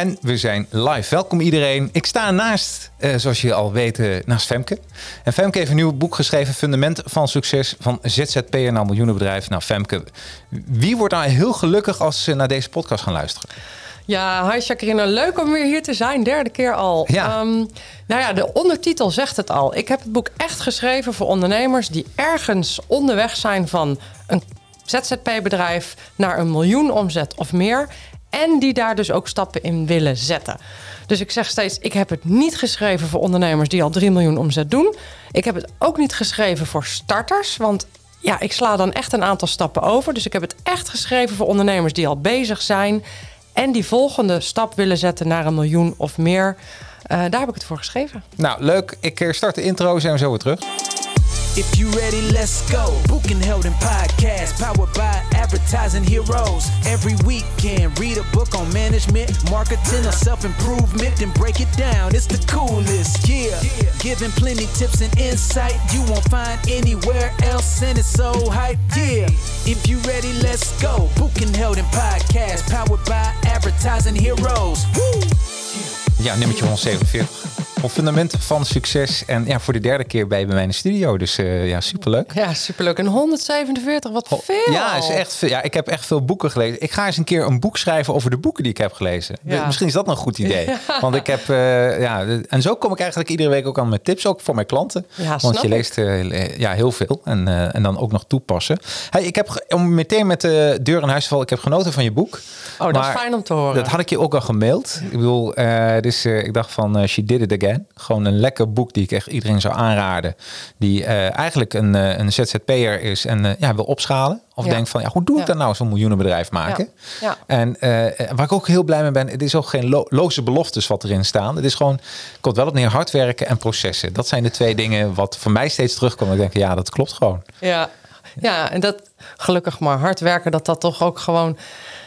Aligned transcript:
En 0.00 0.18
we 0.20 0.36
zijn 0.36 0.66
live. 0.70 1.14
Welkom 1.14 1.40
iedereen. 1.40 1.88
Ik 1.92 2.06
sta 2.06 2.30
naast, 2.30 2.90
eh, 2.96 3.14
zoals 3.16 3.40
je 3.40 3.54
al 3.54 3.72
weet, 3.72 3.98
eh, 3.98 4.16
naast 4.24 4.46
Femke. 4.46 4.78
En 5.24 5.32
Femke 5.32 5.58
heeft 5.58 5.70
een 5.70 5.76
nieuw 5.76 5.92
boek 5.92 6.14
geschreven, 6.14 6.54
Fundament 6.54 7.02
van 7.04 7.28
Succes 7.28 7.74
van 7.78 7.98
ZZP'er 8.02 8.72
naar 8.72 8.86
miljoenenbedrijf. 8.86 9.48
Nou 9.48 9.62
Femke, 9.62 10.04
wie 10.66 10.96
wordt 10.96 11.14
nou 11.14 11.26
heel 11.26 11.52
gelukkig 11.52 12.00
als 12.00 12.24
ze 12.24 12.34
naar 12.34 12.48
deze 12.48 12.68
podcast 12.68 13.02
gaan 13.02 13.12
luisteren? 13.12 13.48
Ja, 14.04 14.50
hi 14.50 14.58
Jacqueline. 14.58 15.06
Leuk 15.06 15.40
om 15.40 15.52
weer 15.52 15.64
hier 15.64 15.82
te 15.82 15.94
zijn. 15.94 16.22
Derde 16.22 16.50
keer 16.50 16.74
al. 16.74 17.06
Ja. 17.08 17.24
Ehm, 17.24 17.56
nou 18.06 18.20
ja, 18.20 18.32
de 18.32 18.52
ondertitel 18.52 19.10
zegt 19.10 19.36
het 19.36 19.50
al. 19.50 19.76
Ik 19.76 19.88
heb 19.88 20.00
het 20.00 20.12
boek 20.12 20.28
echt 20.36 20.60
geschreven 20.60 21.14
voor 21.14 21.26
ondernemers 21.26 21.88
die 21.88 22.06
ergens 22.14 22.80
onderweg 22.86 23.36
zijn 23.36 23.68
van 23.68 23.98
een 24.26 24.42
ZZP-bedrijf 24.90 25.96
naar 26.16 26.38
een 26.38 26.50
miljoen 26.50 26.90
omzet 26.90 27.34
of 27.34 27.52
meer. 27.52 27.88
En 28.30 28.58
die 28.58 28.72
daar 28.72 28.94
dus 28.94 29.10
ook 29.10 29.28
stappen 29.28 29.62
in 29.62 29.86
willen 29.86 30.16
zetten. 30.16 30.58
Dus 31.06 31.20
ik 31.20 31.30
zeg 31.30 31.46
steeds, 31.46 31.78
ik 31.78 31.92
heb 31.92 32.08
het 32.08 32.24
niet 32.24 32.58
geschreven 32.58 33.08
voor 33.08 33.20
ondernemers 33.20 33.68
die 33.68 33.82
al 33.82 33.90
3 33.90 34.10
miljoen 34.10 34.36
omzet 34.36 34.70
doen. 34.70 34.94
Ik 35.30 35.44
heb 35.44 35.54
het 35.54 35.70
ook 35.78 35.96
niet 35.96 36.14
geschreven 36.14 36.66
voor 36.66 36.84
starters, 36.84 37.56
want 37.56 37.86
ja, 38.18 38.40
ik 38.40 38.52
sla 38.52 38.76
dan 38.76 38.92
echt 38.92 39.12
een 39.12 39.24
aantal 39.24 39.48
stappen 39.48 39.82
over. 39.82 40.14
Dus 40.14 40.26
ik 40.26 40.32
heb 40.32 40.42
het 40.42 40.54
echt 40.62 40.88
geschreven 40.88 41.36
voor 41.36 41.46
ondernemers 41.46 41.92
die 41.92 42.08
al 42.08 42.20
bezig 42.20 42.62
zijn 42.62 43.04
en 43.52 43.72
die 43.72 43.86
volgende 43.86 44.40
stap 44.40 44.74
willen 44.74 44.98
zetten 44.98 45.28
naar 45.28 45.46
een 45.46 45.54
miljoen 45.54 45.94
of 45.96 46.18
meer. 46.18 46.56
Uh, 46.56 47.18
daar 47.30 47.40
heb 47.40 47.48
ik 47.48 47.54
het 47.54 47.64
voor 47.64 47.78
geschreven. 47.78 48.22
Nou, 48.36 48.62
leuk. 48.62 48.96
Ik 49.00 49.28
start 49.30 49.54
de 49.54 49.62
intro, 49.62 49.98
zijn 49.98 50.12
we 50.12 50.18
zo 50.18 50.28
weer 50.28 50.38
terug. 50.38 50.58
If 51.56 51.78
you 51.78 51.90
ready, 51.90 52.22
let's 52.30 52.62
go. 52.70 52.86
Book 53.08 53.30
and 53.30 53.42
held 53.42 53.64
podcast, 53.82 54.58
powered 54.60 54.92
by 54.94 55.22
advertising 55.34 56.04
heroes. 56.04 56.70
Every 56.86 57.14
weekend, 57.26 57.98
read 57.98 58.18
a 58.18 58.22
book 58.32 58.54
on 58.54 58.72
management, 58.72 59.32
marketing, 59.50 60.06
or 60.06 60.12
self 60.12 60.44
improvement, 60.44 61.16
then 61.16 61.32
break 61.32 61.60
it 61.60 61.72
down. 61.76 62.14
It's 62.14 62.26
the 62.26 62.38
coolest, 62.46 63.28
yeah. 63.28 63.60
Giving 63.98 64.30
plenty 64.30 64.66
tips 64.78 65.00
and 65.00 65.12
insight 65.18 65.74
you 65.92 66.02
won't 66.10 66.24
find 66.30 66.58
anywhere 66.70 67.32
else, 67.42 67.82
and 67.82 67.98
it's 67.98 68.08
so 68.08 68.32
hype, 68.48 68.78
yeah. 68.96 69.26
If 69.66 69.88
you 69.88 69.98
ready, 70.06 70.32
let's 70.42 70.80
go. 70.80 71.10
Book 71.18 71.42
and 71.42 71.54
held 71.54 71.78
podcast, 71.90 72.70
powered 72.70 73.04
by 73.06 73.34
advertising 73.44 74.14
heroes. 74.14 74.86
Woo! 74.94 75.20
Ja, 76.22 76.36
nummertje 76.36 76.64
147 76.64 77.59
op 77.82 77.90
fundament 77.90 78.34
van 78.38 78.64
succes. 78.64 79.24
En 79.26 79.44
ja, 79.46 79.60
voor 79.60 79.72
de 79.72 79.80
derde 79.80 80.04
keer 80.04 80.26
bij 80.26 80.46
bij 80.46 80.54
mijn 80.54 80.74
studio. 80.74 81.18
Dus 81.18 81.38
uh, 81.38 81.68
ja, 81.68 81.80
superleuk. 81.80 82.32
Ja, 82.34 82.54
superleuk. 82.54 82.98
En 82.98 83.06
147, 83.06 84.10
wat 84.10 84.28
veel. 84.28 84.72
Ja, 84.72 84.96
is 84.96 85.08
echt 85.08 85.34
veel. 85.34 85.48
ja, 85.48 85.62
ik 85.62 85.74
heb 85.74 85.88
echt 85.88 86.06
veel 86.06 86.24
boeken 86.24 86.50
gelezen. 86.50 86.82
Ik 86.82 86.90
ga 86.90 87.06
eens 87.06 87.16
een 87.16 87.24
keer 87.24 87.46
een 87.46 87.60
boek 87.60 87.76
schrijven 87.76 88.14
over 88.14 88.30
de 88.30 88.36
boeken 88.36 88.62
die 88.62 88.72
ik 88.72 88.78
heb 88.78 88.92
gelezen. 88.92 89.36
Ja. 89.42 89.66
Misschien 89.66 89.86
is 89.86 89.92
dat 89.92 90.08
een 90.08 90.16
goed 90.16 90.38
idee. 90.38 90.68
Want 91.00 91.14
ik 91.14 91.26
heb, 91.26 91.48
uh, 91.48 92.00
ja, 92.00 92.24
en 92.48 92.62
zo 92.62 92.74
kom 92.74 92.92
ik 92.92 92.98
eigenlijk 92.98 93.30
iedere 93.30 93.48
week 93.48 93.66
ook 93.66 93.78
aan 93.78 93.88
met 93.88 94.04
tips, 94.04 94.26
ook 94.26 94.40
voor 94.40 94.54
mijn 94.54 94.66
klanten. 94.66 95.06
Ja, 95.14 95.36
Want 95.40 95.60
je 95.60 95.68
leest 95.68 95.98
uh, 95.98 96.58
ja, 96.58 96.72
heel 96.72 96.92
veel 96.92 97.20
en, 97.24 97.72
en 97.72 97.82
dan 97.82 97.98
ook 97.98 98.12
nog 98.12 98.24
toepassen. 98.26 98.78
Hey, 99.10 99.22
ik 99.22 99.34
heb 99.34 99.64
om 99.68 99.94
meteen 99.94 100.26
met 100.26 100.40
de 100.40 100.78
deur 100.82 101.02
in 101.02 101.08
huis 101.08 101.22
te 101.22 101.28
vallen. 101.28 101.44
Ik 101.44 101.50
heb 101.50 101.60
genoten 101.60 101.92
van 101.92 102.04
je 102.04 102.12
boek. 102.12 102.40
Oh, 102.78 102.92
dat 102.92 103.04
is 103.04 103.10
fijn 103.10 103.34
om 103.34 103.42
te 103.42 103.52
horen. 103.52 103.74
Dat 103.74 103.88
had 103.88 104.00
ik 104.00 104.10
je 104.10 104.20
ook 104.20 104.34
al 104.34 104.40
gemaild. 104.40 105.00
Ik 105.04 105.10
bedoel, 105.10 105.54
dus 106.00 106.24
ik 106.24 106.54
dacht 106.54 106.72
van, 106.72 107.08
she 107.08 107.24
did 107.24 107.40
it 107.40 107.62
again. 107.62 107.69
Gewoon 107.94 108.24
een 108.24 108.38
lekker 108.38 108.72
boek 108.72 108.92
die 108.92 109.02
ik 109.02 109.12
echt 109.12 109.26
iedereen 109.26 109.60
zou 109.60 109.74
aanraden. 109.74 110.34
Die 110.76 111.00
uh, 111.00 111.36
eigenlijk 111.36 111.74
een, 111.74 111.94
uh, 111.94 112.18
een 112.18 112.32
ZZP'er 112.32 113.00
is 113.00 113.26
en 113.26 113.44
uh, 113.44 113.50
ja, 113.58 113.74
wil 113.74 113.84
opschalen. 113.84 114.40
Of 114.54 114.66
denkt 114.66 114.88
van, 114.88 115.00
ja, 115.00 115.08
hoe 115.12 115.24
doe 115.24 115.34
ik 115.34 115.40
ja. 115.40 115.46
dat 115.46 115.56
nou, 115.56 115.74
zo'n 115.74 115.88
miljoenenbedrijf 115.88 116.50
maken? 116.50 116.88
Ja. 117.20 117.36
En 117.46 117.76
waar 118.34 118.44
ik 118.44 118.52
ook 118.52 118.66
heel 118.66 118.82
blij 118.82 119.02
mee 119.02 119.10
ben, 119.10 119.28
het 119.28 119.42
is 119.42 119.54
ook 119.54 119.66
geen 119.66 119.88
lo 119.88 120.04
loze 120.08 120.42
beloftes 120.42 120.86
wat 120.86 121.04
erin 121.04 121.24
staan. 121.24 121.56
Het 121.56 121.64
is 121.64 121.74
gewoon, 121.74 122.00
komt 122.40 122.56
wel 122.56 122.66
op 122.66 122.74
neer 122.74 122.88
hard 122.88 123.10
werken 123.10 123.46
en 123.46 123.56
processen. 123.56 124.12
Dat 124.12 124.28
zijn 124.28 124.42
de 124.42 124.50
twee 124.50 124.74
dingen 124.74 125.14
wat 125.14 125.36
voor 125.36 125.52
mij 125.52 125.68
steeds 125.68 125.94
terugkomt. 125.94 126.32
Ik 126.32 126.38
denk, 126.38 126.54
ja, 126.54 126.74
dat 126.74 126.90
klopt 126.90 127.12
gewoon. 127.12 127.42
Ja, 127.60 127.90
ja 128.40 128.70
en 128.70 128.80
dat 128.80 129.02
gelukkig 129.36 129.78
maar 129.78 129.98
hard 129.98 130.20
werken, 130.20 130.50
dat 130.50 130.66
dat 130.66 130.80
toch 130.80 131.02
ook 131.02 131.18
gewoon... 131.18 131.56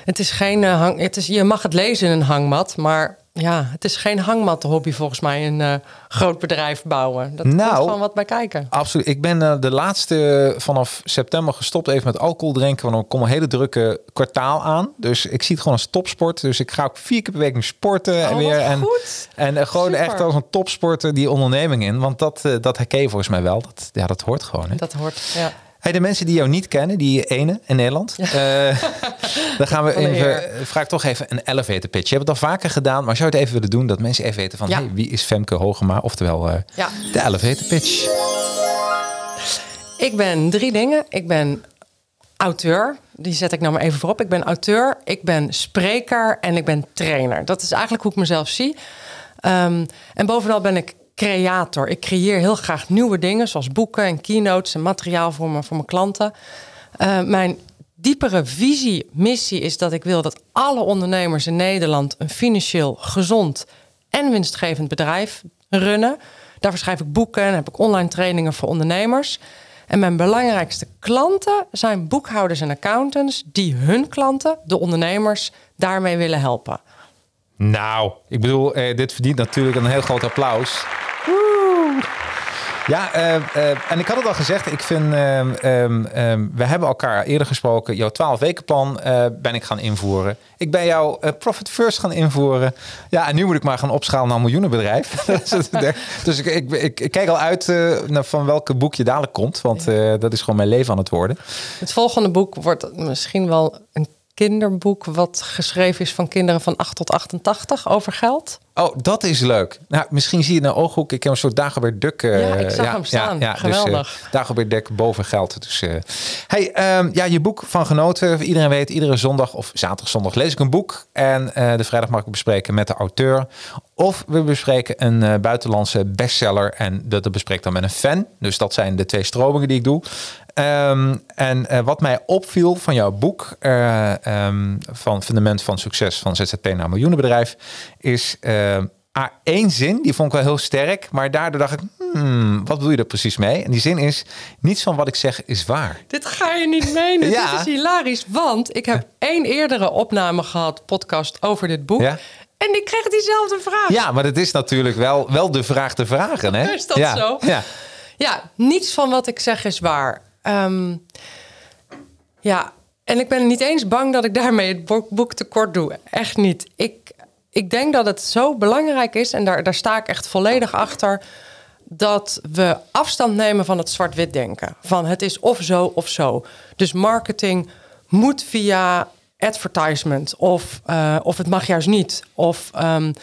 Het 0.05 0.19
is 0.19 0.31
geen 0.31 0.63
hang, 0.63 0.99
het 0.99 1.17
is, 1.17 1.27
je 1.27 1.43
mag 1.43 1.61
het 1.61 1.73
lezen 1.73 2.07
in 2.07 2.13
een 2.13 2.21
hangmat, 2.21 2.77
maar 2.77 3.17
ja, 3.33 3.67
het 3.71 3.85
is 3.85 3.95
geen 3.95 4.19
hangmat-hobby 4.19 4.91
volgens 4.91 5.19
mij, 5.19 5.47
een 5.47 5.59
uh, 5.59 5.73
groot 6.07 6.39
bedrijf 6.39 6.83
bouwen. 6.83 7.35
Dat 7.35 7.45
nou, 7.45 7.69
komt 7.69 7.83
gewoon 7.83 7.99
wat 7.99 8.13
bij 8.13 8.25
kijken. 8.25 8.67
Absoluut. 8.69 9.07
Ik 9.07 9.21
ben 9.21 9.41
uh, 9.41 9.55
de 9.59 9.71
laatste 9.71 10.53
vanaf 10.57 11.01
september 11.03 11.53
gestopt 11.53 11.87
even 11.87 12.05
met 12.05 12.19
alcohol 12.19 12.53
drinken. 12.53 12.83
Want 12.83 12.95
dan 12.95 13.07
komt 13.07 13.23
een 13.23 13.29
hele 13.29 13.47
drukke 13.47 14.01
kwartaal 14.13 14.63
aan. 14.63 14.89
Dus 14.97 15.25
ik 15.25 15.43
zie 15.43 15.55
het 15.55 15.63
gewoon 15.63 15.77
als 15.77 15.87
topsport. 15.89 16.41
Dus 16.41 16.59
ik 16.59 16.71
ga 16.71 16.83
ook 16.83 16.97
vier 16.97 17.21
keer 17.21 17.31
per 17.33 17.41
week 17.41 17.63
sporten. 17.63 18.13
Oh, 18.13 18.29
en 18.29 18.37
weer. 18.37 18.59
En, 18.59 18.79
goed. 18.79 19.27
en 19.35 19.67
gewoon 19.67 19.91
Super. 19.91 20.01
echt 20.01 20.19
als 20.19 20.35
een 20.35 20.49
topsporter 20.49 21.13
die 21.13 21.31
onderneming 21.31 21.83
in. 21.83 21.99
Want 21.99 22.19
dat, 22.19 22.41
dat 22.61 22.77
herken 22.77 23.01
je 23.01 23.09
volgens 23.09 23.29
mij 23.29 23.41
wel. 23.41 23.61
Dat, 23.61 23.89
ja, 23.91 24.07
dat 24.07 24.21
hoort 24.21 24.43
gewoon. 24.43 24.69
Hè? 24.69 24.75
Dat 24.75 24.93
hoort, 24.93 25.31
ja. 25.35 25.53
Hey, 25.83 25.91
de 25.91 25.99
mensen 25.99 26.25
die 26.25 26.35
jou 26.35 26.49
niet 26.49 26.67
kennen, 26.67 26.97
die 26.97 27.23
ene 27.23 27.59
in 27.65 27.75
Nederland. 27.75 28.13
Ja. 28.17 28.69
Uh, 28.69 28.83
dan 29.57 29.67
gaan 29.67 29.83
we 29.83 29.95
even, 29.95 30.65
vraag 30.65 30.87
toch 30.87 31.03
even 31.03 31.25
een 31.29 31.41
elevator 31.43 31.89
pitch. 31.89 32.09
Je 32.09 32.15
hebt 32.15 32.29
het 32.29 32.41
al 32.41 32.49
vaker 32.49 32.69
gedaan, 32.69 33.03
maar 33.03 33.15
zou 33.15 33.29
je 33.29 33.35
het 33.35 33.45
even 33.45 33.53
willen 33.53 33.69
doen 33.69 33.87
dat 33.87 33.99
mensen 33.99 34.23
even 34.23 34.37
weten 34.37 34.57
van 34.57 34.67
ja. 34.69 34.77
hey, 34.77 34.89
wie 34.93 35.09
is 35.09 35.21
Femke 35.21 35.55
Hogema? 35.55 35.99
Oftewel 35.99 36.49
uh, 36.49 36.55
ja. 36.75 36.89
de 37.11 37.23
elevator 37.25 37.67
pitch. 37.67 38.07
Ik 39.97 40.15
ben 40.15 40.49
drie 40.49 40.71
dingen. 40.71 41.05
Ik 41.09 41.27
ben 41.27 41.63
auteur. 42.37 42.97
Die 43.11 43.33
zet 43.33 43.51
ik 43.51 43.59
nou 43.59 43.73
maar 43.73 43.81
even 43.81 43.99
voorop. 43.99 44.21
Ik 44.21 44.29
ben 44.29 44.43
auteur, 44.43 44.97
ik 45.03 45.23
ben 45.23 45.53
spreker 45.53 46.37
en 46.41 46.57
ik 46.57 46.65
ben 46.65 46.85
trainer. 46.93 47.45
Dat 47.45 47.61
is 47.61 47.71
eigenlijk 47.71 48.03
hoe 48.03 48.11
ik 48.11 48.17
mezelf 48.17 48.49
zie. 48.49 48.75
Um, 49.45 49.85
en 50.13 50.25
bovenal 50.25 50.61
ben 50.61 50.77
ik 50.77 50.93
creator. 51.15 51.87
Ik 51.87 51.99
creëer 51.99 52.37
heel 52.37 52.55
graag 52.55 52.89
nieuwe 52.89 53.19
dingen, 53.19 53.47
zoals 53.47 53.67
boeken 53.67 54.03
en 54.03 54.21
keynotes 54.21 54.75
en 54.75 54.81
materiaal 54.81 55.31
voor, 55.31 55.63
voor 55.63 55.75
mijn 55.75 55.87
klanten. 55.87 56.33
Uh, 57.01 57.21
mijn 57.21 57.57
diepere 57.95 58.45
visie, 58.45 59.09
missie 59.11 59.59
is 59.59 59.77
dat 59.77 59.93
ik 59.93 60.03
wil 60.03 60.21
dat 60.21 60.41
alle 60.51 60.81
ondernemers 60.81 61.47
in 61.47 61.55
Nederland 61.55 62.15
een 62.17 62.29
financieel 62.29 62.95
gezond 62.99 63.65
en 64.09 64.31
winstgevend 64.31 64.87
bedrijf 64.87 65.43
runnen. 65.69 66.17
Daarvoor 66.59 66.79
schrijf 66.79 66.99
ik 66.99 67.13
boeken 67.13 67.43
en 67.43 67.53
heb 67.53 67.67
ik 67.67 67.79
online 67.79 68.07
trainingen 68.07 68.53
voor 68.53 68.69
ondernemers. 68.69 69.39
En 69.87 69.99
mijn 69.99 70.17
belangrijkste 70.17 70.87
klanten 70.99 71.65
zijn 71.71 72.07
boekhouders 72.07 72.61
en 72.61 72.69
accountants 72.69 73.43
die 73.45 73.75
hun 73.75 74.07
klanten, 74.07 74.57
de 74.65 74.79
ondernemers, 74.79 75.51
daarmee 75.77 76.17
willen 76.17 76.39
helpen. 76.39 76.79
Nou, 77.69 78.11
ik 78.27 78.41
bedoel, 78.41 78.73
eh, 78.73 78.95
dit 78.95 79.13
verdient 79.13 79.37
natuurlijk 79.37 79.75
een 79.75 79.85
heel 79.85 80.01
groot 80.01 80.23
applaus. 80.23 80.85
Woe. 81.25 82.01
Ja, 82.87 83.15
uh, 83.15 83.43
uh, 83.55 83.91
en 83.91 83.99
ik 83.99 84.07
had 84.07 84.17
het 84.17 84.27
al 84.27 84.33
gezegd, 84.33 84.71
ik 84.71 84.79
vind, 84.79 85.03
uh, 85.03 85.11
we 86.55 86.63
hebben 86.63 86.87
elkaar 86.87 87.23
eerder 87.23 87.47
gesproken. 87.47 87.95
Jouw 87.95 88.09
12 88.09 88.39
weken 88.39 88.65
plan 88.65 88.99
ben 89.41 89.55
ik 89.55 89.63
gaan 89.63 89.79
invoeren. 89.79 90.37
Ik 90.57 90.71
ben 90.71 90.85
jouw 90.85 91.19
Profit 91.39 91.69
First 91.69 91.99
gaan 91.99 92.11
invoeren. 92.11 92.75
Ja, 93.09 93.27
en 93.27 93.35
nu 93.35 93.45
moet 93.45 93.55
ik 93.55 93.63
maar 93.63 93.77
gaan 93.77 93.89
opschalen 93.89 94.27
naar 94.27 94.35
een 94.35 94.43
miljoenenbedrijf. 94.43 95.25
dus 96.23 96.39
ik, 96.39 96.45
ik, 96.45 96.71
ik, 96.71 96.99
ik, 96.99 97.11
kijk 97.11 97.29
al 97.29 97.37
uit 97.37 97.67
naar 98.07 98.23
van 98.23 98.45
welke 98.45 98.73
boek 98.73 98.95
je 98.95 99.03
dadelijk 99.03 99.33
komt, 99.33 99.61
want 99.61 99.85
dat 100.19 100.33
is 100.33 100.39
gewoon 100.39 100.55
mijn 100.55 100.69
leven 100.69 100.91
aan 100.91 100.97
het 100.97 101.09
worden. 101.09 101.37
Het 101.79 101.93
volgende 101.93 102.29
boek 102.29 102.55
wordt 102.55 102.97
misschien 102.97 103.47
wel 103.47 103.77
een 103.93 104.07
kinderboek 104.33 105.05
wat 105.05 105.41
geschreven 105.41 106.01
is 106.01 106.13
van 106.13 106.27
kinderen 106.27 106.61
van 106.61 106.75
8 106.75 106.95
tot 106.95 107.11
88 107.11 107.89
over 107.89 108.11
geld. 108.11 108.59
Oh, 108.75 108.95
dat 109.01 109.23
is 109.23 109.39
leuk. 109.39 109.79
Nou, 109.87 110.05
misschien 110.09 110.43
zie 110.43 110.53
je 110.53 110.61
de 110.61 110.73
ooghoek. 110.73 111.11
Ik 111.11 111.23
heb 111.23 111.31
een 111.31 111.37
soort 111.37 111.55
Dagobert 111.55 112.01
Duck. 112.01 112.23
Uh, 112.23 112.49
ja, 112.49 112.55
ik 112.55 112.69
zag 112.69 112.85
ja, 112.85 112.91
hem 112.91 113.03
staan. 113.05 113.39
Ja, 113.39 113.53
Geweldig. 113.53 114.13
Dus, 114.13 114.25
uh, 114.25 114.31
Dagobert 114.31 114.95
boven 114.95 115.25
geld. 115.25 115.61
Dus, 115.61 115.81
uh, 115.81 115.95
hey, 116.47 116.97
um, 116.97 117.09
ja, 117.13 117.23
je 117.23 117.39
boek 117.39 117.63
van 117.65 117.85
genoten. 117.85 118.41
Iedereen 118.41 118.69
weet, 118.69 118.89
iedere 118.89 119.17
zondag 119.17 119.53
of 119.53 119.71
zaterdag, 119.73 120.09
zondag 120.09 120.33
lees 120.33 120.51
ik 120.51 120.59
een 120.59 120.69
boek. 120.69 121.05
En 121.11 121.45
de 121.53 121.83
vrijdag 121.83 122.09
mag 122.09 122.19
ik 122.19 122.31
bespreken 122.31 122.73
met 122.73 122.87
de 122.87 122.93
auteur. 122.93 123.47
Of 123.95 124.23
we 124.27 124.41
bespreken 124.41 125.05
een 125.05 125.41
buitenlandse 125.41 126.05
bestseller. 126.05 126.73
En 126.73 127.01
dat, 127.05 127.23
dat 127.23 127.31
bespreek 127.31 127.63
dan 127.63 127.73
met 127.73 127.83
een 127.83 127.89
fan. 127.89 128.27
Dus 128.39 128.57
dat 128.57 128.73
zijn 128.73 128.95
de 128.95 129.05
twee 129.05 129.23
stromingen 129.23 129.67
die 129.67 129.77
ik 129.77 129.83
doe. 129.83 130.03
Um, 130.53 131.23
en 131.35 131.65
uh, 131.71 131.79
wat 131.79 132.01
mij 132.01 132.19
opviel 132.25 132.75
van 132.75 132.93
jouw 132.93 133.11
boek, 133.11 133.55
uh, 133.61 134.13
um, 134.47 134.77
van 134.91 135.23
Fundament 135.23 135.61
van 135.61 135.77
Succes 135.77 136.19
van 136.19 136.35
ZZP 136.35 136.73
naar 136.75 136.89
Miljoenenbedrijf, 136.89 137.55
is 137.97 138.37
uh, 138.41 138.77
één 139.43 139.71
zin, 139.71 140.01
die 140.01 140.13
vond 140.13 140.27
ik 140.27 140.33
wel 140.33 140.43
heel 140.47 140.57
sterk, 140.57 141.07
maar 141.11 141.31
daardoor 141.31 141.59
dacht 141.59 141.73
ik, 141.73 141.79
hmm, 142.11 142.65
wat 142.65 142.77
bedoel 142.77 142.91
je 142.91 142.97
er 142.97 143.05
precies 143.05 143.37
mee? 143.37 143.63
En 143.63 143.71
die 143.71 143.79
zin 143.81 143.97
is, 143.97 144.25
niets 144.59 144.83
van 144.83 144.95
wat 144.95 145.07
ik 145.07 145.15
zeg 145.15 145.45
is 145.45 145.65
waar. 145.65 146.01
Dit 146.07 146.25
ga 146.25 146.53
je 146.53 146.67
niet 146.67 146.93
menen, 146.93 147.29
ja. 147.39 147.51
dit 147.51 147.59
is 147.59 147.73
hilarisch, 147.73 148.25
want 148.27 148.75
ik 148.75 148.85
heb 148.85 149.07
één 149.19 149.45
eerdere 149.45 149.89
opname 149.89 150.43
gehad, 150.43 150.85
podcast, 150.85 151.37
over 151.41 151.67
dit 151.67 151.85
boek. 151.85 152.01
Ja? 152.01 152.17
En 152.57 152.75
ik 152.75 152.85
kreeg 152.85 153.07
diezelfde 153.07 153.59
vraag. 153.59 153.89
Ja, 153.89 154.11
maar 154.11 154.23
het 154.23 154.37
is 154.37 154.51
natuurlijk 154.51 154.95
wel, 154.95 155.31
wel 155.31 155.51
de 155.51 155.63
vraag 155.63 155.93
te 155.93 156.05
vragen, 156.05 156.53
hè? 156.53 156.71
Is 156.73 156.87
dat 156.87 156.97
ja. 156.97 157.15
zo? 157.15 157.37
Ja. 157.41 157.63
ja, 158.17 158.51
niets 158.55 158.93
van 158.93 159.09
wat 159.09 159.27
ik 159.27 159.39
zeg 159.39 159.65
is 159.65 159.79
waar. 159.79 160.21
Um, 160.47 161.05
ja, 162.39 162.73
en 163.03 163.19
ik 163.19 163.29
ben 163.29 163.47
niet 163.47 163.61
eens 163.61 163.87
bang 163.87 164.13
dat 164.13 164.25
ik 164.25 164.33
daarmee 164.33 164.67
het 164.67 165.07
boek 165.09 165.33
tekort 165.33 165.73
doe. 165.73 165.99
Echt 166.09 166.37
niet. 166.37 166.69
Ik, 166.75 167.11
ik 167.49 167.69
denk 167.69 167.93
dat 167.93 168.05
het 168.05 168.21
zo 168.21 168.55
belangrijk 168.55 169.15
is, 169.15 169.33
en 169.33 169.45
daar, 169.45 169.63
daar 169.63 169.73
sta 169.73 169.97
ik 169.97 170.07
echt 170.07 170.27
volledig 170.27 170.73
achter, 170.73 171.21
dat 171.83 172.41
we 172.51 172.77
afstand 172.91 173.35
nemen 173.35 173.65
van 173.65 173.77
het 173.77 173.89
zwart-wit 173.89 174.33
denken. 174.33 174.75
Van 174.81 175.05
het 175.05 175.21
is 175.21 175.39
of 175.39 175.61
zo 175.61 175.91
of 175.95 176.07
zo. 176.07 176.45
Dus 176.75 176.93
marketing 176.93 177.69
moet 178.07 178.43
via 178.43 179.07
advertisement, 179.37 180.35
of, 180.35 180.81
uh, 180.89 181.19
of 181.23 181.37
het 181.37 181.47
mag 181.47 181.67
juist 181.67 181.87
niet. 181.87 182.23
Of 182.33 182.71
um, 182.81 183.13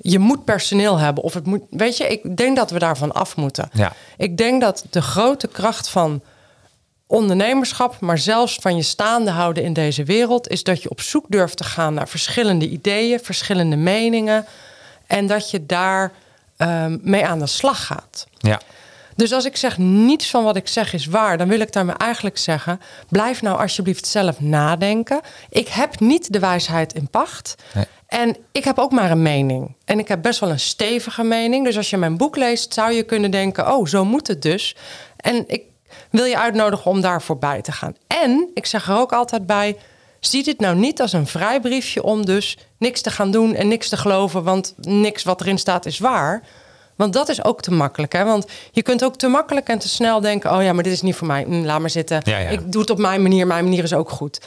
je 0.00 0.18
moet 0.18 0.44
personeel 0.44 0.98
hebben. 0.98 1.24
Of 1.24 1.34
het 1.34 1.46
moet. 1.46 1.62
Weet 1.70 1.96
je, 1.96 2.06
ik 2.06 2.36
denk 2.36 2.56
dat 2.56 2.70
we 2.70 2.78
daarvan 2.78 3.12
af 3.12 3.36
moeten. 3.36 3.68
Ja. 3.72 3.92
Ik 4.16 4.36
denk 4.36 4.60
dat 4.60 4.84
de 4.90 5.02
grote 5.02 5.48
kracht 5.48 5.88
van 5.88 6.22
ondernemerschap, 7.12 8.00
maar 8.00 8.18
zelfs 8.18 8.54
van 8.60 8.76
je 8.76 8.82
staande 8.82 9.30
houden 9.30 9.62
in 9.62 9.72
deze 9.72 10.04
wereld, 10.04 10.48
is 10.48 10.62
dat 10.62 10.82
je 10.82 10.90
op 10.90 11.00
zoek 11.00 11.24
durft 11.28 11.56
te 11.56 11.64
gaan 11.64 11.94
naar 11.94 12.08
verschillende 12.08 12.68
ideeën, 12.68 13.20
verschillende 13.20 13.76
meningen. 13.76 14.46
En 15.06 15.26
dat 15.26 15.50
je 15.50 15.66
daar 15.66 16.12
um, 16.58 17.00
mee 17.02 17.26
aan 17.26 17.38
de 17.38 17.46
slag 17.46 17.86
gaat. 17.86 18.26
Ja. 18.38 18.60
Dus 19.16 19.32
als 19.32 19.44
ik 19.44 19.56
zeg 19.56 19.78
niets 19.78 20.30
van 20.30 20.44
wat 20.44 20.56
ik 20.56 20.68
zeg 20.68 20.92
is 20.92 21.06
waar, 21.06 21.38
dan 21.38 21.48
wil 21.48 21.60
ik 21.60 21.72
daarmee 21.72 21.96
eigenlijk 21.96 22.38
zeggen: 22.38 22.80
blijf 23.08 23.42
nou 23.42 23.60
alsjeblieft 23.60 24.06
zelf 24.06 24.40
nadenken. 24.40 25.20
Ik 25.48 25.68
heb 25.68 26.00
niet 26.00 26.32
de 26.32 26.38
wijsheid 26.38 26.92
in 26.92 27.08
pacht. 27.08 27.54
Nee. 27.74 27.84
En 28.06 28.36
ik 28.52 28.64
heb 28.64 28.78
ook 28.78 28.92
maar 28.92 29.10
een 29.10 29.22
mening. 29.22 29.74
En 29.84 29.98
ik 29.98 30.08
heb 30.08 30.22
best 30.22 30.40
wel 30.40 30.50
een 30.50 30.60
stevige 30.60 31.22
mening. 31.22 31.64
Dus 31.64 31.76
als 31.76 31.90
je 31.90 31.96
mijn 31.96 32.16
boek 32.16 32.36
leest, 32.36 32.74
zou 32.74 32.92
je 32.92 33.02
kunnen 33.02 33.30
denken: 33.30 33.74
oh, 33.74 33.86
zo 33.86 34.04
moet 34.04 34.26
het 34.26 34.42
dus. 34.42 34.76
En 35.16 35.44
ik 35.46 35.62
wil 36.12 36.24
je 36.24 36.38
uitnodigen 36.38 36.90
om 36.90 37.00
daar 37.00 37.22
voorbij 37.22 37.62
te 37.62 37.72
gaan. 37.72 37.96
En 38.06 38.50
ik 38.54 38.66
zeg 38.66 38.88
er 38.88 38.96
ook 38.96 39.12
altijd 39.12 39.46
bij: 39.46 39.76
zie 40.20 40.44
dit 40.44 40.60
nou 40.60 40.76
niet 40.76 41.00
als 41.00 41.12
een 41.12 41.26
vrijbriefje 41.26 42.02
om 42.02 42.24
dus 42.24 42.58
niks 42.78 43.00
te 43.00 43.10
gaan 43.10 43.30
doen 43.30 43.54
en 43.54 43.68
niks 43.68 43.88
te 43.88 43.96
geloven, 43.96 44.42
want 44.42 44.74
niks 44.80 45.22
wat 45.22 45.40
erin 45.40 45.58
staat 45.58 45.86
is 45.86 45.98
waar. 45.98 46.42
Want 46.96 47.12
dat 47.12 47.28
is 47.28 47.44
ook 47.44 47.62
te 47.62 47.72
makkelijk. 47.72 48.12
Hè? 48.12 48.24
Want 48.24 48.46
je 48.72 48.82
kunt 48.82 49.04
ook 49.04 49.16
te 49.16 49.28
makkelijk 49.28 49.68
en 49.68 49.78
te 49.78 49.88
snel 49.88 50.20
denken: 50.20 50.54
oh 50.54 50.62
ja, 50.62 50.72
maar 50.72 50.82
dit 50.82 50.92
is 50.92 51.02
niet 51.02 51.16
voor 51.16 51.26
mij. 51.26 51.44
Mm, 51.46 51.64
laat 51.64 51.80
maar 51.80 51.90
zitten. 51.90 52.20
Ja, 52.24 52.38
ja. 52.38 52.48
Ik 52.48 52.72
doe 52.72 52.80
het 52.80 52.90
op 52.90 52.98
mijn 52.98 53.22
manier. 53.22 53.46
Mijn 53.46 53.64
manier 53.64 53.82
is 53.82 53.94
ook 53.94 54.10
goed. 54.10 54.40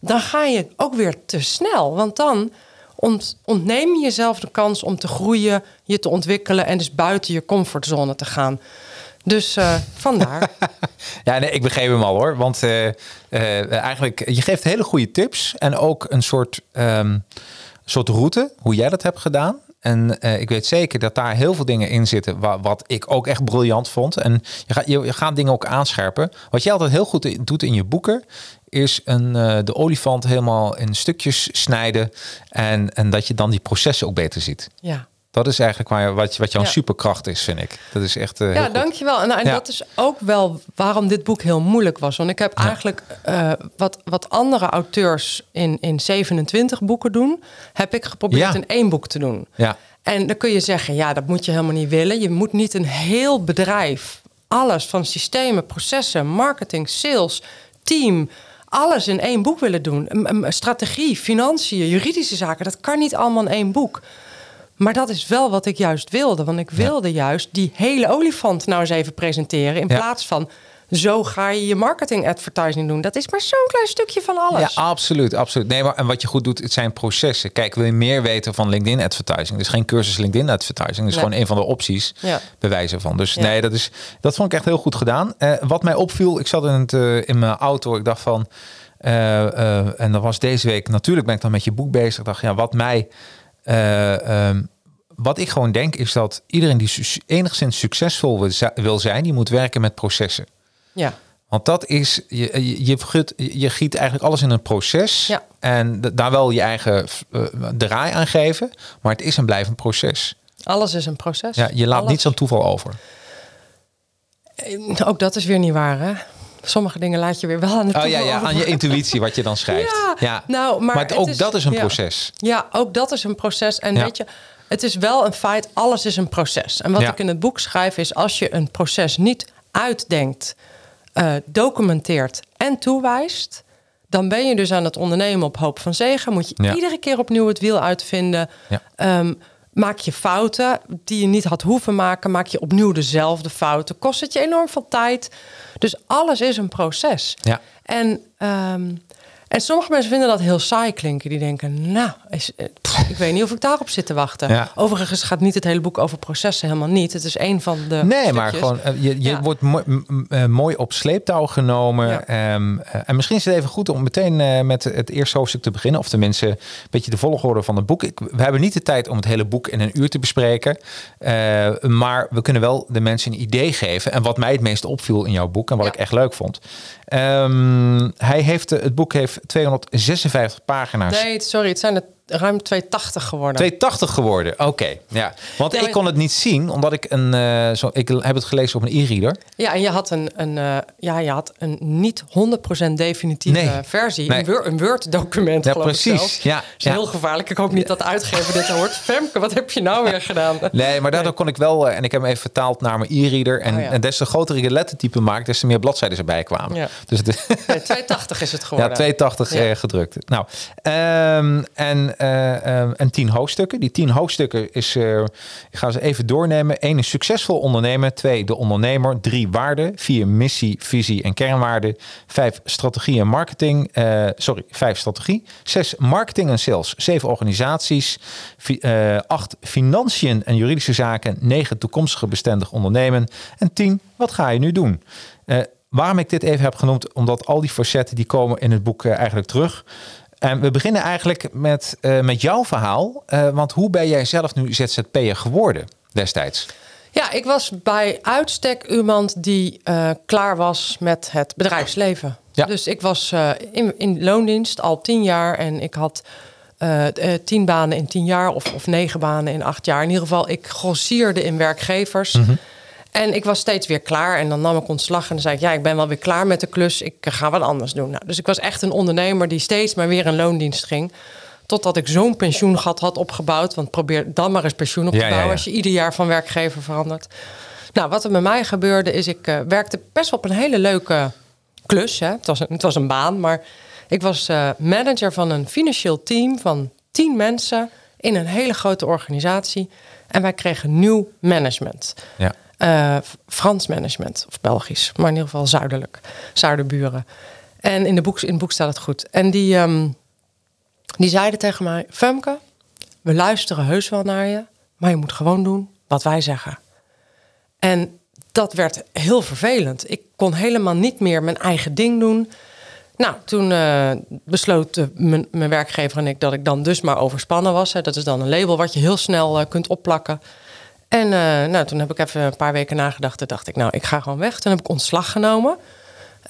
Dan 0.00 0.20
ga 0.20 0.44
je 0.44 0.66
ook 0.76 0.94
weer 0.94 1.14
te 1.26 1.40
snel. 1.40 1.94
Want 1.94 2.16
dan 2.16 2.52
ont, 3.00 3.36
ontneem 3.44 3.94
je 3.94 4.00
jezelf 4.00 4.40
de 4.40 4.50
kans 4.50 4.82
om 4.82 4.98
te 4.98 5.08
groeien, 5.08 5.62
je 5.84 5.98
te 5.98 6.08
ontwikkelen 6.08 6.66
en 6.66 6.78
dus 6.78 6.94
buiten 6.94 7.34
je 7.34 7.44
comfortzone 7.44 8.14
te 8.14 8.24
gaan. 8.24 8.60
Dus 9.24 9.56
uh, 9.56 9.74
vandaar. 9.94 10.50
ja, 11.24 11.38
nee, 11.38 11.50
ik 11.50 11.62
begreep 11.62 11.90
hem 11.90 12.02
al 12.02 12.14
hoor. 12.14 12.36
Want 12.36 12.62
uh, 12.62 12.86
uh, 12.86 13.72
eigenlijk, 13.72 14.30
je 14.30 14.42
geeft 14.42 14.64
hele 14.64 14.82
goede 14.82 15.10
tips 15.10 15.54
en 15.58 15.76
ook 15.76 16.06
een 16.08 16.22
soort, 16.22 16.60
um, 16.72 17.24
soort 17.84 18.08
route, 18.08 18.52
hoe 18.58 18.74
jij 18.74 18.88
dat 18.88 19.02
hebt 19.02 19.18
gedaan. 19.18 19.56
En 19.80 20.20
ik 20.40 20.48
weet 20.48 20.66
zeker 20.66 20.98
dat 20.98 21.14
daar 21.14 21.34
heel 21.34 21.54
veel 21.54 21.64
dingen 21.64 21.88
in 21.88 22.06
zitten 22.06 22.38
wat, 22.38 22.58
wat 22.62 22.84
ik 22.86 23.12
ook 23.12 23.26
echt 23.26 23.44
briljant 23.44 23.88
vond. 23.88 24.16
En 24.16 24.42
je 24.66 24.74
gaat, 24.74 24.86
je, 24.86 25.00
je 25.00 25.12
gaat 25.12 25.36
dingen 25.36 25.52
ook 25.52 25.66
aanscherpen. 25.66 26.30
Wat 26.50 26.62
jij 26.62 26.72
altijd 26.72 26.90
heel 26.90 27.04
goed 27.04 27.46
doet 27.46 27.62
in 27.62 27.74
je 27.74 27.84
boeken, 27.84 28.24
is 28.68 29.00
een, 29.04 29.32
de 29.64 29.74
olifant 29.74 30.26
helemaal 30.26 30.76
in 30.76 30.94
stukjes 30.94 31.48
snijden. 31.52 32.10
En, 32.48 32.94
en 32.94 33.10
dat 33.10 33.26
je 33.26 33.34
dan 33.34 33.50
die 33.50 33.60
processen 33.60 34.06
ook 34.06 34.14
beter 34.14 34.40
ziet. 34.40 34.68
Ja. 34.80 35.08
Dat 35.30 35.46
is 35.46 35.58
eigenlijk 35.58 35.90
waar, 35.90 36.14
wat, 36.14 36.36
wat 36.36 36.52
jouw 36.52 36.62
ja. 36.62 36.68
superkracht 36.68 37.26
is, 37.26 37.42
vind 37.42 37.58
ik. 37.58 37.78
Dat 37.92 38.02
is 38.02 38.16
echt. 38.16 38.40
Uh, 38.40 38.54
ja, 38.54 38.68
dankjewel. 38.68 39.22
En, 39.22 39.30
en 39.30 39.44
ja. 39.44 39.52
dat 39.52 39.68
is 39.68 39.82
ook 39.94 40.20
wel 40.20 40.60
waarom 40.74 41.08
dit 41.08 41.24
boek 41.24 41.42
heel 41.42 41.60
moeilijk 41.60 41.98
was. 41.98 42.16
Want 42.16 42.30
ik 42.30 42.38
heb 42.38 42.58
ja. 42.58 42.64
eigenlijk 42.64 43.02
uh, 43.28 43.52
wat, 43.76 43.98
wat 44.04 44.30
andere 44.30 44.66
auteurs 44.66 45.42
in, 45.52 45.78
in 45.80 46.00
27 46.00 46.80
boeken 46.80 47.12
doen, 47.12 47.42
heb 47.72 47.94
ik 47.94 48.04
geprobeerd 48.04 48.54
in 48.54 48.66
één 48.66 48.88
boek 48.88 49.06
te 49.06 49.18
doen. 49.18 49.46
Ja. 49.54 49.76
En 50.02 50.26
dan 50.26 50.36
kun 50.36 50.50
je 50.50 50.60
zeggen, 50.60 50.94
ja, 50.94 51.12
dat 51.12 51.26
moet 51.26 51.44
je 51.44 51.50
helemaal 51.50 51.72
niet 51.72 51.88
willen. 51.88 52.20
Je 52.20 52.30
moet 52.30 52.52
niet 52.52 52.74
een 52.74 52.86
heel 52.86 53.44
bedrijf, 53.44 54.22
alles 54.48 54.86
van 54.86 55.04
systemen, 55.04 55.66
processen, 55.66 56.26
marketing, 56.26 56.88
sales, 56.88 57.42
team, 57.82 58.30
alles 58.68 59.08
in 59.08 59.20
één 59.20 59.42
boek 59.42 59.60
willen 59.60 59.82
doen. 59.82 60.08
Strategie, 60.48 61.16
financiën, 61.16 61.88
juridische 61.88 62.36
zaken, 62.36 62.64
dat 62.64 62.80
kan 62.80 62.98
niet 62.98 63.14
allemaal 63.14 63.42
in 63.42 63.52
één 63.52 63.72
boek. 63.72 64.00
Maar 64.82 64.92
dat 64.92 65.08
is 65.08 65.26
wel 65.26 65.50
wat 65.50 65.66
ik 65.66 65.76
juist 65.76 66.10
wilde. 66.10 66.44
Want 66.44 66.58
ik 66.58 66.70
wilde 66.70 67.12
ja. 67.12 67.26
juist 67.26 67.48
die 67.52 67.72
hele 67.74 68.08
olifant 68.08 68.66
nou 68.66 68.80
eens 68.80 68.90
even 68.90 69.14
presenteren. 69.14 69.80
In 69.80 69.88
ja. 69.88 69.96
plaats 69.96 70.26
van 70.26 70.48
zo 70.90 71.24
ga 71.24 71.50
je 71.50 71.66
je 71.66 71.74
marketing 71.74 72.28
advertising 72.28 72.88
doen. 72.88 73.00
Dat 73.00 73.16
is 73.16 73.28
maar 73.28 73.40
zo'n 73.40 73.66
klein 73.66 73.86
stukje 73.86 74.20
van 74.20 74.38
alles. 74.38 74.74
Ja, 74.74 74.82
absoluut, 74.82 75.34
absoluut. 75.34 75.68
Nee, 75.68 75.82
maar 75.82 75.94
en 75.94 76.06
wat 76.06 76.22
je 76.22 76.28
goed 76.28 76.44
doet, 76.44 76.58
het 76.58 76.72
zijn 76.72 76.92
processen. 76.92 77.52
Kijk, 77.52 77.74
wil 77.74 77.84
je 77.84 77.92
meer 77.92 78.22
weten 78.22 78.54
van 78.54 78.68
LinkedIn 78.68 79.00
advertising? 79.00 79.58
Dus 79.58 79.68
geen 79.68 79.84
cursus 79.84 80.16
LinkedIn 80.16 80.50
advertising. 80.50 80.96
Dat 80.96 81.06
is 81.06 81.14
nee. 81.14 81.24
gewoon 81.24 81.40
een 81.40 81.46
van 81.46 81.56
de 81.56 81.62
opties 81.62 82.14
ja. 82.20 82.40
bewijzen 82.58 83.00
van. 83.00 83.16
Dus 83.16 83.36
nee, 83.36 83.60
dat 83.60 83.72
is 83.72 83.90
dat 84.20 84.34
vond 84.34 84.52
ik 84.52 84.58
echt 84.58 84.64
heel 84.64 84.78
goed 84.78 84.94
gedaan. 84.94 85.34
Uh, 85.38 85.52
wat 85.60 85.82
mij 85.82 85.94
opviel, 85.94 86.38
ik 86.38 86.46
zat 86.46 86.64
in, 86.64 86.70
het, 86.70 86.92
uh, 86.92 87.28
in 87.28 87.38
mijn 87.38 87.56
auto. 87.56 87.96
Ik 87.96 88.04
dacht 88.04 88.20
van, 88.20 88.46
uh, 89.00 90.00
en 90.00 90.12
dat 90.12 90.22
was 90.22 90.38
deze 90.38 90.66
week. 90.66 90.88
Natuurlijk 90.88 91.26
ben 91.26 91.34
ik 91.34 91.40
dan 91.40 91.50
met 91.50 91.64
je 91.64 91.72
boek 91.72 91.90
bezig. 91.90 92.18
Ik 92.18 92.24
dacht, 92.24 92.40
ja, 92.40 92.54
wat 92.54 92.72
mij 92.72 93.08
uh, 93.64 94.48
um, 94.48 94.68
wat 95.14 95.38
ik 95.38 95.48
gewoon 95.48 95.72
denk 95.72 95.96
is 95.96 96.12
dat 96.12 96.42
iedereen 96.46 96.78
die 96.78 96.88
su 96.88 97.20
enigszins 97.26 97.78
succesvol 97.78 98.48
wil 98.74 98.98
zijn, 98.98 99.22
die 99.22 99.32
moet 99.32 99.48
werken 99.48 99.80
met 99.80 99.94
processen. 99.94 100.46
Ja. 100.92 101.14
Want 101.48 101.64
dat 101.64 101.86
is, 101.86 102.20
je, 102.28 102.50
je, 102.52 102.86
je, 102.86 102.98
giet, 102.98 103.32
je 103.36 103.70
giet 103.70 103.94
eigenlijk 103.94 104.24
alles 104.24 104.42
in 104.42 104.50
een 104.50 104.62
proces. 104.62 105.26
Ja. 105.26 105.42
En 105.58 106.00
daar 106.00 106.30
wel 106.30 106.50
je 106.50 106.60
eigen 106.60 107.06
uh, 107.30 107.44
draai 107.76 108.12
aan 108.12 108.26
geven. 108.26 108.70
Maar 109.00 109.12
het 109.12 109.22
is 109.22 109.36
een 109.36 109.46
blijvend 109.46 109.76
proces. 109.76 110.34
Alles 110.62 110.94
is 110.94 111.06
een 111.06 111.16
proces. 111.16 111.56
Ja, 111.56 111.70
je 111.74 111.86
laat 111.86 111.98
alles. 111.98 112.10
niets 112.10 112.26
aan 112.26 112.34
toeval 112.34 112.64
over. 112.64 112.94
Ook 115.04 115.18
dat 115.18 115.36
is 115.36 115.44
weer 115.44 115.58
niet 115.58 115.72
waar, 115.72 115.98
hè? 115.98 116.12
Sommige 116.62 116.98
dingen 116.98 117.18
laat 117.18 117.40
je 117.40 117.46
weer 117.46 117.60
wel 117.60 117.78
aan 117.78 117.88
de 117.88 117.98
oh, 117.98 118.06
ja, 118.06 118.18
ja, 118.18 118.40
aan 118.40 118.56
je 118.56 118.64
intuïtie 118.64 119.20
wat 119.20 119.34
je 119.34 119.42
dan 119.42 119.56
schrijft. 119.62 119.90
Ja, 119.90 120.16
ja. 120.18 120.44
Nou, 120.46 120.82
maar, 120.82 120.94
maar 120.94 121.10
ook 121.14 121.28
is, 121.28 121.36
dat 121.36 121.54
is 121.54 121.64
een 121.64 121.72
ja. 121.72 121.78
proces. 121.78 122.32
Ja, 122.36 122.66
ook 122.72 122.94
dat 122.94 123.12
is 123.12 123.24
een 123.24 123.34
proces. 123.34 123.78
En 123.78 123.94
weet 123.94 124.16
je, 124.16 124.26
het 124.68 124.82
is 124.82 124.94
wel 124.94 125.26
een 125.26 125.32
feit, 125.32 125.68
alles 125.72 126.06
is 126.06 126.16
een 126.16 126.28
proces. 126.28 126.80
En 126.80 126.92
wat 126.92 127.02
ik 127.02 127.18
in 127.18 127.28
het 127.28 127.40
boek 127.40 127.58
schrijf 127.58 127.98
is, 127.98 128.14
als 128.14 128.38
je 128.38 128.54
een 128.54 128.70
proces 128.70 129.16
niet 129.16 129.52
uitdenkt, 129.70 130.54
uh, 131.14 131.32
documenteert 131.44 132.40
en 132.56 132.78
toewijst, 132.78 133.64
dan 134.08 134.28
ben 134.28 134.48
je 134.48 134.56
dus 134.56 134.72
aan 134.72 134.84
het 134.84 134.96
ondernemen 134.96 135.46
op 135.46 135.56
hoop 135.56 135.78
van 135.78 135.94
zegen. 135.94 136.32
Moet 136.32 136.48
je 136.48 136.74
iedere 136.74 136.98
keer 136.98 137.18
opnieuw 137.18 137.46
het 137.46 137.58
wiel 137.58 137.80
uitvinden. 137.80 138.50
Um, 138.96 139.38
maak 139.72 139.98
je 139.98 140.12
fouten 140.12 140.80
die 141.04 141.20
je 141.20 141.26
niet 141.26 141.44
had 141.44 141.62
hoeven 141.62 141.94
maken, 141.94 142.30
maak 142.30 142.46
je 142.46 142.60
opnieuw 142.60 142.92
dezelfde 142.92 143.50
fouten. 143.50 143.98
Kost 143.98 144.20
het 144.20 144.32
je 144.32 144.40
enorm 144.40 144.68
veel 144.68 144.86
tijd. 144.88 145.30
Dus 145.78 145.94
alles 146.06 146.40
is 146.40 146.56
een 146.56 146.68
proces. 146.68 147.36
Ja. 147.40 147.60
En, 147.82 148.20
um, 148.38 149.02
en 149.50 149.60
sommige 149.60 149.90
mensen 149.90 150.10
vinden 150.10 150.28
dat 150.28 150.40
heel 150.40 150.58
saai 150.58 150.92
klinken. 150.92 151.30
Die 151.30 151.38
denken, 151.38 151.92
nou, 151.92 152.10
is, 152.28 152.52
pff, 152.80 153.08
ik 153.08 153.16
weet 153.16 153.32
niet 153.32 153.42
of 153.42 153.50
ik 153.50 153.60
daarop 153.60 153.88
zit 153.88 154.06
te 154.06 154.14
wachten. 154.14 154.48
Ja. 154.48 154.70
Overigens 154.74 155.22
gaat 155.22 155.40
niet 155.40 155.54
het 155.54 155.64
hele 155.64 155.80
boek 155.80 155.98
over 155.98 156.18
processen, 156.18 156.68
helemaal 156.68 156.88
niet. 156.88 157.12
Het 157.12 157.24
is 157.24 157.38
een 157.38 157.60
van 157.60 157.78
de. 157.88 157.94
Nee, 157.94 158.04
stukjes. 158.04 158.32
maar 158.32 158.52
gewoon, 158.52 158.78
uh, 158.86 159.02
je, 159.02 159.08
je 159.08 159.28
ja. 159.28 159.40
wordt 159.40 159.60
mooi, 159.60 159.84
uh, 160.28 160.44
mooi 160.44 160.76
op 160.76 160.92
sleeptouw 160.92 161.46
genomen. 161.46 162.24
Ja. 162.26 162.54
Um, 162.54 162.78
uh, 162.78 163.00
en 163.06 163.16
misschien 163.16 163.36
is 163.36 163.44
het 163.44 163.54
even 163.54 163.68
goed 163.68 163.88
om 163.88 164.02
meteen 164.02 164.66
met 164.66 164.84
het 164.84 165.10
eerste 165.10 165.38
hoofdstuk 165.38 165.62
te 165.62 165.70
beginnen. 165.70 166.00
Of 166.00 166.08
tenminste, 166.08 166.46
een 166.46 166.56
beetje 166.90 167.10
de 167.10 167.16
volgorde 167.16 167.62
van 167.62 167.76
het 167.76 167.86
boek. 167.86 168.02
Ik, 168.02 168.20
we 168.20 168.42
hebben 168.42 168.60
niet 168.60 168.72
de 168.72 168.82
tijd 168.82 169.08
om 169.08 169.16
het 169.16 169.24
hele 169.24 169.44
boek 169.44 169.68
in 169.68 169.80
een 169.80 169.98
uur 170.00 170.08
te 170.08 170.18
bespreken. 170.18 170.78
Uh, 171.18 171.28
maar 171.80 172.26
we 172.30 172.42
kunnen 172.42 172.62
wel 172.62 172.86
de 172.88 173.00
mensen 173.00 173.32
een 173.32 173.40
idee 173.40 173.72
geven. 173.72 174.12
En 174.12 174.22
wat 174.22 174.36
mij 174.36 174.52
het 174.52 174.60
meest 174.60 174.84
opviel 174.84 175.24
in 175.24 175.32
jouw 175.32 175.48
boek 175.48 175.70
en 175.70 175.76
wat 175.76 175.86
ik 175.86 175.96
echt 175.96 176.12
leuk 176.12 176.32
vond. 176.32 176.60
Um, 177.12 178.12
hij 178.16 178.40
heeft, 178.40 178.70
het 178.70 178.94
boek 178.94 179.12
heeft 179.12 179.39
256 179.46 180.64
pagina's. 180.64 181.22
Nee, 181.22 181.40
sorry, 181.40 181.68
het 181.68 181.78
zijn 181.78 181.94
er 181.96 182.04
ruim 182.30 182.62
280 182.62 183.24
geworden. 183.24 183.56
280 183.56 184.14
geworden, 184.14 184.52
oké. 184.52 184.62
Okay, 184.62 185.00
ja. 185.08 185.34
Want 185.58 185.72
ja, 185.72 185.80
ik 185.80 185.92
kon 185.92 186.06
het 186.06 186.16
niet 186.16 186.32
zien, 186.32 186.68
omdat 186.68 186.92
ik 186.92 187.06
een... 187.08 187.34
Uh, 187.34 187.72
zo, 187.72 187.90
ik 187.92 188.08
heb 188.08 188.34
het 188.34 188.44
gelezen 188.44 188.80
op 188.80 188.86
een 188.86 188.96
e-reader. 188.96 189.36
Ja, 189.56 189.74
en 189.74 189.80
je 189.80 189.88
had 189.88 190.10
een, 190.10 190.30
een, 190.36 190.56
uh, 190.56 190.76
ja, 190.98 191.18
je 191.18 191.30
had 191.30 191.52
een 191.58 191.78
niet 191.80 192.22
100% 192.22 192.92
definitieve 192.94 193.60
nee. 193.60 193.82
versie. 193.82 194.28
Nee. 194.28 194.38
Een, 194.38 194.44
Word, 194.44 194.66
een 194.66 194.78
Word-document, 194.78 195.64
ja, 195.64 195.72
geloof 195.72 195.86
precies. 195.86 196.12
ik 196.12 196.18
zelf. 196.18 196.42
Ja, 196.42 196.54
dat 196.54 196.64
is 196.78 196.84
ja. 196.84 196.92
heel 196.92 197.06
gevaarlijk. 197.06 197.50
Ik 197.50 197.56
hoop 197.56 197.72
niet 197.72 197.86
dat 197.86 197.98
de 197.98 198.04
uitgever 198.04 198.52
dit 198.52 198.68
hoort. 198.68 198.92
Femke, 199.10 199.38
wat 199.38 199.54
heb 199.54 199.70
je 199.70 199.82
nou 199.82 200.04
weer 200.10 200.22
gedaan? 200.22 200.58
Nee, 200.72 201.00
maar 201.00 201.10
daardoor 201.10 201.32
kon 201.32 201.48
ik 201.48 201.56
wel... 201.56 201.88
Uh, 201.88 201.96
en 201.96 202.04
ik 202.04 202.12
heb 202.12 202.20
hem 202.20 202.30
even 202.30 202.42
vertaald 202.42 202.80
naar 202.80 202.98
mijn 202.98 203.10
e-reader. 203.12 203.60
En, 203.60 203.78
Oh, 203.80 203.92
en 203.92 204.00
des 204.00 204.16
te 204.16 204.24
groter 204.24 204.56
ik 204.56 204.62
het 204.62 204.72
lettertype 204.72 205.20
maak, 205.20 205.46
des 205.46 205.58
te 205.58 205.66
meer 205.66 205.78
bladzijden 205.78 206.18
erbij 206.18 206.42
kwamen. 206.42 206.88
Dus 207.06 207.18
het, 207.18 207.26
nee, 207.66 207.82
280 207.82 208.42
is 208.42 208.52
het 208.52 208.64
geworden. 208.68 208.88
Ja, 208.88 208.94
280 208.94 209.68
Ja. 209.68 209.74
gedrukt. 209.74 210.16
Nou, 210.28 210.46
um, 210.82 211.64
en 211.74 212.14
en 212.96 213.10
tien 213.10 213.28
hoofdstukken. 213.28 213.80
Die 213.80 213.90
tien 213.90 214.10
hoofdstukken 214.10 214.72
is, 214.72 214.96
uh, 214.96 215.20
ik 215.70 215.78
ga 215.78 215.90
ze 215.90 216.00
even 216.00 216.26
doornemen. 216.26 216.76
Eén 216.78 216.98
is 216.98 217.08
succesvol 217.08 217.58
ondernemen. 217.58 218.14
Twee, 218.14 218.44
de 218.44 218.56
ondernemer. 218.56 219.20
Drie, 219.20 219.48
waarden. 219.48 219.92
Vier, 219.96 220.28
missie, 220.28 220.76
visie 220.80 221.22
en 221.22 221.34
kernwaarden. 221.34 221.96
Vijf, 222.26 222.60
strategie 222.64 223.20
en 223.20 223.28
marketing. 223.28 223.96
Uh, 223.96 224.28
sorry, 224.34 224.62
vijf, 224.70 224.98
strategie. 224.98 225.44
Zes, 225.62 225.94
marketing 225.96 226.50
en 226.50 226.58
sales. 226.58 226.94
Zeven, 226.96 227.28
organisaties. 227.28 228.18
Acht, 229.26 229.56
financiën 229.60 230.44
en 230.44 230.56
juridische 230.56 230.92
zaken. 230.92 231.36
Negen, 231.40 231.78
toekomstige 231.78 232.26
bestendig 232.26 232.72
ondernemen. 232.72 233.28
En 233.58 233.72
tien, 233.72 234.00
wat 234.16 234.32
ga 234.32 234.48
je 234.48 234.58
nu 234.58 234.72
doen? 234.72 235.02
waarom 235.90 236.18
ik 236.18 236.28
dit 236.28 236.42
even 236.42 236.64
heb 236.64 236.74
genoemd, 236.74 237.12
omdat 237.12 237.46
al 237.46 237.60
die 237.60 237.70
facetten 237.70 238.16
die 238.16 238.24
komen 238.24 238.58
in 238.58 238.70
het 238.70 238.82
boek 238.82 239.04
eigenlijk 239.04 239.46
terug. 239.46 239.84
En 240.40 240.60
we 240.60 240.70
beginnen 240.70 241.02
eigenlijk 241.02 241.52
met, 241.52 241.96
uh, 242.00 242.20
met 242.20 242.40
jouw 242.40 242.64
verhaal. 242.64 243.22
Uh, 243.28 243.48
want 243.48 243.72
hoe 243.72 243.90
ben 243.90 244.08
jij 244.08 244.24
zelf 244.24 244.54
nu 244.54 244.72
ZZP'er 244.72 245.36
geworden 245.36 245.88
destijds? 246.12 246.66
Ja, 247.10 247.30
ik 247.30 247.44
was 247.44 247.70
bij 247.82 248.18
uitstek 248.22 248.84
iemand 248.84 249.42
die 249.42 249.80
uh, 249.84 250.10
klaar 250.26 250.56
was 250.56 250.96
met 251.00 251.28
het 251.32 251.54
bedrijfsleven. 251.56 252.36
Ja. 252.52 252.66
Dus 252.66 252.86
ik 252.86 253.00
was 253.00 253.32
in, 253.72 253.98
in 253.98 254.24
loondienst 254.24 254.80
al 254.80 255.00
tien 255.00 255.22
jaar 255.22 255.58
en 255.58 255.80
ik 255.80 255.94
had 255.94 256.22
tien 257.44 257.64
banen 257.64 257.96
in 257.96 258.06
tien 258.06 258.24
jaar 258.24 258.48
of, 258.48 258.74
of 258.74 258.86
negen 258.86 259.20
banen 259.20 259.52
in 259.52 259.62
acht 259.62 259.86
jaar. 259.86 260.02
In 260.02 260.08
ieder 260.08 260.22
geval, 260.22 260.48
ik 260.48 260.66
grossierde 260.66 261.42
in 261.42 261.56
werkgevers. 261.56 262.34
Mm 262.34 262.44
-hmm. 262.44 262.58
En 263.10 263.34
ik 263.34 263.44
was 263.44 263.58
steeds 263.58 263.86
weer 263.86 264.00
klaar. 264.00 264.38
En 264.38 264.48
dan 264.48 264.60
nam 264.60 264.76
ik 264.76 264.88
ontslag 264.88 265.22
en 265.22 265.28
dan 265.28 265.40
zei 265.40 265.54
ik: 265.54 265.60
Ja, 265.60 265.72
ik 265.72 265.82
ben 265.82 265.96
wel 265.96 266.08
weer 266.08 266.16
klaar 266.16 266.46
met 266.46 266.60
de 266.60 266.66
klus. 266.66 267.02
Ik 267.02 267.14
ga 267.20 267.50
wat 267.50 267.62
anders 267.62 267.92
doen. 267.92 268.10
Nou, 268.10 268.22
dus 268.26 268.38
ik 268.38 268.46
was 268.46 268.58
echt 268.58 268.82
een 268.82 268.90
ondernemer 268.90 269.48
die 269.48 269.58
steeds 269.58 269.94
maar 269.94 270.08
weer 270.08 270.26
een 270.26 270.36
loondienst 270.36 270.84
ging. 270.84 271.12
Totdat 271.66 271.96
ik 271.96 272.08
zo'n 272.08 272.36
pensioengat 272.36 273.00
had 273.00 273.16
opgebouwd. 273.16 273.74
Want 273.74 273.90
probeer 273.90 274.34
dan 274.34 274.52
maar 274.52 274.64
eens 274.64 274.72
pensioen 274.72 275.06
op 275.06 275.12
te 275.12 275.26
bouwen 275.28 275.50
als 275.50 275.64
je 275.64 275.70
ieder 275.70 275.92
jaar 275.92 276.14
van 276.14 276.26
werkgever 276.26 276.82
verandert. 276.82 277.26
Nou, 277.92 278.08
wat 278.08 278.24
er 278.24 278.30
met 278.30 278.42
mij 278.42 278.64
gebeurde 278.64 279.12
is, 279.12 279.28
ik 279.28 279.46
uh, 279.46 279.60
werkte 279.68 280.00
best 280.12 280.30
wel 280.30 280.38
op 280.38 280.44
een 280.44 280.56
hele 280.56 280.78
leuke 280.78 281.30
klus. 281.86 282.18
Hè. 282.18 282.28
Het, 282.28 282.46
was 282.46 282.60
een, 282.60 282.66
het 282.70 282.82
was 282.82 282.94
een 282.94 283.06
baan, 283.06 283.40
maar 283.40 283.62
ik 284.08 284.22
was 284.22 284.48
uh, 284.48 284.70
manager 284.78 285.32
van 285.32 285.50
een 285.50 285.68
financieel 285.68 286.22
team 286.22 286.58
van 286.58 286.90
tien 287.10 287.36
mensen 287.36 287.90
in 288.16 288.34
een 288.34 288.46
hele 288.46 288.72
grote 288.72 289.06
organisatie. 289.06 289.90
En 290.26 290.42
wij 290.42 290.52
kregen 290.52 290.98
nieuw 290.98 291.28
management. 291.38 292.14
Ja. 292.36 292.54
Uh, 292.82 293.16
Frans 293.46 293.86
management, 293.86 294.44
of 294.48 294.60
Belgisch, 294.60 295.12
maar 295.16 295.26
in 295.26 295.32
ieder 295.32 295.48
geval 295.48 295.66
zuidelijk, 295.66 296.20
zuiderburen. 296.52 297.26
En 297.80 298.06
in, 298.06 298.14
de 298.14 298.20
boek, 298.20 298.40
in 298.40 298.48
het 298.48 298.58
boek 298.58 298.72
staat 298.72 298.88
het 298.88 298.98
goed. 298.98 299.28
En 299.30 299.50
die, 299.50 299.76
um, 299.76 300.16
die 301.16 301.28
zeiden 301.28 301.58
tegen 301.58 301.84
mij: 301.84 302.06
Femke, 302.10 302.58
we 303.20 303.34
luisteren 303.34 303.84
heus 303.84 304.08
wel 304.08 304.22
naar 304.22 304.46
je, 304.46 304.64
maar 304.96 305.10
je 305.10 305.16
moet 305.16 305.32
gewoon 305.32 305.62
doen 305.62 305.88
wat 306.06 306.22
wij 306.22 306.40
zeggen. 306.40 306.78
En 307.78 308.18
dat 308.52 308.72
werd 308.72 309.02
heel 309.12 309.42
vervelend. 309.42 310.10
Ik 310.10 310.20
kon 310.36 310.54
helemaal 310.54 310.94
niet 310.94 311.20
meer 311.20 311.42
mijn 311.42 311.58
eigen 311.58 311.94
ding 311.94 312.20
doen. 312.20 312.50
Nou, 313.16 313.34
toen 313.44 313.70
uh, 313.70 314.10
besloot 314.28 315.06
mijn 315.50 315.68
werkgever 315.68 316.18
en 316.18 316.26
ik 316.26 316.40
dat 316.40 316.52
ik 316.52 316.64
dan 316.64 316.82
dus 316.82 317.00
maar 317.00 317.18
overspannen 317.18 317.72
was. 317.72 317.92
Dat 317.92 318.16
is 318.16 318.24
dan 318.24 318.40
een 318.40 318.48
label 318.48 318.76
wat 318.76 318.94
je 318.94 319.00
heel 319.00 319.16
snel 319.16 319.60
uh, 319.60 319.66
kunt 319.68 319.86
opplakken. 319.86 320.40
En 321.10 321.26
uh, 321.26 321.72
nou, 321.72 321.84
toen 321.84 321.98
heb 321.98 322.10
ik 322.10 322.18
even 322.18 322.40
een 322.40 322.56
paar 322.56 322.72
weken 322.72 322.96
nagedacht. 322.96 323.38
Toen 323.38 323.46
dacht 323.46 323.68
ik, 323.68 323.76
nou, 323.76 323.90
ik 323.92 324.04
ga 324.04 324.20
gewoon 324.20 324.38
weg. 324.38 324.58
Toen 324.58 324.72
heb 324.72 324.80
ik 324.80 324.88
ontslag 324.88 325.32
genomen. 325.32 325.76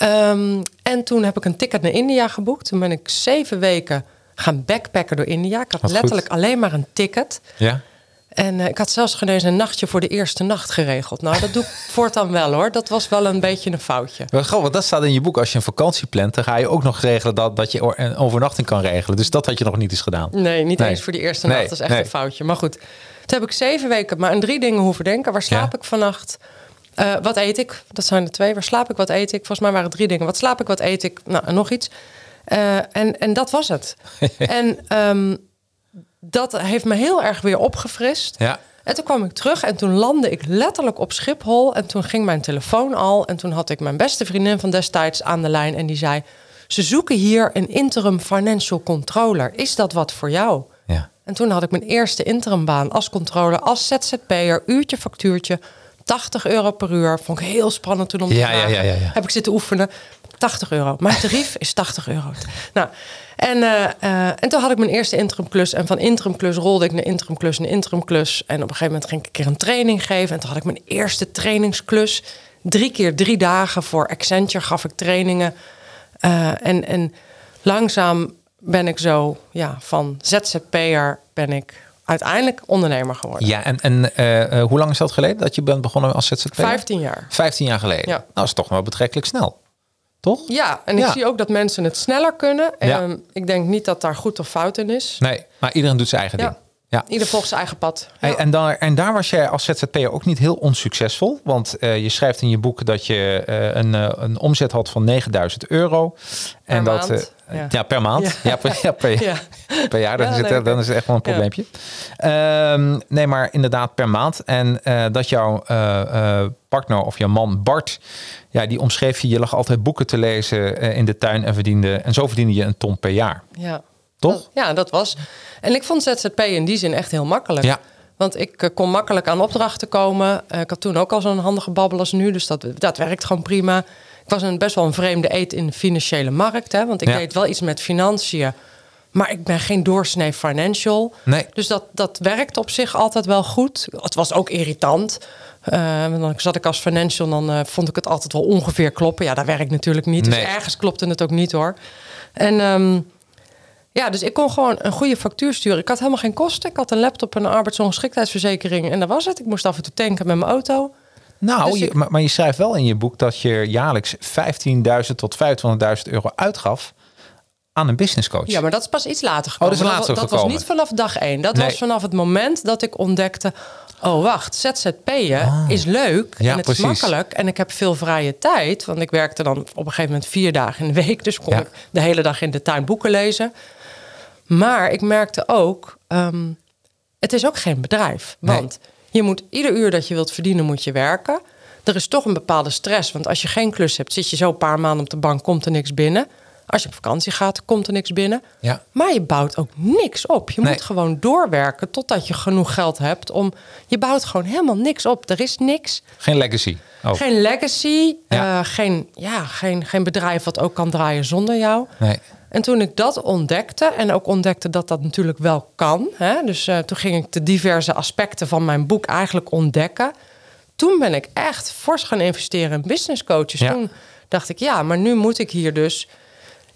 Um, 0.02 0.62
en 0.82 1.04
toen 1.04 1.22
heb 1.22 1.36
ik 1.36 1.44
een 1.44 1.56
ticket 1.56 1.82
naar 1.82 1.92
India 1.92 2.28
geboekt. 2.28 2.68
Toen 2.68 2.78
ben 2.78 2.92
ik 2.92 3.08
zeven 3.08 3.58
weken 3.58 4.04
gaan 4.34 4.64
backpacken 4.64 5.16
door 5.16 5.26
India. 5.26 5.60
Ik 5.60 5.72
had 5.80 5.90
letterlijk 5.90 6.28
alleen 6.28 6.58
maar 6.58 6.72
een 6.72 6.86
ticket. 6.92 7.40
Ja. 7.56 7.80
En 8.28 8.58
uh, 8.58 8.66
ik 8.66 8.78
had 8.78 8.90
zelfs 8.90 9.14
genezen 9.14 9.48
een 9.48 9.56
nachtje 9.56 9.86
voor 9.86 10.00
de 10.00 10.08
eerste 10.08 10.42
nacht 10.42 10.70
geregeld. 10.70 11.22
Nou, 11.22 11.40
dat 11.40 11.52
doe 11.52 11.62
ik 11.62 11.68
voortaan 11.96 12.30
wel 12.30 12.52
hoor. 12.52 12.72
Dat 12.72 12.88
was 12.88 13.08
wel 13.08 13.26
een 13.26 13.40
beetje 13.40 13.70
een 13.72 13.80
foutje. 13.80 14.24
Wel 14.28 14.42
grappig, 14.42 14.70
dat 14.70 14.84
staat 14.84 15.04
in 15.04 15.12
je 15.12 15.20
boek. 15.20 15.38
Als 15.38 15.50
je 15.50 15.56
een 15.56 15.62
vakantie 15.62 16.06
plant, 16.06 16.34
dan 16.34 16.44
ga 16.44 16.56
je 16.56 16.68
ook 16.68 16.82
nog 16.82 17.00
regelen 17.00 17.34
dat, 17.34 17.56
dat 17.56 17.72
je 17.72 17.94
een 17.96 18.16
overnachting 18.16 18.66
kan 18.66 18.80
regelen. 18.80 19.16
Dus 19.16 19.30
dat 19.30 19.46
had 19.46 19.58
je 19.58 19.64
nog 19.64 19.76
niet 19.76 19.90
eens 19.90 20.00
gedaan. 20.00 20.28
Nee, 20.32 20.64
niet 20.64 20.80
eens 20.80 21.02
voor 21.02 21.12
die 21.12 21.22
eerste 21.22 21.46
nacht. 21.46 21.62
Dat 21.62 21.72
is 21.72 21.80
echt 21.80 21.98
een 21.98 22.06
foutje. 22.06 22.44
Maar 22.44 22.56
goed, 22.56 22.78
toen 23.30 23.40
heb 23.40 23.48
ik 23.48 23.56
zeven 23.56 23.88
weken 23.88 24.18
maar 24.18 24.30
aan 24.30 24.40
drie 24.40 24.60
dingen 24.60 24.80
hoeven 24.80 25.04
denken. 25.04 25.32
Waar 25.32 25.42
slaap 25.42 25.74
ik 25.74 25.84
vannacht? 25.84 26.36
Uh, 26.96 27.14
wat 27.22 27.36
eet 27.36 27.58
ik? 27.58 27.82
Dat 27.92 28.04
zijn 28.04 28.24
er 28.24 28.30
twee. 28.30 28.54
Waar 28.54 28.62
slaap 28.62 28.90
ik? 28.90 28.96
Wat 28.96 29.10
eet 29.10 29.32
ik? 29.32 29.38
Volgens 29.38 29.60
mij 29.60 29.70
waren 29.70 29.86
het 29.86 29.96
drie 29.96 30.08
dingen. 30.08 30.26
Wat 30.26 30.36
slaap 30.36 30.60
ik? 30.60 30.66
Wat 30.66 30.80
eet 30.80 31.02
ik? 31.02 31.20
Nou, 31.24 31.44
en 31.46 31.54
nog 31.54 31.70
iets. 31.70 31.90
Uh, 32.48 32.76
en, 32.76 33.18
en 33.18 33.32
dat 33.32 33.50
was 33.50 33.68
het. 33.68 33.96
en 34.38 34.78
um, 34.98 35.48
dat 36.20 36.58
heeft 36.58 36.84
me 36.84 36.94
heel 36.94 37.22
erg 37.22 37.40
weer 37.40 37.58
opgefrist. 37.58 38.34
Ja. 38.38 38.58
En 38.84 38.94
toen 38.94 39.04
kwam 39.04 39.24
ik 39.24 39.32
terug 39.32 39.62
en 39.62 39.76
toen 39.76 39.92
landde 39.92 40.30
ik 40.30 40.46
letterlijk 40.46 40.98
op 40.98 41.12
Schiphol. 41.12 41.74
En 41.74 41.86
toen 41.86 42.04
ging 42.04 42.24
mijn 42.24 42.40
telefoon 42.40 42.94
al. 42.94 43.26
En 43.26 43.36
toen 43.36 43.52
had 43.52 43.70
ik 43.70 43.80
mijn 43.80 43.96
beste 43.96 44.24
vriendin 44.24 44.58
van 44.58 44.70
destijds 44.70 45.22
aan 45.22 45.42
de 45.42 45.48
lijn. 45.48 45.74
En 45.74 45.86
die 45.86 45.96
zei: 45.96 46.22
Ze 46.66 46.82
zoeken 46.82 47.16
hier 47.16 47.50
een 47.52 47.68
interim 47.68 48.20
financial 48.20 48.82
controller. 48.82 49.52
Is 49.54 49.74
dat 49.74 49.92
wat 49.92 50.12
voor 50.12 50.30
jou? 50.30 50.62
Ja. 50.86 51.10
En 51.30 51.36
toen 51.36 51.50
had 51.50 51.62
ik 51.62 51.70
mijn 51.70 51.82
eerste 51.82 52.22
interimbaan 52.22 52.90
als 52.90 53.10
controller, 53.10 53.60
als 53.60 53.86
ZZP'er, 53.86 54.62
uurtje 54.66 54.96
factuurtje. 54.96 55.60
80 56.04 56.46
euro 56.46 56.70
per 56.70 56.92
uur. 56.92 57.18
Vond 57.22 57.40
ik 57.40 57.46
heel 57.46 57.70
spannend 57.70 58.08
toen 58.08 58.20
om 58.20 58.28
te 58.28 58.34
ja, 58.34 58.50
ja, 58.50 58.66
ja, 58.66 58.80
ja, 58.82 58.94
Heb 58.98 59.22
ik 59.22 59.30
zitten 59.30 59.52
oefenen. 59.52 59.90
80 60.38 60.70
euro. 60.70 60.96
Mijn 60.98 61.20
tarief 61.20 61.56
is 61.56 61.72
80 61.72 62.08
euro. 62.08 62.32
Nou, 62.72 62.88
en, 63.36 63.56
uh, 63.56 63.84
uh, 64.04 64.26
en 64.26 64.48
toen 64.48 64.60
had 64.60 64.70
ik 64.70 64.78
mijn 64.78 64.90
eerste 64.90 65.16
interimklus. 65.16 65.72
En 65.72 65.86
van 65.86 65.98
interimklus 65.98 66.56
rolde 66.56 66.84
ik 66.84 66.92
naar 66.92 67.04
interimklus 67.04 67.58
naar 67.58 67.68
interimklus. 67.68 68.42
En 68.46 68.56
op 68.56 68.62
een 68.62 68.76
gegeven 68.76 68.92
moment 68.92 69.08
ging 69.08 69.20
ik 69.20 69.26
een 69.26 69.32
keer 69.32 69.46
een 69.46 69.56
training 69.56 70.06
geven. 70.06 70.34
En 70.34 70.40
toen 70.40 70.48
had 70.48 70.58
ik 70.58 70.64
mijn 70.64 70.82
eerste 70.84 71.30
trainingsklus. 71.30 72.22
Drie 72.62 72.90
keer 72.90 73.16
drie 73.16 73.36
dagen 73.36 73.82
voor 73.82 74.06
Accenture 74.06 74.64
gaf 74.64 74.84
ik 74.84 74.92
trainingen. 74.94 75.54
Uh, 76.20 76.66
en, 76.66 76.86
en 76.86 77.14
langzaam 77.62 78.38
ben 78.60 78.88
ik 78.88 78.98
zo 78.98 79.36
ja, 79.50 79.76
van 79.78 80.16
ZZP'er 80.22 81.18
ben 81.32 81.52
ik 81.52 81.88
uiteindelijk 82.04 82.62
ondernemer 82.66 83.14
geworden. 83.14 83.48
Ja, 83.48 83.64
en, 83.64 83.80
en 83.80 84.12
uh, 84.16 84.62
hoe 84.62 84.78
lang 84.78 84.90
is 84.90 84.98
dat 84.98 85.12
geleden 85.12 85.36
dat 85.36 85.54
je 85.54 85.62
bent 85.62 85.80
begonnen 85.80 86.12
als 86.12 86.26
ZZP'er? 86.26 86.54
15 86.54 87.00
jaar. 87.00 87.26
15 87.28 87.66
jaar 87.66 87.78
geleden. 87.78 88.08
Ja. 88.08 88.16
Nou, 88.16 88.30
dat 88.34 88.44
is 88.44 88.52
toch 88.52 88.68
wel 88.68 88.82
betrekkelijk 88.82 89.26
snel. 89.26 89.60
Toch? 90.20 90.40
Ja, 90.46 90.80
en 90.84 90.98
ik 90.98 91.06
zie 91.06 91.26
ook 91.26 91.38
dat 91.38 91.48
mensen 91.48 91.84
het 91.84 91.96
sneller 91.96 92.34
kunnen. 92.34 92.72
Ja. 92.78 93.00
En 93.00 93.24
ik 93.32 93.46
denk 93.46 93.66
niet 93.66 93.84
dat 93.84 94.00
daar 94.00 94.16
goed 94.16 94.38
of 94.38 94.48
fout 94.48 94.78
in 94.78 94.90
is. 94.90 95.16
Nee, 95.18 95.44
maar 95.58 95.72
iedereen 95.72 95.96
doet 95.96 96.08
zijn 96.08 96.20
eigen 96.20 96.38
ding. 96.38 96.54
Ja. 96.90 97.04
Ieder 97.08 97.26
volgt 97.26 97.48
zijn 97.48 97.60
eigen 97.60 97.78
pad. 97.78 98.08
Hey, 98.18 98.34
en, 98.34 98.50
daar, 98.50 98.76
en 98.76 98.94
daar 98.94 99.12
was 99.12 99.30
jij 99.30 99.48
als 99.48 99.64
ZZP'er 99.64 100.12
ook 100.12 100.24
niet 100.24 100.38
heel 100.38 100.54
onsuccesvol. 100.54 101.40
Want 101.44 101.76
uh, 101.80 101.98
je 101.98 102.08
schrijft 102.08 102.42
in 102.42 102.48
je 102.48 102.58
boek 102.58 102.84
dat 102.84 103.06
je 103.06 103.44
uh, 103.48 103.74
een, 103.74 103.94
uh, 103.94 104.08
een 104.14 104.38
omzet 104.38 104.72
had 104.72 104.90
van 104.90 105.04
9000 105.04 105.66
euro. 105.66 106.08
Per 106.08 106.76
en 106.76 106.82
maand. 106.82 107.08
dat, 107.08 107.34
ja. 107.52 107.66
ja. 107.70 107.82
per 107.82 108.02
maand. 108.02 108.38
Ja, 108.42 108.56
per, 108.56 108.78
ja, 108.82 108.92
per, 108.92 109.22
ja. 109.22 109.36
per 109.88 110.00
jaar. 110.00 110.16
Dan, 110.16 110.32
is 110.32 110.48
het, 110.48 110.64
dan 110.64 110.78
is 110.78 110.86
het 110.86 110.96
echt 110.96 111.06
wel 111.06 111.16
een 111.16 111.22
probleempje. 111.22 111.64
Um, 112.24 113.00
nee, 113.08 113.26
maar 113.26 113.48
inderdaad 113.52 113.94
per 113.94 114.08
maand. 114.08 114.44
En 114.44 114.80
dat 115.12 115.28
jouw 115.28 115.62
partner 116.68 117.00
of 117.00 117.18
jouw 117.18 117.28
man 117.28 117.62
Bart... 117.62 118.00
Ja, 118.52 118.66
die 118.66 118.80
omschreef 118.80 119.20
je, 119.20 119.28
je 119.28 119.38
lag 119.38 119.54
altijd 119.54 119.82
boeken 119.82 120.06
te 120.06 120.18
lezen 120.18 120.76
in 120.76 121.04
de 121.04 121.18
tuin 121.18 121.44
en 121.44 121.54
verdiende... 121.54 121.94
En 121.94 122.12
zo 122.12 122.26
verdiende 122.26 122.54
je 122.54 122.64
een 122.64 122.76
ton 122.76 122.98
per 122.98 123.10
jaar. 123.10 123.42
Ja. 123.52 123.82
Toch? 124.20 124.50
Ja, 124.54 124.72
dat 124.72 124.90
was. 124.90 125.16
En 125.60 125.74
ik 125.74 125.84
vond 125.84 126.02
ZZP 126.02 126.40
in 126.40 126.64
die 126.64 126.76
zin 126.76 126.94
echt 126.94 127.10
heel 127.10 127.24
makkelijk. 127.24 127.64
Ja. 127.64 127.80
Want 128.16 128.40
ik 128.40 128.62
uh, 128.62 128.70
kon 128.74 128.90
makkelijk 128.90 129.28
aan 129.28 129.40
opdrachten 129.40 129.88
komen. 129.88 130.42
Uh, 130.54 130.60
ik 130.60 130.70
had 130.70 130.80
toen 130.80 130.96
ook 130.96 131.12
al 131.12 131.20
zo'n 131.20 131.38
handige 131.38 131.70
babbel 131.70 131.98
als 131.98 132.12
nu. 132.12 132.30
Dus 132.30 132.46
dat, 132.46 132.66
dat 132.78 132.96
werkt 132.96 133.24
gewoon 133.24 133.42
prima. 133.42 133.78
Ik 134.24 134.30
was 134.30 134.42
een, 134.42 134.58
best 134.58 134.74
wel 134.74 134.84
een 134.84 134.92
vreemde 134.92 135.34
eet 135.34 135.52
in 135.52 135.66
de 135.66 135.72
financiële 135.72 136.30
markt. 136.30 136.72
Hè, 136.72 136.86
want 136.86 137.02
ik 137.02 137.08
ja. 137.08 137.16
deed 137.16 137.32
wel 137.32 137.46
iets 137.46 137.60
met 137.60 137.80
financiën. 137.80 138.52
Maar 139.10 139.30
ik 139.30 139.44
ben 139.44 139.60
geen 139.60 139.82
doorsnee 139.82 140.32
financial. 140.32 141.14
Nee. 141.24 141.46
Dus 141.52 141.66
dat, 141.66 141.84
dat 141.92 142.18
werkt 142.22 142.56
op 142.56 142.70
zich 142.70 142.96
altijd 142.96 143.26
wel 143.26 143.44
goed. 143.44 143.86
Het 143.90 144.14
was 144.14 144.32
ook 144.32 144.50
irritant. 144.50 145.18
Uh, 145.72 146.04
dan 146.04 146.34
zat 146.36 146.56
ik 146.56 146.66
als 146.66 146.78
financial, 146.78 147.28
dan 147.28 147.66
vond 147.66 147.88
ik 147.88 147.96
het 147.96 148.08
altijd 148.08 148.32
wel 148.32 148.42
ongeveer 148.42 148.90
kloppen. 148.90 149.24
Ja, 149.24 149.34
dat 149.34 149.44
werkt 149.44 149.70
natuurlijk 149.70 150.06
niet. 150.06 150.28
Nee. 150.28 150.40
Dus 150.40 150.54
ergens 150.54 150.76
klopte 150.76 151.06
het 151.06 151.22
ook 151.22 151.30
niet 151.30 151.52
hoor. 151.52 151.74
En... 152.32 152.60
Um, 152.60 153.06
ja, 153.92 154.10
dus 154.10 154.22
ik 154.22 154.32
kon 154.32 154.50
gewoon 154.50 154.76
een 154.78 154.92
goede 154.92 155.16
factuur 155.16 155.54
sturen. 155.54 155.78
Ik 155.78 155.88
had 155.88 155.98
helemaal 155.98 156.18
geen 156.18 156.34
kosten. 156.34 156.70
Ik 156.70 156.76
had 156.76 156.90
een 156.90 157.00
laptop 157.00 157.36
en 157.36 157.44
een 157.44 157.50
arbeidsongeschiktheidsverzekering. 157.50 158.90
En 158.90 159.00
dat 159.00 159.08
was 159.08 159.24
het. 159.24 159.40
Ik 159.40 159.46
moest 159.46 159.66
af 159.66 159.76
en 159.76 159.82
toe 159.82 159.94
tanken 159.94 160.26
met 160.26 160.36
mijn 160.36 160.50
auto. 160.50 160.94
Nou, 161.38 161.70
dus 161.70 161.80
je, 161.80 161.90
maar, 161.92 162.10
maar, 162.10 162.20
je 162.20 162.28
schrijft 162.28 162.58
wel 162.58 162.74
in 162.74 162.84
je 162.84 162.94
boek 162.94 163.18
dat 163.18 163.40
je 163.40 163.66
jaarlijks 163.68 164.16
15.000 164.16 165.14
tot 165.16 165.36
25.000 165.36 166.12
euro 166.12 166.30
uitgaf 166.34 166.92
aan 167.72 167.88
een 167.88 167.96
business 167.96 168.28
coach. 168.28 168.46
Ja, 168.46 168.60
maar 168.60 168.70
dat 168.70 168.80
is 168.80 168.86
pas 168.86 169.06
iets 169.06 169.20
later 169.20 169.52
gekomen. 169.52 169.74
Oh, 169.74 169.80
dat 169.80 169.88
is 169.88 169.96
later 169.96 170.14
dat, 170.14 170.30
dat 170.30 170.40
was 170.40 170.52
niet 170.52 170.64
vanaf 170.64 170.88
dag 170.88 171.16
één. 171.16 171.40
Dat 171.40 171.56
nee. 171.56 171.64
was 171.64 171.78
vanaf 171.78 172.02
het 172.02 172.12
moment 172.12 172.64
dat 172.64 172.82
ik 172.82 172.98
ontdekte... 172.98 173.52
oh 174.02 174.22
wacht, 174.22 174.54
ZZP'en 174.54 175.42
ah. 175.42 175.64
is 175.68 175.84
leuk 175.84 176.34
ja, 176.38 176.50
en 176.50 176.56
het 176.56 176.64
precies. 176.64 176.84
is 176.84 177.00
makkelijk... 177.00 177.32
en 177.32 177.48
ik 177.48 177.56
heb 177.56 177.72
veel 177.72 177.94
vrije 177.94 178.38
tijd. 178.38 178.84
Want 178.84 179.00
ik 179.00 179.10
werkte 179.10 179.42
dan 179.42 179.58
op 179.58 179.76
een 179.76 179.84
gegeven 179.84 180.10
moment 180.10 180.26
vier 180.26 180.52
dagen 180.52 180.86
in 180.86 180.92
de 180.92 181.02
week... 181.02 181.24
dus 181.24 181.38
kon 181.38 181.54
ja. 181.54 181.60
ik 181.60 181.68
de 181.90 182.00
hele 182.00 182.22
dag 182.22 182.42
in 182.42 182.50
de 182.50 182.62
tuin 182.62 182.84
boeken 182.84 183.10
lezen... 183.10 183.52
Maar 184.58 184.90
ik 184.92 185.00
merkte 185.00 185.48
ook, 185.48 185.96
ehm, 186.06 186.48
het 187.18 187.32
is 187.32 187.46
ook 187.46 187.56
geen 187.56 187.80
bedrijf. 187.80 188.36
Nee. 188.40 188.56
Want 188.56 188.78
je 189.10 189.22
moet 189.22 189.42
ieder 189.50 189.72
uur 189.76 189.90
dat 189.90 190.08
je 190.08 190.14
wilt 190.14 190.32
verdienen, 190.32 190.64
moet 190.64 190.84
je 190.84 190.92
werken. 190.92 191.40
Er 191.84 191.94
is 191.94 192.08
toch 192.08 192.24
een 192.24 192.34
bepaalde 192.34 192.70
stress. 192.70 193.12
Want 193.12 193.26
als 193.26 193.42
je 193.42 193.48
geen 193.48 193.70
klus 193.70 193.96
hebt, 193.96 194.12
zit 194.12 194.30
je 194.30 194.36
zo 194.36 194.48
een 194.48 194.56
paar 194.56 194.80
maanden 194.80 195.04
op 195.04 195.10
de 195.10 195.16
bank, 195.16 195.42
komt 195.42 195.64
er 195.64 195.70
niks 195.70 195.94
binnen. 195.94 196.26
Als 196.66 196.82
je 196.82 196.88
op 196.88 196.94
vakantie 196.94 197.32
gaat, 197.32 197.64
komt 197.64 197.86
er 197.86 197.92
niks 197.92 198.12
binnen. 198.12 198.42
Ja. 198.60 198.82
Maar 198.92 199.12
je 199.12 199.20
bouwt 199.20 199.56
ook 199.56 199.70
niks 199.74 200.26
op. 200.26 200.50
Je 200.50 200.60
Nee. 200.60 200.72
moet 200.72 200.82
gewoon 200.82 201.16
doorwerken 201.20 201.90
totdat 201.90 202.26
je 202.26 202.34
genoeg 202.34 202.74
geld 202.74 202.98
hebt 202.98 203.30
om. 203.30 203.52
Je 203.86 203.98
bouwt 203.98 204.24
gewoon 204.24 204.46
helemaal 204.46 204.76
niks 204.76 205.06
op. 205.06 205.30
Er 205.30 205.40
is 205.40 205.56
niks. 205.58 206.02
Geen 206.16 206.36
legacy. 206.36 206.76
Oh, 207.04 207.14
Geen 207.14 207.40
legacy. 207.40 208.14
Ja. 208.28 208.58
eh, 208.58 208.64
geen, 208.66 209.08
ja, 209.14 209.44
geen, 209.44 209.84
geen 209.84 210.02
bedrijf 210.04 210.44
wat 210.44 210.58
ook 210.60 210.74
kan 210.74 210.90
draaien 210.90 211.24
zonder 211.24 211.58
jou. 211.58 211.86
nee. 211.98 212.18
En 212.50 212.62
toen 212.62 212.80
ik 212.80 212.96
dat 212.96 213.22
ontdekte 213.22 213.84
en 213.84 214.12
ook 214.12 214.26
ontdekte 214.26 214.70
dat 214.70 214.88
dat 214.88 215.02
natuurlijk 215.02 215.38
wel 215.38 215.70
kan. 215.74 216.08
Hè, 216.14 216.44
dus 216.44 216.66
eh, 216.66 216.78
toen 216.78 216.96
ging 216.96 217.24
ik 217.24 217.32
de 217.32 217.42
diverse 217.42 217.94
aspecten 217.94 218.48
van 218.48 218.64
mijn 218.64 218.86
boek 218.86 219.06
eigenlijk 219.06 219.52
ontdekken. 219.52 220.12
Toen 220.76 220.98
ben 220.98 221.14
ik 221.14 221.28
echt 221.32 221.72
fors 221.72 222.02
gaan 222.02 222.20
investeren 222.20 222.82
in 222.82 222.88
business 222.88 223.24
coaches. 223.24 223.60
Ja. 223.60 223.72
Toen 223.72 223.90
dacht 224.28 224.48
ik, 224.48 224.58
ja, 224.58 224.82
maar 224.82 224.98
nu 224.98 225.14
moet 225.14 225.38
ik 225.38 225.50
hier 225.50 225.74
dus... 225.74 226.08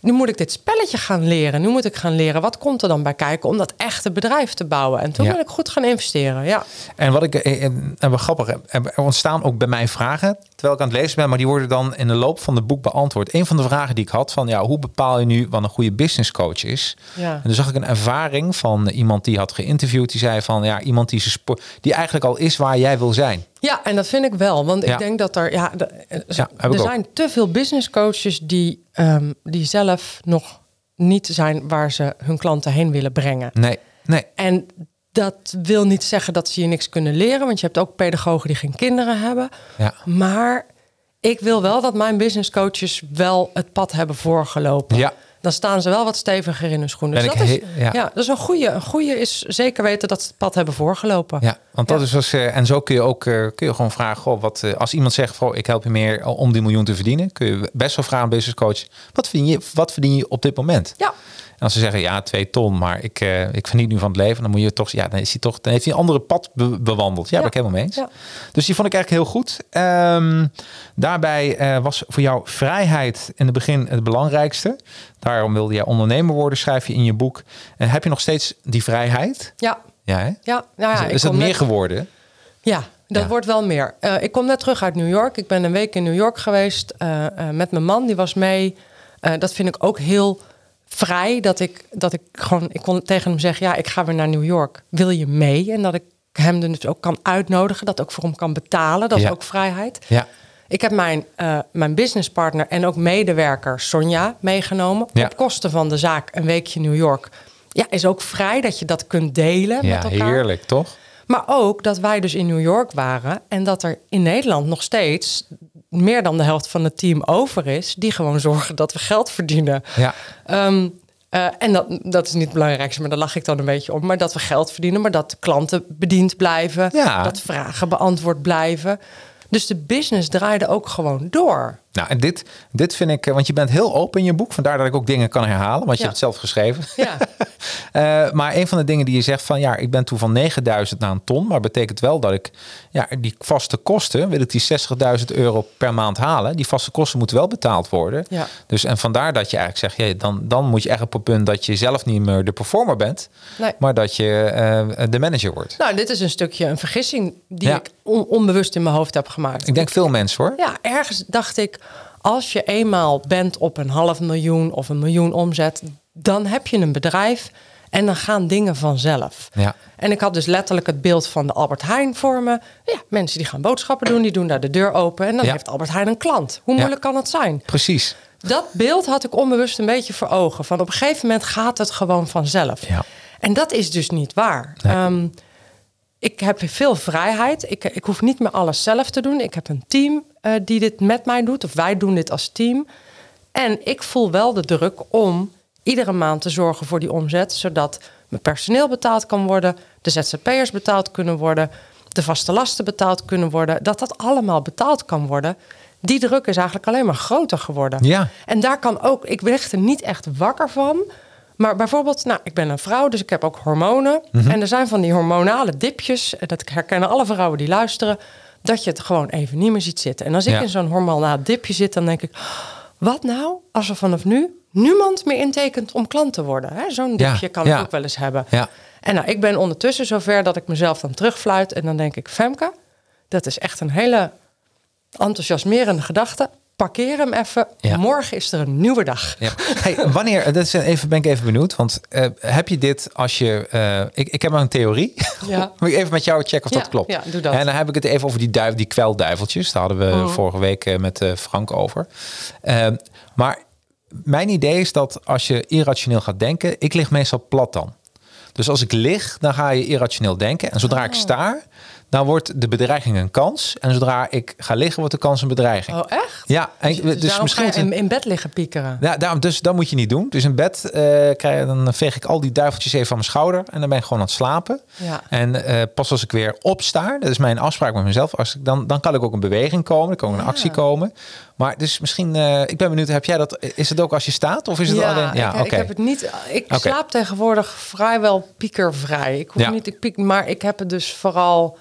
Nu 0.05 0.13
moet 0.13 0.29
ik 0.29 0.37
dit 0.37 0.53
spelletje 0.53 0.99
gaan 0.99 1.27
leren. 1.29 1.61
Nu 1.61 1.69
moet 1.69 1.85
ik 1.85 1.97
gaan 1.97 2.15
leren, 2.17 2.41
wat 2.41 2.59
komt 2.59 2.83
er 2.83 2.89
dan 2.89 3.03
bij 3.03 3.15
kijken... 3.15 3.49
om 3.49 3.57
dat 3.59 3.73
echte 3.77 4.11
bedrijf 4.13 4.55
te 4.55 4.65
bouwen. 4.65 5.01
En 5.01 5.13
toen 5.13 5.25
Ja. 5.25 5.33
ben 5.33 5.41
ik 5.41 5.49
goed 5.49 5.69
gaan 5.69 5.85
investeren, 5.85 6.45
ja. 6.45 6.65
En 6.97 7.13
wat 7.13 7.23
ik 7.23 7.35
eh, 7.35 7.63
en 7.99 8.11
wat 8.11 8.21
grappig, 8.21 8.49
eh, 8.49 8.57
er 8.85 8.93
ontstaan 8.97 9.43
ook 9.45 9.59
bij 9.59 9.69
mij 9.69 9.89
vragen 9.89 10.39
terwijl 10.49 10.75
ik 10.75 10.81
aan 10.81 10.89
het 10.89 10.97
lezen 10.97 11.17
ben, 11.17 11.29
maar 11.29 11.39
die 11.39 11.47
worden 11.47 11.69
dan 11.69 11.97
in 11.97 12.09
de 12.09 12.15
loop 12.15 12.39
van 12.41 12.57
het 12.57 12.67
boek 12.67 12.83
beantwoord. 12.83 13.35
Een 13.35 13.47
van 13.47 13.57
de 13.57 13.63
vragen 13.63 13.95
die 13.95 14.05
ik 14.05 14.11
had 14.11 14.33
van 14.33 14.47
ja, 14.49 14.63
hoe 14.65 14.79
bepaal 14.79 15.19
je 15.19 15.27
nu 15.27 15.47
wat 15.51 15.63
een 15.63 15.69
goede 15.69 15.93
business 15.93 16.31
coach 16.31 16.65
is? 16.65 16.97
Ja. 17.15 17.35
En 17.35 17.43
toen 17.43 17.55
zag 17.55 17.69
ik 17.69 17.75
een 17.75 17.85
ervaring 17.85 18.57
van 18.57 18.89
iemand 18.89 19.25
die 19.25 19.39
had 19.39 19.53
geïnterviewd, 19.53 20.11
die 20.11 20.21
zei 20.21 20.43
van 20.43 20.65
ja, 20.65 20.81
iemand 20.81 21.09
die 21.09 21.21
sport, 21.21 21.63
die 21.81 21.93
eigenlijk 21.95 22.25
al 22.25 22.37
is 22.37 22.57
waar 22.57 22.79
jij 22.79 22.99
wil 22.99 23.13
zijn. 23.13 23.45
Ja, 23.61 23.81
en 23.85 23.97
dat 23.97 24.07
vind 24.07 24.25
ik 24.25 24.35
wel. 24.35 24.65
Want 24.65 24.85
Ja. 24.85 24.93
ik 24.93 24.99
denk 24.99 25.19
dat 25.19 25.37
er... 25.37 25.53
Ja, 25.53 25.73
er 26.57 26.69
ook. 26.69 26.79
zijn 26.79 27.07
te 27.13 27.29
veel 27.29 27.51
business 27.51 27.91
coaches 27.91 28.39
die, 28.39 28.84
ehm, 28.95 29.33
die 29.43 29.65
zelf 29.65 30.21
nog 30.25 30.61
niet 30.97 31.27
zijn... 31.27 31.69
waar 31.69 31.93
ze 31.93 32.15
hun 32.19 32.39
klanten 32.39 32.73
heen 32.73 32.91
willen 32.91 33.13
brengen. 33.13 33.51
Nee, 33.53 33.79
nee. 34.05 34.27
En 34.35 34.67
dat 35.13 35.57
wil 35.63 35.87
niet 35.87 36.03
zeggen 36.05 36.33
dat 36.33 36.49
ze 36.49 36.61
je 36.61 36.67
niks 36.67 36.89
kunnen 36.89 37.15
leren. 37.15 37.47
Want 37.47 37.61
je 37.61 37.67
hebt 37.67 37.79
ook 37.79 37.97
pedagogen 37.97 38.49
die 38.49 38.57
geen 38.57 38.75
kinderen 38.75 39.21
hebben. 39.21 39.49
Ja. 39.79 39.95
Maar 40.05 40.67
ik 41.21 41.41
wil 41.41 41.63
wel 41.63 41.81
dat 41.81 41.95
mijn 41.95 42.17
business 42.17 42.51
coaches 42.51 43.03
wel 43.13 43.51
het 43.55 43.73
pad 43.73 43.93
hebben 43.93 44.17
voorgelopen. 44.17 44.97
Ja. 44.97 45.13
Dan 45.45 45.53
staan 45.53 45.83
ze 45.83 45.91
wel 45.91 46.05
wat 46.05 46.17
steviger 46.17 46.71
in 46.71 46.79
hun 46.81 46.89
schoenen. 46.89 47.19
Ben 47.19 47.29
Dus 47.29 47.39
dat 47.39 47.49
is, 47.49 47.61
ja. 47.77 47.91
ja. 47.93 48.03
dat 48.15 48.23
is 48.23 48.29
een 48.29 48.37
goede. 48.37 48.69
Een 48.69 48.83
goede 48.83 49.21
is 49.21 49.39
zeker 49.43 49.83
weten 49.85 50.09
dat 50.09 50.23
ze 50.23 50.29
het 50.29 50.37
pad 50.37 50.55
hebben 50.55 50.75
voorgelopen. 50.75 51.39
Ja, 51.43 51.57
want 51.71 51.89
dat 51.89 51.99
Ja. 51.99 52.05
is 52.05 52.15
als, 52.15 52.33
en 52.33 52.67
zo 52.67 52.81
kun 52.81 52.95
je 52.95 53.01
ook 53.03 53.27
eh, 53.27 53.47
kun 53.55 53.67
je 53.67 53.75
gewoon 53.75 53.91
vragen, 53.91 54.23
goh, 54.23 54.41
wat, 54.41 54.63
eh, 54.63 54.73
als 54.73 54.95
iemand 54.95 55.13
zegt, 55.13 55.37
goh, 55.37 55.57
ik 55.57 55.67
help 55.67 55.85
je 55.85 55.91
meer 55.91 56.25
om 56.27 56.53
die 56.53 56.63
miljoen 56.63 56.85
te 56.85 56.95
verdienen, 56.95 57.33
kun 57.33 57.47
je 57.47 57.71
best 57.73 57.97
wel 57.97 58.05
vragen 58.05 58.27
aan 58.27 58.33
een 58.33 58.39
business 58.39 58.55
coach, 58.59 58.85
wat 59.13 59.29
verdien 59.29 59.47
je, 59.47 59.59
wat 59.75 59.93
verdien 59.93 60.17
je 60.17 60.29
op 60.29 60.43
dit 60.43 60.57
moment? 60.57 60.95
Ja. 60.97 61.13
Als 61.65 61.73
ze 61.73 61.79
zeggen, 61.79 62.01
ja, 62.01 62.23
twee 62.23 62.51
ton, 62.51 62.79
maar 62.79 63.03
ik, 63.05 63.21
eh, 63.21 63.53
ik 63.55 63.67
geniet 63.69 63.89
nu 63.89 63.99
van 63.99 64.09
het 64.09 64.17
leven, 64.17 64.43
dan 64.43 64.51
moet 64.51 64.61
je 64.61 64.73
toch, 64.73 64.91
ja, 64.91 65.09
dan 65.09 65.21
is 65.21 65.31
hij 65.31 65.41
toch, 65.41 65.61
dan 65.61 65.73
heeft 65.73 65.85
hij 65.85 65.93
een 65.95 65.99
andere 66.01 66.21
pad 66.21 66.51
be- 66.55 66.81
bewandeld. 66.81 67.29
Ja, 67.29 67.37
Ja. 67.37 67.39
ben 67.39 67.47
ik 67.47 67.55
helemaal 67.55 67.77
mee 67.77 67.85
eens. 67.85 67.97
Ja. 67.97 68.09
Dus 68.53 68.67
die 68.67 68.75
vond 68.75 68.87
ik 68.87 68.95
eigenlijk 68.95 69.25
heel 69.25 69.33
goed. 69.33 69.59
Ehm, 69.71 70.47
daarbij 70.95 71.57
eh, 71.57 71.79
was 71.79 72.05
voor 72.09 72.23
jou 72.23 72.41
vrijheid 72.45 73.33
in 73.37 73.45
het 73.45 73.55
begin 73.55 73.87
het 73.91 74.05
belangrijkste. 74.05 74.79
Daarom 75.19 75.53
wilde 75.53 75.75
jij 75.75 75.85
ondernemer 75.85 76.35
worden, 76.35 76.59
schrijf 76.59 76.87
je 76.87 76.95
in 76.95 77.05
je 77.05 77.13
boek. 77.13 77.43
En 77.77 77.89
heb 77.91 78.03
je 78.03 78.09
nog 78.09 78.21
steeds 78.21 78.55
die 78.63 78.83
vrijheid? 78.83 79.53
Ja. 79.57 79.79
Ja, 80.05 80.19
hè? 80.19 80.31
Ja, 80.43 80.65
nou 80.77 80.93
ja, 80.97 81.05
is 81.07 81.23
het 81.23 81.31
kom 81.31 81.39
meer 81.39 81.47
net- 81.47 81.57
geworden? 81.57 82.09
Ja, 82.61 82.83
dat 83.09 83.23
Ja. 83.23 83.29
wordt 83.29 83.47
wel 83.47 83.65
meer. 83.67 83.95
Eh, 84.01 84.23
ik 84.23 84.33
kom 84.33 84.47
net 84.47 84.59
terug 84.61 84.83
uit 84.83 84.95
New 84.95 85.09
York. 85.09 85.37
Ik 85.37 85.47
ben 85.47 85.65
een 85.65 85.73
week 85.73 85.95
in 85.95 86.03
New 86.03 86.15
York 86.15 86.39
geweest 86.39 86.95
eh, 86.99 87.27
eh, 87.27 87.55
met 87.55 87.71
mijn 87.71 87.85
man. 87.85 88.07
Die 88.07 88.17
was 88.17 88.35
mee. 88.35 88.77
Eh, 89.21 89.33
dat 89.39 89.53
vind 89.53 89.69
ik 89.69 89.85
ook 89.85 89.99
heel 89.99 90.41
vrij. 90.95 91.41
Dat 91.41 91.61
ik, 91.61 91.85
dat 91.91 92.13
ik 92.13 92.21
gewoon, 92.33 92.69
ik 92.73 92.81
kon 92.83 93.03
tegen 93.03 93.31
hem 93.31 93.41
zeggen: 93.41 93.67
Ja, 93.67 93.75
ik 93.75 93.87
ga 93.89 94.05
weer 94.05 94.15
naar 94.15 94.29
New 94.29 94.45
York. 94.45 94.83
Wil 94.89 95.11
je 95.11 95.27
mee? 95.27 95.73
En 95.73 95.83
dat 95.83 95.95
ik 95.95 96.03
hem 96.33 96.61
dus 96.61 96.87
ook 96.87 97.01
kan 97.01 97.19
uitnodigen. 97.23 97.87
Dat 97.87 98.01
ook 98.01 98.13
voor 98.13 98.25
hem 98.25 98.35
kan 98.37 98.53
betalen. 98.53 99.09
Dat 99.09 99.19
Ja. 99.21 99.25
is 99.25 99.31
ook 99.33 99.43
vrijheid. 99.43 99.99
Ja. 100.09 100.27
Ik 100.69 100.81
heb 100.81 100.91
mijn, 100.91 101.25
eh, 101.37 101.59
mijn 101.73 101.95
businesspartner 101.95 102.67
en 102.69 102.87
ook 102.87 102.97
medewerker 102.97 103.81
Sonja 103.81 104.37
meegenomen. 104.41 105.07
Ja. 105.13 105.25
Op 105.25 105.37
kosten 105.37 105.71
van 105.71 105.89
de 105.89 105.99
zaak 105.99 106.29
een 106.37 106.45
weekje 106.45 106.81
New 106.81 106.95
York. 106.97 107.29
Ja, 107.69 107.87
is 107.91 108.07
ook 108.07 108.21
vrij 108.21 108.61
dat 108.61 108.79
je 108.79 108.85
dat 108.85 109.07
kunt 109.07 109.35
delen 109.35 109.87
Ja, 109.87 109.95
met 110.03 110.13
elkaar. 110.13 110.29
heerlijk, 110.29 110.63
toch? 110.63 110.97
Maar 111.27 111.43
ook 111.47 111.83
dat 111.83 111.99
wij 111.99 112.21
dus 112.21 112.35
in 112.35 112.47
New 112.47 112.61
York 112.61 112.93
waren 112.93 113.41
en 113.49 113.65
dat 113.65 113.83
er 113.83 113.99
in 114.09 114.23
Nederland 114.23 114.67
nog 114.67 114.83
steeds 114.83 115.49
meer 115.95 116.23
dan 116.23 116.37
de 116.37 116.43
helft 116.43 116.69
van 116.69 116.85
het 116.85 116.99
team 116.99 117.23
over 117.25 117.67
is, 117.67 117.95
die 117.95 118.13
gewoon 118.13 118.41
zorgen 118.41 118.77
dat 118.77 118.93
we 118.93 118.99
geld 118.99 119.31
verdienen. 119.31 119.83
Ja. 119.97 120.15
Ehm, 120.47 120.89
eh, 121.29 121.47
en 121.59 121.73
dat, 121.73 121.87
dat 122.03 122.27
is 122.27 122.33
niet 122.33 122.45
het 122.45 122.53
belangrijkste, 122.53 123.01
maar 123.01 123.11
daar 123.11 123.19
lach 123.19 123.37
ik 123.37 123.45
dan 123.45 123.59
een 123.59 123.65
beetje 123.65 123.93
om. 123.93 124.07
Maar 124.07 124.19
dat 124.19 124.33
we 124.33 124.39
geld 124.39 124.73
verdienen, 124.73 125.01
maar 125.01 125.11
dat 125.11 125.37
klanten 125.41 125.85
bediend 125.89 126.37
blijven, 126.37 126.91
Ja. 126.93 127.23
dat 127.23 127.41
vragen 127.41 127.89
beantwoord 127.89 128.43
blijven. 128.43 129.01
Dus 129.51 129.67
de 129.67 129.77
business 129.77 130.29
draaide 130.29 130.67
ook 130.69 130.89
gewoon 130.89 131.27
door. 131.31 131.79
Nou, 131.95 132.09
en 132.09 132.19
dit, 132.19 132.45
dit 132.73 132.97
vind 132.97 133.11
ik, 133.11 133.27
eh, 133.27 133.35
want 133.35 133.47
je 133.47 133.53
bent 133.53 133.71
heel 133.71 133.95
open 133.95 134.21
in 134.21 134.27
je 134.27 134.33
boek, 134.35 134.53
vandaar 134.53 134.79
dat 134.79 134.87
ik 134.87 134.95
ook 134.95 135.07
dingen 135.07 135.29
kan 135.29 135.45
herhalen, 135.47 135.87
want 135.87 135.99
je 135.99 136.05
hebt 136.05 136.21
het 136.21 136.25
zelf 136.31 136.37
geschreven. 136.37 136.85
Ja, 137.05 137.17
Eh, 137.93 138.31
maar 138.33 138.55
een 138.55 138.69
van 138.69 138.79
de 138.79 138.85
dingen 138.85 139.05
die 139.05 139.15
je 139.15 139.21
zegt 139.21 139.43
van 139.43 139.61
ja, 139.61 139.77
ik 139.77 139.91
ben 139.91 140.05
toen 140.05 140.19
van 140.19 140.33
9000 140.33 141.01
naar 141.01 141.11
een 141.11 141.25
ton, 141.25 141.47
maar 141.47 141.61
betekent 141.61 142.01
wel 142.01 142.21
dat 142.21 142.33
ik 142.33 142.51
ja, 142.91 143.07
die 143.19 143.35
vaste 143.39 143.77
kosten, 143.77 144.29
wil 144.29 144.41
ik 144.41 144.51
die 144.51 144.63
60.000 145.19 145.25
euro 145.35 145.67
per 145.79 145.95
maand 145.95 146.17
halen, 146.19 146.57
die 146.57 146.67
vaste 146.67 146.91
kosten 146.91 147.19
moeten 147.19 147.37
wel 147.37 147.47
betaald 147.49 147.89
worden. 147.89 148.25
Ja. 148.29 148.47
Dus 148.67 148.85
en 148.85 148.99
vandaar 148.99 149.33
dat 149.33 149.51
je 149.51 149.57
eigenlijk 149.57 149.95
zegt, 149.95 150.09
ja, 150.09 150.15
dan, 150.17 150.41
dan 150.43 150.65
moet 150.65 150.83
je 150.83 150.89
echt 150.89 151.01
op 151.03 151.13
het 151.13 151.23
punt 151.25 151.47
dat 151.47 151.67
je 151.67 151.77
zelf 151.77 152.05
niet 152.05 152.21
meer 152.23 152.45
de 152.45 152.53
performer 152.53 152.97
bent, 152.97 153.29
Nee. 153.59 153.73
maar 153.79 153.95
dat 153.95 154.17
je 154.17 154.41
eh, 154.43 155.05
de 155.11 155.19
manager 155.19 155.53
wordt. 155.53 155.79
nou, 155.79 155.95
dit 155.97 156.11
is 156.11 156.21
een 156.21 156.31
stukje 156.31 156.67
een 156.67 156.79
vergissing 156.79 157.35
die 157.49 157.69
Ja. 157.69 157.77
ik 157.77 157.91
on- 158.03 158.27
onbewust 158.27 158.75
in 158.77 158.83
mijn 158.83 158.95
hoofd 158.95 159.15
heb 159.15 159.29
gemaakt. 159.29 159.69
Ik 159.69 159.75
denk 159.75 159.91
veel 159.91 160.09
mensen 160.09 160.45
hoor. 160.45 160.55
Ja, 160.57 160.77
ergens 160.83 161.25
dacht 161.27 161.57
ik, 161.57 161.79
als 162.21 162.53
je 162.53 162.63
eenmaal 162.63 163.23
bent 163.29 163.59
op 163.59 163.77
een 163.77 163.91
half 163.91 164.21
miljoen 164.21 164.73
of 164.73 164.89
een 164.89 164.99
miljoen 164.99 165.33
omzet, 165.33 165.83
dan 166.13 166.47
heb 166.47 166.67
je 166.67 166.77
een 166.79 166.93
bedrijf 166.93 167.51
en 167.91 168.07
dan 168.07 168.17
gaan 168.17 168.47
dingen 168.47 168.77
vanzelf. 168.77 169.49
Ja. 169.53 169.75
En 169.97 170.11
ik 170.11 170.21
had 170.21 170.35
dus 170.35 170.47
letterlijk 170.47 170.87
het 170.87 171.01
beeld 171.01 171.27
van 171.27 171.47
de 171.47 171.53
Albert 171.53 171.83
Heijn 171.83 172.15
voor 172.15 172.43
me. 172.43 172.59
Ja, 172.85 172.97
mensen 173.09 173.39
die 173.39 173.47
gaan 173.47 173.61
boodschappen 173.61 174.07
doen, 174.07 174.23
die 174.23 174.33
doen 174.33 174.47
daar 174.47 174.61
de 174.61 174.71
deur 174.71 174.93
open 174.93 175.27
en 175.27 175.37
dan 175.37 175.45
Ja. 175.45 175.53
heeft 175.53 175.69
Albert 175.69 175.91
Heijn 175.93 176.09
een 176.09 176.17
klant. 176.17 176.61
Hoe 176.65 176.73
Ja. 176.75 176.79
moeilijk 176.81 177.03
kan 177.03 177.17
het 177.17 177.29
zijn? 177.29 177.63
Precies. 177.67 178.17
Dat 178.39 178.65
beeld 178.73 179.07
had 179.07 179.25
ik 179.25 179.37
onbewust 179.37 179.79
een 179.79 179.87
beetje 179.87 180.13
voor 180.13 180.29
ogen. 180.29 180.65
Van 180.65 180.81
op 180.81 180.87
een 180.87 180.93
gegeven 180.93 181.27
moment 181.27 181.45
gaat 181.45 181.79
het 181.79 181.91
gewoon 181.91 182.29
vanzelf. 182.29 182.89
Ja. 182.89 183.05
En 183.41 183.53
dat 183.53 183.73
is 183.73 183.91
dus 183.91 184.11
niet 184.11 184.35
waar. 184.35 184.73
Nee. 184.83 184.93
Ehm, 184.95 185.27
ik 186.25 186.41
heb 186.41 186.59
veel 186.65 186.95
vrijheid. 186.95 187.71
Ik, 187.71 187.85
ik 187.85 188.05
hoef 188.05 188.21
niet 188.21 188.39
meer 188.39 188.51
alles 188.51 188.83
zelf 188.83 189.11
te 189.11 189.21
doen. 189.21 189.41
Ik 189.41 189.55
heb 189.55 189.69
een 189.69 189.85
team 189.89 190.25
eh, 190.41 190.53
die 190.63 190.81
dit 190.81 191.01
met 191.01 191.25
mij 191.25 191.45
doet. 191.45 191.65
Of 191.65 191.73
wij 191.75 191.97
doen 191.97 192.15
dit 192.15 192.31
als 192.31 192.49
team. 192.49 192.87
En 193.53 193.87
ik 193.87 194.03
voel 194.03 194.31
wel 194.31 194.53
de 194.53 194.63
druk 194.63 195.01
om 195.09 195.51
iedere 195.83 196.13
maand 196.13 196.41
te 196.41 196.51
zorgen 196.51 196.87
voor 196.87 197.01
die 197.01 197.13
omzet. 197.13 197.53
Zodat 197.53 198.01
mijn 198.29 198.43
personeel 198.43 198.89
betaald 198.89 199.27
kan 199.27 199.47
worden. 199.47 199.77
De 200.03 200.11
ZZP'ers 200.11 200.71
betaald 200.71 201.11
kunnen 201.11 201.37
worden. 201.37 201.71
De 202.09 202.23
vaste 202.23 202.53
lasten 202.53 202.85
betaald 202.85 203.25
kunnen 203.25 203.51
worden. 203.51 203.83
Dat 203.83 203.99
dat 203.99 204.19
allemaal 204.19 204.63
betaald 204.63 205.05
kan 205.05 205.27
worden. 205.27 205.57
Die 206.01 206.19
druk 206.19 206.47
is 206.47 206.57
eigenlijk 206.57 206.87
alleen 206.87 207.07
maar 207.07 207.15
groter 207.15 207.59
geworden. 207.59 208.05
Ja. 208.05 208.29
En 208.47 208.61
daar 208.61 208.79
kan 208.79 209.01
ook, 209.01 209.25
ik 209.25 209.41
werd 209.41 209.73
er 209.73 209.79
niet 209.79 210.03
echt 210.03 210.27
wakker 210.37 210.71
van. 210.71 211.03
Maar 211.57 211.77
bijvoorbeeld, 211.77 212.25
nou, 212.25 212.41
ik 212.43 212.55
ben 212.55 212.69
een 212.69 212.79
vrouw, 212.79 213.09
dus 213.09 213.21
ik 213.23 213.31
heb 213.31 213.45
ook 213.45 213.57
hormonen. 213.63 214.21
Mhm. 214.33 214.51
En 214.51 214.61
er 214.61 214.67
zijn 214.67 214.89
van 214.89 215.01
die 215.01 215.13
hormonale 215.13 215.77
dipjes, 215.77 216.37
en 216.39 216.47
dat 216.49 216.63
herkennen 216.69 217.09
alle 217.09 217.27
vrouwen 217.27 217.59
die 217.59 217.69
luisteren, 217.69 218.19
dat 218.63 218.85
je 218.85 218.91
het 218.91 219.01
gewoon 219.01 219.29
even 219.29 219.59
niet 219.59 219.71
meer 219.73 219.81
ziet 219.81 220.01
zitten. 220.01 220.27
En 220.27 220.35
als 220.35 220.47
ik 220.47 220.53
Ja. 220.53 220.61
in 220.61 220.69
zo'n 220.69 220.89
hormonaal 220.89 221.39
dipje 221.43 221.73
zit, 221.73 221.93
dan 221.93 222.05
denk 222.05 222.23
ik, 222.23 222.31
wat 222.99 223.23
nou 223.23 223.57
als 223.73 223.89
er 223.89 223.97
vanaf 223.97 224.25
nu 224.25 224.61
niemand 224.71 225.25
meer 225.25 225.39
intekent 225.39 225.93
om 225.93 226.07
klant 226.07 226.33
te 226.33 226.45
worden? 226.45 226.73
Zo'n 226.93 227.15
Ja, 227.17 227.31
dipje 227.31 227.49
kan 227.49 227.67
ja. 227.67 227.77
ik 227.77 227.83
ook 227.85 227.91
wel 227.91 228.03
eens 228.03 228.17
hebben. 228.17 228.47
Ja. 228.51 228.69
En 229.01 229.15
nou, 229.15 229.27
ik 229.27 229.41
ben 229.41 229.57
ondertussen 229.57 230.07
zover 230.07 230.43
dat 230.43 230.57
ik 230.57 230.67
mezelf 230.67 231.01
dan 231.01 231.15
terugfluit 231.15 231.73
en 231.73 231.83
dan 231.85 231.97
denk 231.97 232.17
ik, 232.17 232.29
Femke, 232.29 232.73
dat 233.29 233.47
is 233.47 233.59
echt 233.59 233.81
een 233.81 233.91
hele 233.91 234.31
enthousiasmerende 235.19 236.03
gedachte. 236.03 236.51
Parkeer 236.77 237.19
hem 237.19 237.33
even. 237.33 237.67
Ja. 237.81 237.97
Morgen 237.97 238.37
is 238.37 238.53
er 238.53 238.61
een 238.61 238.81
nieuwe 238.81 239.05
dag. 239.05 239.37
Ja. 239.39 239.51
Hey, 239.57 239.97
wanneer, 240.13 240.45
dat 240.53 240.57
is 240.65 240.73
even, 240.73 241.09
ben 241.09 241.19
ik 241.19 241.27
even 241.27 241.45
benieuwd, 241.45 241.77
want 241.77 242.01
eh, 242.09 242.27
heb 242.41 242.69
je 242.69 242.79
dit 242.79 243.09
als 243.13 243.39
je, 243.39 243.67
eh, 243.71 244.01
ik, 244.01 244.29
ik 244.29 244.43
heb 244.43 244.53
een 244.53 244.69
theorie, 244.69 245.13
Ja. 245.49 245.73
moet 245.79 245.89
ik 245.89 245.95
even 245.95 246.13
met 246.13 246.25
jou 246.25 246.43
checken 246.43 246.65
of 246.71 246.71
Ja, 246.77 246.79
dat 246.83 246.89
klopt. 246.89 247.11
ja, 247.11 247.23
doe 247.27 247.41
dat. 247.41 247.55
En 247.55 247.67
dan 247.67 247.75
heb 247.75 247.89
ik 247.89 247.95
het 247.95 248.05
even 248.05 248.27
over 248.27 248.39
die, 248.39 248.51
duif, 248.51 248.75
die 248.75 248.87
kwelduiveltjes, 248.87 249.73
daar 249.73 249.83
hadden 249.83 249.99
we 250.11 250.17
Mhm. 250.17 250.29
vorige 250.29 250.59
week 250.59 250.85
eh, 250.85 250.97
met 250.99 251.21
eh, 251.21 251.33
Frank 251.37 251.73
over. 251.73 252.07
Eh, 252.61 252.87
maar 253.35 253.59
mijn 254.25 254.49
idee 254.49 254.81
is 254.81 254.93
dat 254.93 255.21
als 255.27 255.47
je 255.47 255.65
irrationeel 255.67 256.21
gaat 256.21 256.39
denken, 256.39 256.77
ik 256.79 256.95
lig 256.95 257.11
meestal 257.11 257.47
plat 257.49 257.73
dan. 257.73 257.95
Dus 258.53 258.69
als 258.69 258.83
ik 258.83 258.93
lig, 258.93 259.39
dan 259.41 259.55
ga 259.55 259.71
je 259.71 259.87
irrationeel 259.87 260.37
denken. 260.37 260.71
En 260.73 260.81
zodra 260.81 261.05
ik 261.05 261.13
Oh. 261.13 261.19
sta, 261.19 261.59
dan 262.15 262.27
wordt 262.27 262.61
de 262.61 262.69
bedreiging 262.69 263.17
een 263.17 263.31
kans. 263.31 263.77
En 263.81 263.93
zodra 263.93 264.27
ik 264.31 264.55
ga 264.57 264.75
liggen, 264.75 264.99
wordt 264.99 265.15
de 265.15 265.21
kans 265.21 265.43
een 265.43 265.49
bedreiging. 265.49 265.97
Oh, 265.97 266.05
echt? 266.09 266.43
Ja, 266.47 266.71
en, 266.79 266.95
Dus, 267.03 267.21
dus, 267.21 267.41
misschien 267.41 267.73
ga 267.73 267.81
je 267.81 267.87
in, 267.87 267.93
in 267.93 268.09
bed 268.09 268.25
liggen 268.25 268.51
piekeren. 268.51 268.99
ja, 269.01 269.17
daarom, 269.17 269.41
dus 269.41 269.61
dat 269.61 269.75
moet 269.75 269.91
je 269.91 269.97
niet 269.97 270.09
doen. 270.09 270.27
Dus 270.31 270.45
in 270.45 270.55
bed 270.55 270.85
eh, 270.85 271.01
krijg, 271.37 271.67
dan 271.67 271.95
veeg 271.95 272.17
ik 272.17 272.25
al 272.25 272.41
die 272.41 272.53
duiveltjes 272.53 272.93
even 272.93 273.07
van 273.07 273.17
mijn 273.17 273.29
schouder. 273.29 273.63
En 273.71 273.81
dan 273.81 273.89
ben 273.89 273.99
ik 273.99 274.05
gewoon 274.05 274.19
aan 274.19 274.25
het 274.25 274.35
slapen. 274.35 274.81
Ja. 274.97 275.23
En 275.29 275.65
eh, 275.65 275.83
pas 275.95 276.11
als 276.11 276.23
ik 276.23 276.33
weer 276.33 276.57
opsta, 276.63 277.19
dat 277.19 277.31
is 277.31 277.39
mijn 277.39 277.59
afspraak 277.59 277.95
met 277.95 278.05
mezelf. 278.05 278.35
Als 278.35 278.55
ik, 278.57 278.65
dan, 278.65 278.87
dan 278.87 279.01
kan 279.01 279.15
ik 279.15 279.23
ook 279.23 279.33
in 279.33 279.41
beweging 279.41 279.85
komen. 279.85 280.07
Dan 280.09 280.17
kan 280.17 280.29
ik 280.29 280.35
in 280.37 280.43
Ja. 280.43 280.49
actie 280.51 280.71
komen. 280.71 281.15
Maar 281.57 281.79
dus 281.79 281.99
misschien, 282.01 282.37
eh, 282.37 282.61
ik 282.61 282.77
ben 282.77 282.89
benieuwd, 282.89 283.09
heb 283.09 283.25
jij 283.25 283.37
dat? 283.39 283.59
Is 283.75 283.89
het 283.89 284.01
ook 284.01 284.13
als 284.13 284.25
je 284.25 284.31
staat? 284.33 284.69
Of 284.69 284.81
is 284.81 284.89
het 284.89 285.03
alleen? 285.03 285.31
Ja, 285.35 285.49
ik, 285.49 285.55
oké. 285.55 285.65
ik 285.65 285.71
heb 285.71 285.89
het 285.89 285.99
niet. 285.99 286.31
Ik 286.49 286.65
slaap 286.69 287.11
tegenwoordig 287.11 287.71
vrijwel 287.71 288.49
piekervrij. 288.57 289.39
Ik 289.39 289.51
hoef 289.51 289.63
Ja. 289.63 289.71
niet, 289.71 289.87
ik 289.87 289.99
piek, 290.01 290.17
maar 290.17 290.49
ik 290.49 290.63
heb 290.63 290.79
het 290.79 290.89
dus 290.91 291.13
vooral. 291.15 291.79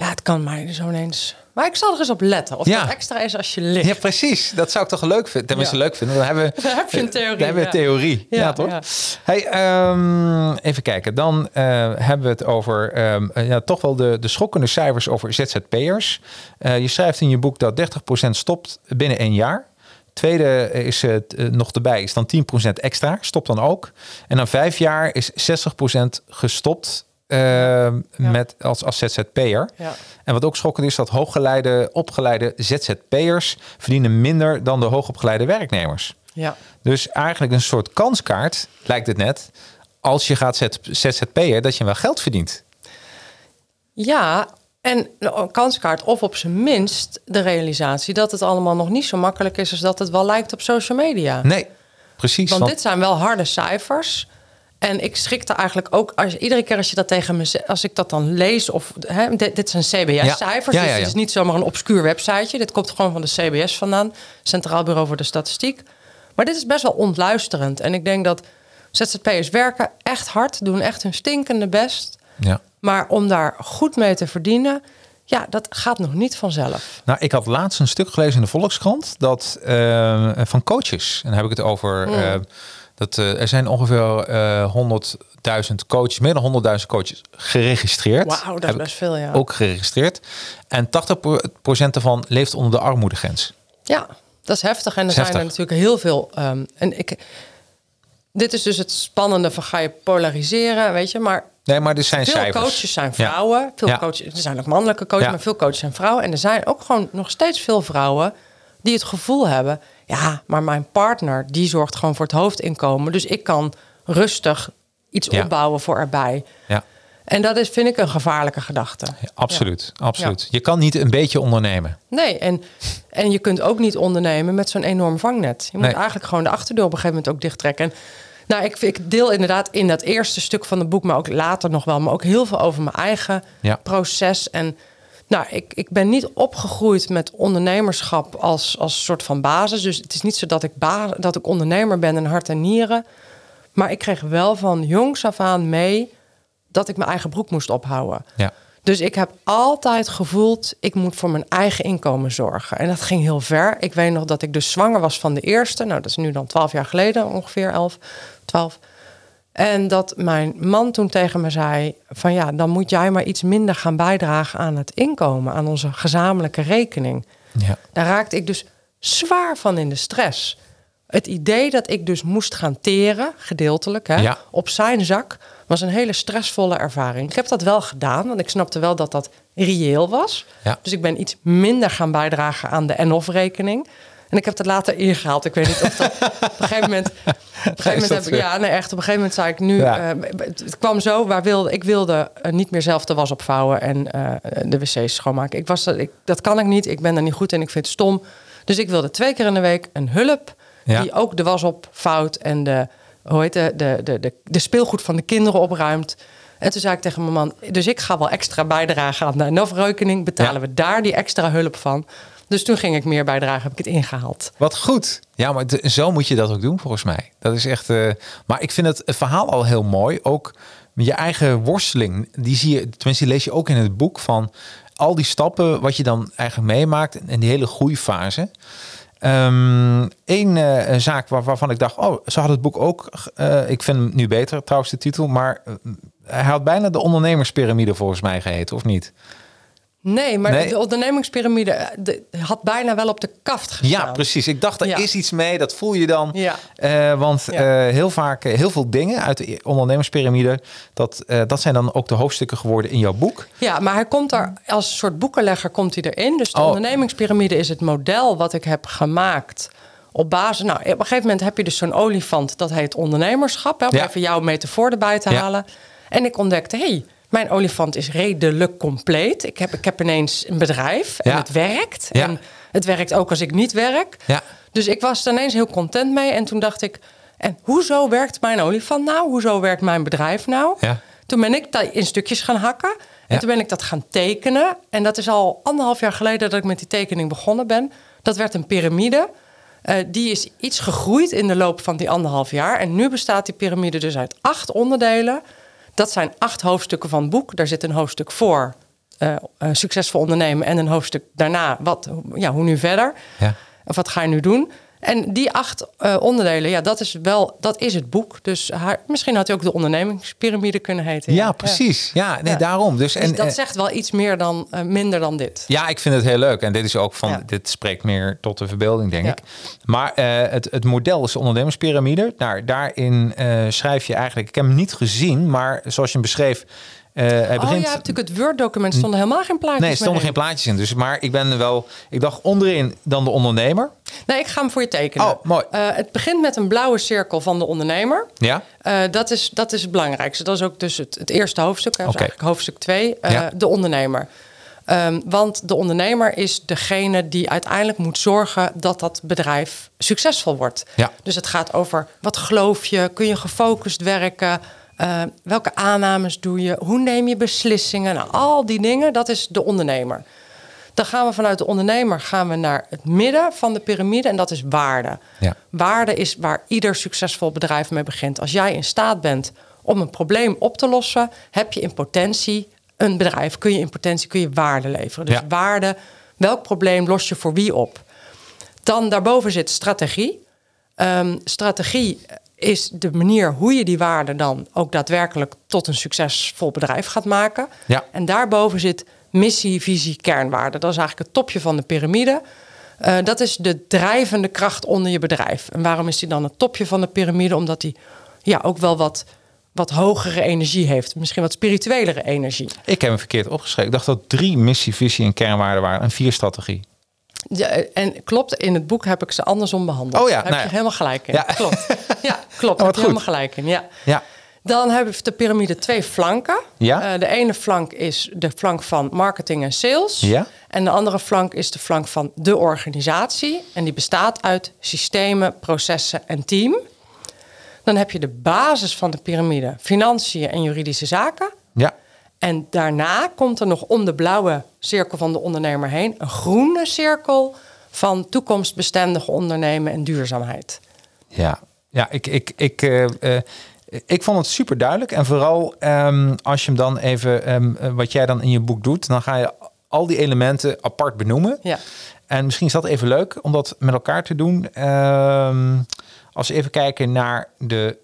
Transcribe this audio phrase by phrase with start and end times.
[0.00, 1.36] Ja, het kan mij zo ineens.
[1.52, 2.58] Maar ik zal er eens op letten.
[2.58, 2.80] Of Ja.
[2.80, 3.86] dat extra is als je ligt.
[3.86, 4.50] Ja, precies.
[4.50, 5.46] Dat zou ik toch leuk vinden.
[5.48, 5.82] Tenminste, Ja.
[5.82, 6.16] leuk vinden.
[6.16, 7.66] Dan hebben we, Dan heb je een theorie, Dan hebben we ja.
[7.66, 8.26] een theorie.
[8.30, 8.78] Ja, toch?
[9.22, 11.14] Hey, ehm, even kijken.
[11.14, 11.62] Dan eh,
[11.96, 16.20] hebben we het over eh, ja, toch wel de, de schokkende cijfers over ZZP'ers.
[16.58, 19.68] Eh, je schrijft in je boek dat 30% stopt binnen één jaar.
[20.12, 22.26] Tweede is het nog erbij, is dan
[22.66, 23.18] 10% extra.
[23.20, 23.90] Stopt dan ook.
[24.28, 29.70] En na vijf jaar is 60% gestopt eh, met, als, als ZZP'er.
[29.76, 29.94] Ja.
[30.24, 36.14] En wat ook schokkend is, dat hooggeleide, opgeleide ZZP'ers verdienen minder dan de hoogopgeleide werknemers.
[36.32, 36.56] Ja.
[36.82, 39.50] Dus eigenlijk een soort kanskaart, lijkt het net,
[40.00, 42.62] als je gaat ZZP'er, dat je wel geld verdient.
[43.92, 44.48] Ja,
[44.80, 49.16] en een kanskaart of op zijn minst de realisatie dat het allemaal nog niet zo
[49.16, 51.40] makkelijk is als dat het wel lijkt op social media.
[51.42, 51.66] Nee,
[52.16, 52.50] precies.
[52.50, 54.28] Want want- dit zijn wel harde cijfers.
[54.80, 57.68] En ik schrik er eigenlijk ook als iedere keer als je dat tegen me zegt,
[57.68, 61.06] als ik dat dan lees of hè, dit, dit zijn CBS-cijfers, Ja, ja, dus het
[61.06, 62.58] is niet zomaar een obscuur websiteje.
[62.58, 65.82] Dit komt gewoon van de CBS vandaan, Centraal Bureau voor de Statistiek.
[66.34, 67.80] Maar dit is best wel ontluisterend.
[67.80, 68.42] En ik denk dat
[68.90, 72.16] ZZP'ers werken echt hard, doen echt hun stinkende best.
[72.36, 72.60] ja.
[72.78, 74.82] Maar om daar goed mee te verdienen,
[75.24, 77.02] ja, dat gaat nog niet vanzelf.
[77.04, 81.20] Nou, ik had laatst een stuk gelezen in de Volkskrant dat eh, van coaches.
[81.24, 82.14] En dan heb ik het over Hmm.
[82.14, 82.34] eh,
[83.00, 84.74] dat eh, er zijn ongeveer eh
[85.70, 88.26] 100.000 coaches, meer dan 100.000 coaches geregistreerd.
[88.42, 89.32] Wauw, dat is best veel, ja.
[89.32, 90.20] Ook geregistreerd.
[90.68, 90.90] En 80%
[91.90, 93.52] ervan leeft onder de armoedegrens.
[93.84, 94.06] Ja,
[94.44, 94.96] dat is heftig.
[94.96, 96.30] En er zijn er natuurlijk heel veel.
[96.34, 97.18] ehm, en ik,
[98.32, 101.18] dit is dus het spannende van ga je polariseren, weet je.
[101.18, 102.64] Maar Nee, maar er zijn veel cijfers.
[102.64, 103.28] coaches zijn Ja.
[103.30, 103.72] vrouwen.
[103.76, 103.98] Veel Ja.
[103.98, 105.30] coaches, er zijn ook mannelijke coaches, Ja.
[105.32, 106.24] maar veel coaches zijn vrouwen.
[106.24, 108.34] En er zijn ook gewoon nog steeds veel vrouwen
[108.82, 109.80] die het gevoel hebben...
[110.10, 113.12] ja, maar mijn partner die zorgt gewoon voor het hoofdinkomen.
[113.12, 113.72] Dus ik kan
[114.04, 114.70] rustig
[115.10, 115.42] iets Ja.
[115.42, 116.44] opbouwen voor erbij.
[116.68, 116.84] Ja.
[117.24, 119.06] En dat is, vind ik, een gevaarlijke gedachte.
[119.20, 120.48] Ja, absoluut, absoluut.
[120.50, 121.98] Je kan niet een beetje ondernemen.
[122.08, 122.62] Nee, en,
[123.10, 125.68] en je kunt ook niet ondernemen met zo'n enorm vangnet.
[125.72, 125.94] Je moet Nee.
[125.96, 127.84] eigenlijk gewoon de achterdeur op een gegeven moment ook dichttrekken.
[127.84, 127.92] En,
[128.46, 131.70] nou, ik, ik deel inderdaad in dat eerste stuk van het boek, maar ook later
[131.70, 133.76] nog wel, maar ook heel veel over mijn eigen Ja.
[133.82, 134.50] proces.
[134.50, 134.76] En
[135.30, 139.82] nou, ik, ik ben niet opgegroeid met ondernemerschap als, als soort van basis.
[139.82, 142.60] Dus het is niet zo dat ik, ba- dat ik ondernemer ben in hart en
[142.60, 143.06] nieren.
[143.72, 146.12] Maar ik kreeg wel van jongs af aan mee
[146.68, 148.24] dat ik mijn eigen broek moest ophouden.
[148.36, 148.52] Ja.
[148.82, 152.78] Dus ik heb altijd gevoeld, ik moet voor mijn eigen inkomen zorgen.
[152.78, 153.76] En dat ging heel ver.
[153.80, 155.84] Ik weet nog dat ik dus zwanger was van de eerste.
[155.84, 157.98] Nou, dat is nu dan twaalf jaar geleden, ongeveer elf,
[158.44, 158.78] twaalf.
[159.60, 163.42] En dat mijn man toen tegen me zei: van ja, dan moet jij maar iets
[163.42, 167.26] minder gaan bijdragen aan het inkomen, aan onze gezamenlijke rekening.
[167.58, 167.76] Ja.
[167.92, 168.64] Daar raakte ik dus
[168.98, 170.58] zwaar van in de stress.
[171.06, 174.38] Het idee dat ik dus moest gaan teren, gedeeltelijk, hè, Ja.
[174.50, 177.30] op zijn zak, was een hele stressvolle ervaring.
[177.30, 180.46] Ik heb dat wel gedaan, want ik snapte wel dat dat reëel was.
[180.64, 180.78] Ja.
[180.82, 183.88] Dus ik ben iets minder gaan bijdragen aan de en-of-rekening.
[184.30, 185.44] En ik heb het later ingehaald.
[185.44, 186.12] Ik weet niet of dat
[186.52, 187.06] op een gegeven moment.
[187.08, 188.92] Op een gegeven moment dat heb ik, ja, nee, echt.
[188.92, 189.76] Op een gegeven moment zei ik nu.
[189.76, 190.10] Ja.
[190.10, 191.26] eh, het kwam zo.
[191.26, 194.32] Waar wilde, ik wilde eh, niet meer zelf de was opvouwen en eh,
[194.64, 195.58] de wc's schoonmaken.
[195.58, 196.86] Ik was, dat- ik, dat kan ik niet.
[196.86, 197.60] Ik ben er niet goed in.
[197.62, 198.22] Ik vind het stom.
[198.64, 200.54] Dus ik wilde twee keer in de week een hulp.
[200.84, 201.00] Ja.
[201.02, 202.86] Die ook de was opvouwt en de,
[203.22, 206.16] hoe heet de, de, de, de, de speelgoed van de kinderen opruimt.
[206.58, 209.50] En toen zei ik tegen mijn man, dus ik ga wel extra bijdragen aan de
[209.50, 210.24] NOF-rekening.
[210.24, 210.60] Betalen Ja.
[210.60, 212.06] we daar die extra hulp van.
[212.50, 214.52] Dus toen ging ik meer bijdragen, heb ik het ingehaald.
[214.56, 215.20] Wat goed.
[215.34, 217.32] Ja, maar zo moet je dat ook doen volgens mij.
[217.38, 217.90] Dat is echt.
[217.90, 218.10] eh,
[218.46, 220.18] maar ik vind het, verhaal al heel mooi.
[220.22, 220.54] Ook
[220.94, 222.28] je eigen worsteling.
[222.34, 224.52] Die zie je, tenminste, die lees je ook in het boek van
[224.94, 228.50] al die stappen wat je dan eigenlijk meemaakt en die hele groeifase.
[230.24, 233.08] Eén zaak waar, waarvan ik dacht, oh, ze had het boek ook.
[233.34, 235.74] eh, ik vind hem nu beter trouwens de titel, maar eh,
[236.26, 239.12] hij had bijna de ondernemerspyramide volgens mij geheten, of niet?
[240.02, 240.68] Nee, maar Nee.
[240.68, 244.06] de ondernemingspyramide eh, had bijna wel op de kaft gestaan.
[244.06, 244.48] Ja, precies.
[244.48, 244.96] Ik dacht, er Ja.
[244.96, 245.58] is iets mee.
[245.58, 246.30] Dat voel je dan.
[246.32, 246.54] Ja.
[246.74, 247.86] Eh, want Ja.
[247.86, 250.60] eh, heel vaak, heel veel dingen uit de ondernemerspyramide...
[250.94, 253.46] Dat, dat zijn dan ook de hoofdstukken geworden in jouw boek.
[253.58, 256.36] Ja, maar hij komt er als een soort boekenlegger komt hij erin.
[256.36, 256.66] Dus de Oh.
[256.66, 259.70] ondernemingspyramide is het model wat ik heb gemaakt
[260.12, 260.64] op basis...
[260.66, 263.80] Nou, op een gegeven moment heb je dus zo'n olifant, dat heet ondernemerschap.
[263.80, 265.64] Hè, om even jouw metafoor erbij te halen.
[266.08, 269.44] En ik ontdekte, hé, hey, mijn olifant is redelijk compleet.
[269.44, 271.36] Ik heb, ik heb ineens een bedrijf en Ja.
[271.36, 272.08] het werkt.
[272.12, 272.22] Ja.
[272.22, 272.40] En
[272.72, 274.16] het werkt ook als ik niet werk.
[274.26, 274.42] Ja.
[274.72, 276.30] Dus ik was er ineens heel content mee.
[276.30, 276.98] En toen dacht ik,
[277.36, 279.28] en hoezo werkt mijn olifant nou?
[279.28, 280.76] Hoezo werkt mijn bedrijf nou?
[280.80, 281.00] Ja.
[281.26, 282.96] Toen ben ik dat in stukjes gaan hakken.
[283.28, 284.76] En toen ben ik dat gaan tekenen.
[284.90, 287.92] En dat is al anderhalf jaar geleden dat ik met die tekening begonnen ben.
[288.22, 289.28] Dat werd een piramide.
[289.82, 292.78] Eh, die is iets gegroeid in de loop van die anderhalf jaar.
[292.78, 295.42] En nu bestaat die piramide dus uit acht onderdelen.
[295.94, 297.56] Dat zijn acht hoofdstukken van het boek.
[297.56, 298.74] Daar zit een hoofdstuk voor
[299.18, 300.66] eh, eh, succesvol ondernemen.
[300.66, 303.14] En een hoofdstuk daarna, wat, ja, hoe nu verder?
[303.38, 303.54] Ja.
[303.84, 304.70] Of wat ga je nu doen?
[305.00, 308.38] En die acht eh, onderdelen, ja, dat is wel, dat is het boek.
[308.42, 311.32] Dus haar, misschien had hij ook de ondernemingspyramide kunnen heten.
[311.32, 312.10] Ja, precies.
[312.14, 312.58] Ja, nee, Ja.
[312.58, 312.96] daarom.
[312.96, 315.64] Dus, Dus en, dat eh, zegt wel iets meer dan, eh, minder dan dit.
[315.66, 316.62] Ja, ik vind het heel leuk.
[316.62, 317.42] En dit is ook van, Ja.
[317.46, 319.38] dit spreekt meer tot de verbeelding, denk ik.
[319.84, 320.12] Maar
[320.50, 322.34] het, het model is de ondernemerspyramide.
[322.38, 323.34] Nou, daarin
[323.68, 326.64] schrijf je eigenlijk, ik heb hem niet gezien, maar zoals je hem beschreef,
[327.12, 327.82] eh hij Oh, begint.
[327.84, 330.76] ja, natuurlijk het Word-document stonden helemaal geen plaatjes Nee, er stonden geen plaatjes in.
[330.76, 333.90] Dus, maar ik ben wel, ik dacht onderin dan de ondernemer.
[334.26, 335.26] Nee, ik ga hem voor je tekenen.
[335.26, 335.64] Oh, mooi.
[335.70, 338.26] Eh, het begint met een blauwe cirkel van de ondernemer.
[338.34, 340.44] Ja, Eh, dat, is, dat is het belangrijkste.
[340.44, 341.96] Dat is ook dus het, het eerste hoofdstuk.
[341.96, 342.18] hè, dus Oké.
[342.22, 343.16] eigenlijk hoofdstuk 2.
[343.22, 343.50] Ja.
[343.54, 344.28] De ondernemer.
[344.84, 350.84] Ehm, want de ondernemer is degene die uiteindelijk moet zorgen dat dat bedrijf succesvol wordt.
[350.96, 351.10] Ja.
[351.22, 354.60] Dus het gaat over wat geloof je, kun je gefocust werken,
[355.00, 358.14] Eh, welke aannames doe je, hoe neem je beslissingen.
[358.14, 360.22] Nou, al die dingen, dat is de ondernemer.
[360.94, 364.36] Dan gaan we vanuit de ondernemer gaan we naar het midden van de piramide en
[364.36, 365.18] dat is waarde.
[365.38, 365.56] Ja.
[365.70, 368.40] Waarde is waar ieder succesvol bedrijf mee begint.
[368.40, 372.68] Als jij in staat bent om een probleem op te lossen, heb je in potentie
[372.96, 373.58] een bedrijf.
[373.58, 375.26] Kun je in potentie kun je waarde leveren.
[375.26, 375.44] Dus Ja.
[375.48, 375.96] waarde,
[376.36, 378.02] welk probleem los je voor wie op?
[378.82, 380.46] Dan daarboven zit strategie.
[380.94, 382.20] Ehm, strategie
[382.60, 387.24] is de manier hoe je die waarde dan ook daadwerkelijk tot een succesvol bedrijf gaat
[387.24, 387.68] maken.
[387.86, 388.04] Ja.
[388.12, 390.78] En daarboven zit missie, visie, kernwaarde.
[390.78, 392.42] Dat is eigenlijk het topje van de piramide.
[392.98, 395.68] Eh, dat is de drijvende kracht onder je bedrijf.
[395.68, 397.56] En waarom is die dan het topje van de piramide?
[397.56, 397.96] Omdat die
[398.42, 399.24] ja, ook wel wat,
[399.72, 401.14] wat hogere energie heeft.
[401.14, 402.68] Misschien wat spirituelere energie.
[402.84, 403.84] ik heb hem verkeerd opgeschreven.
[403.84, 406.80] Ik dacht dat drie missie, visie en kernwaarden waren en vier strategie.
[407.48, 410.22] Ja, en klopt, in het boek heb ik ze andersom behandeld.
[410.22, 411.34] Oh ja, Daar heb nou je helemaal gelijk in.
[411.34, 411.42] Ja.
[411.42, 411.86] Klopt.
[412.22, 412.80] Ja, klopt.
[412.80, 413.66] Oh, heb je helemaal gelijk in.
[413.66, 413.84] Ja.
[414.04, 414.22] Ja,
[414.62, 416.60] Dan heeft de piramide twee flanken.
[416.78, 417.12] Ja.
[417.12, 420.20] Eh, de ene flank is de flank van marketing en sales.
[420.20, 420.46] Ja.
[420.68, 423.64] En de andere flank is de flank van de organisatie.
[423.74, 426.78] En die bestaat uit systemen, processen en team.
[427.84, 431.50] Dan heb je de basis van de piramide, financiën en juridische zaken.
[431.74, 431.94] ja,
[432.40, 436.86] En daarna komt er nog om de blauwe cirkel van de ondernemer heen een groene
[436.86, 437.54] cirkel
[437.90, 440.80] van toekomstbestendig ondernemen en duurzaamheid.
[441.28, 443.42] Ja, ja ik, ik, ik, eh, eh,
[444.06, 445.12] ik vond het super duidelijk.
[445.12, 448.60] En vooral ehm, als je hem dan even, ehm, eh, wat jij dan in je
[448.60, 449.52] boek doet, dan ga je
[449.88, 451.58] al die elementen apart benoemen.
[451.62, 451.78] Ja.
[452.26, 454.68] En misschien is dat even leuk om dat met elkaar te doen.
[454.72, 455.78] Ehm,
[456.32, 457.98] als we even kijken naar de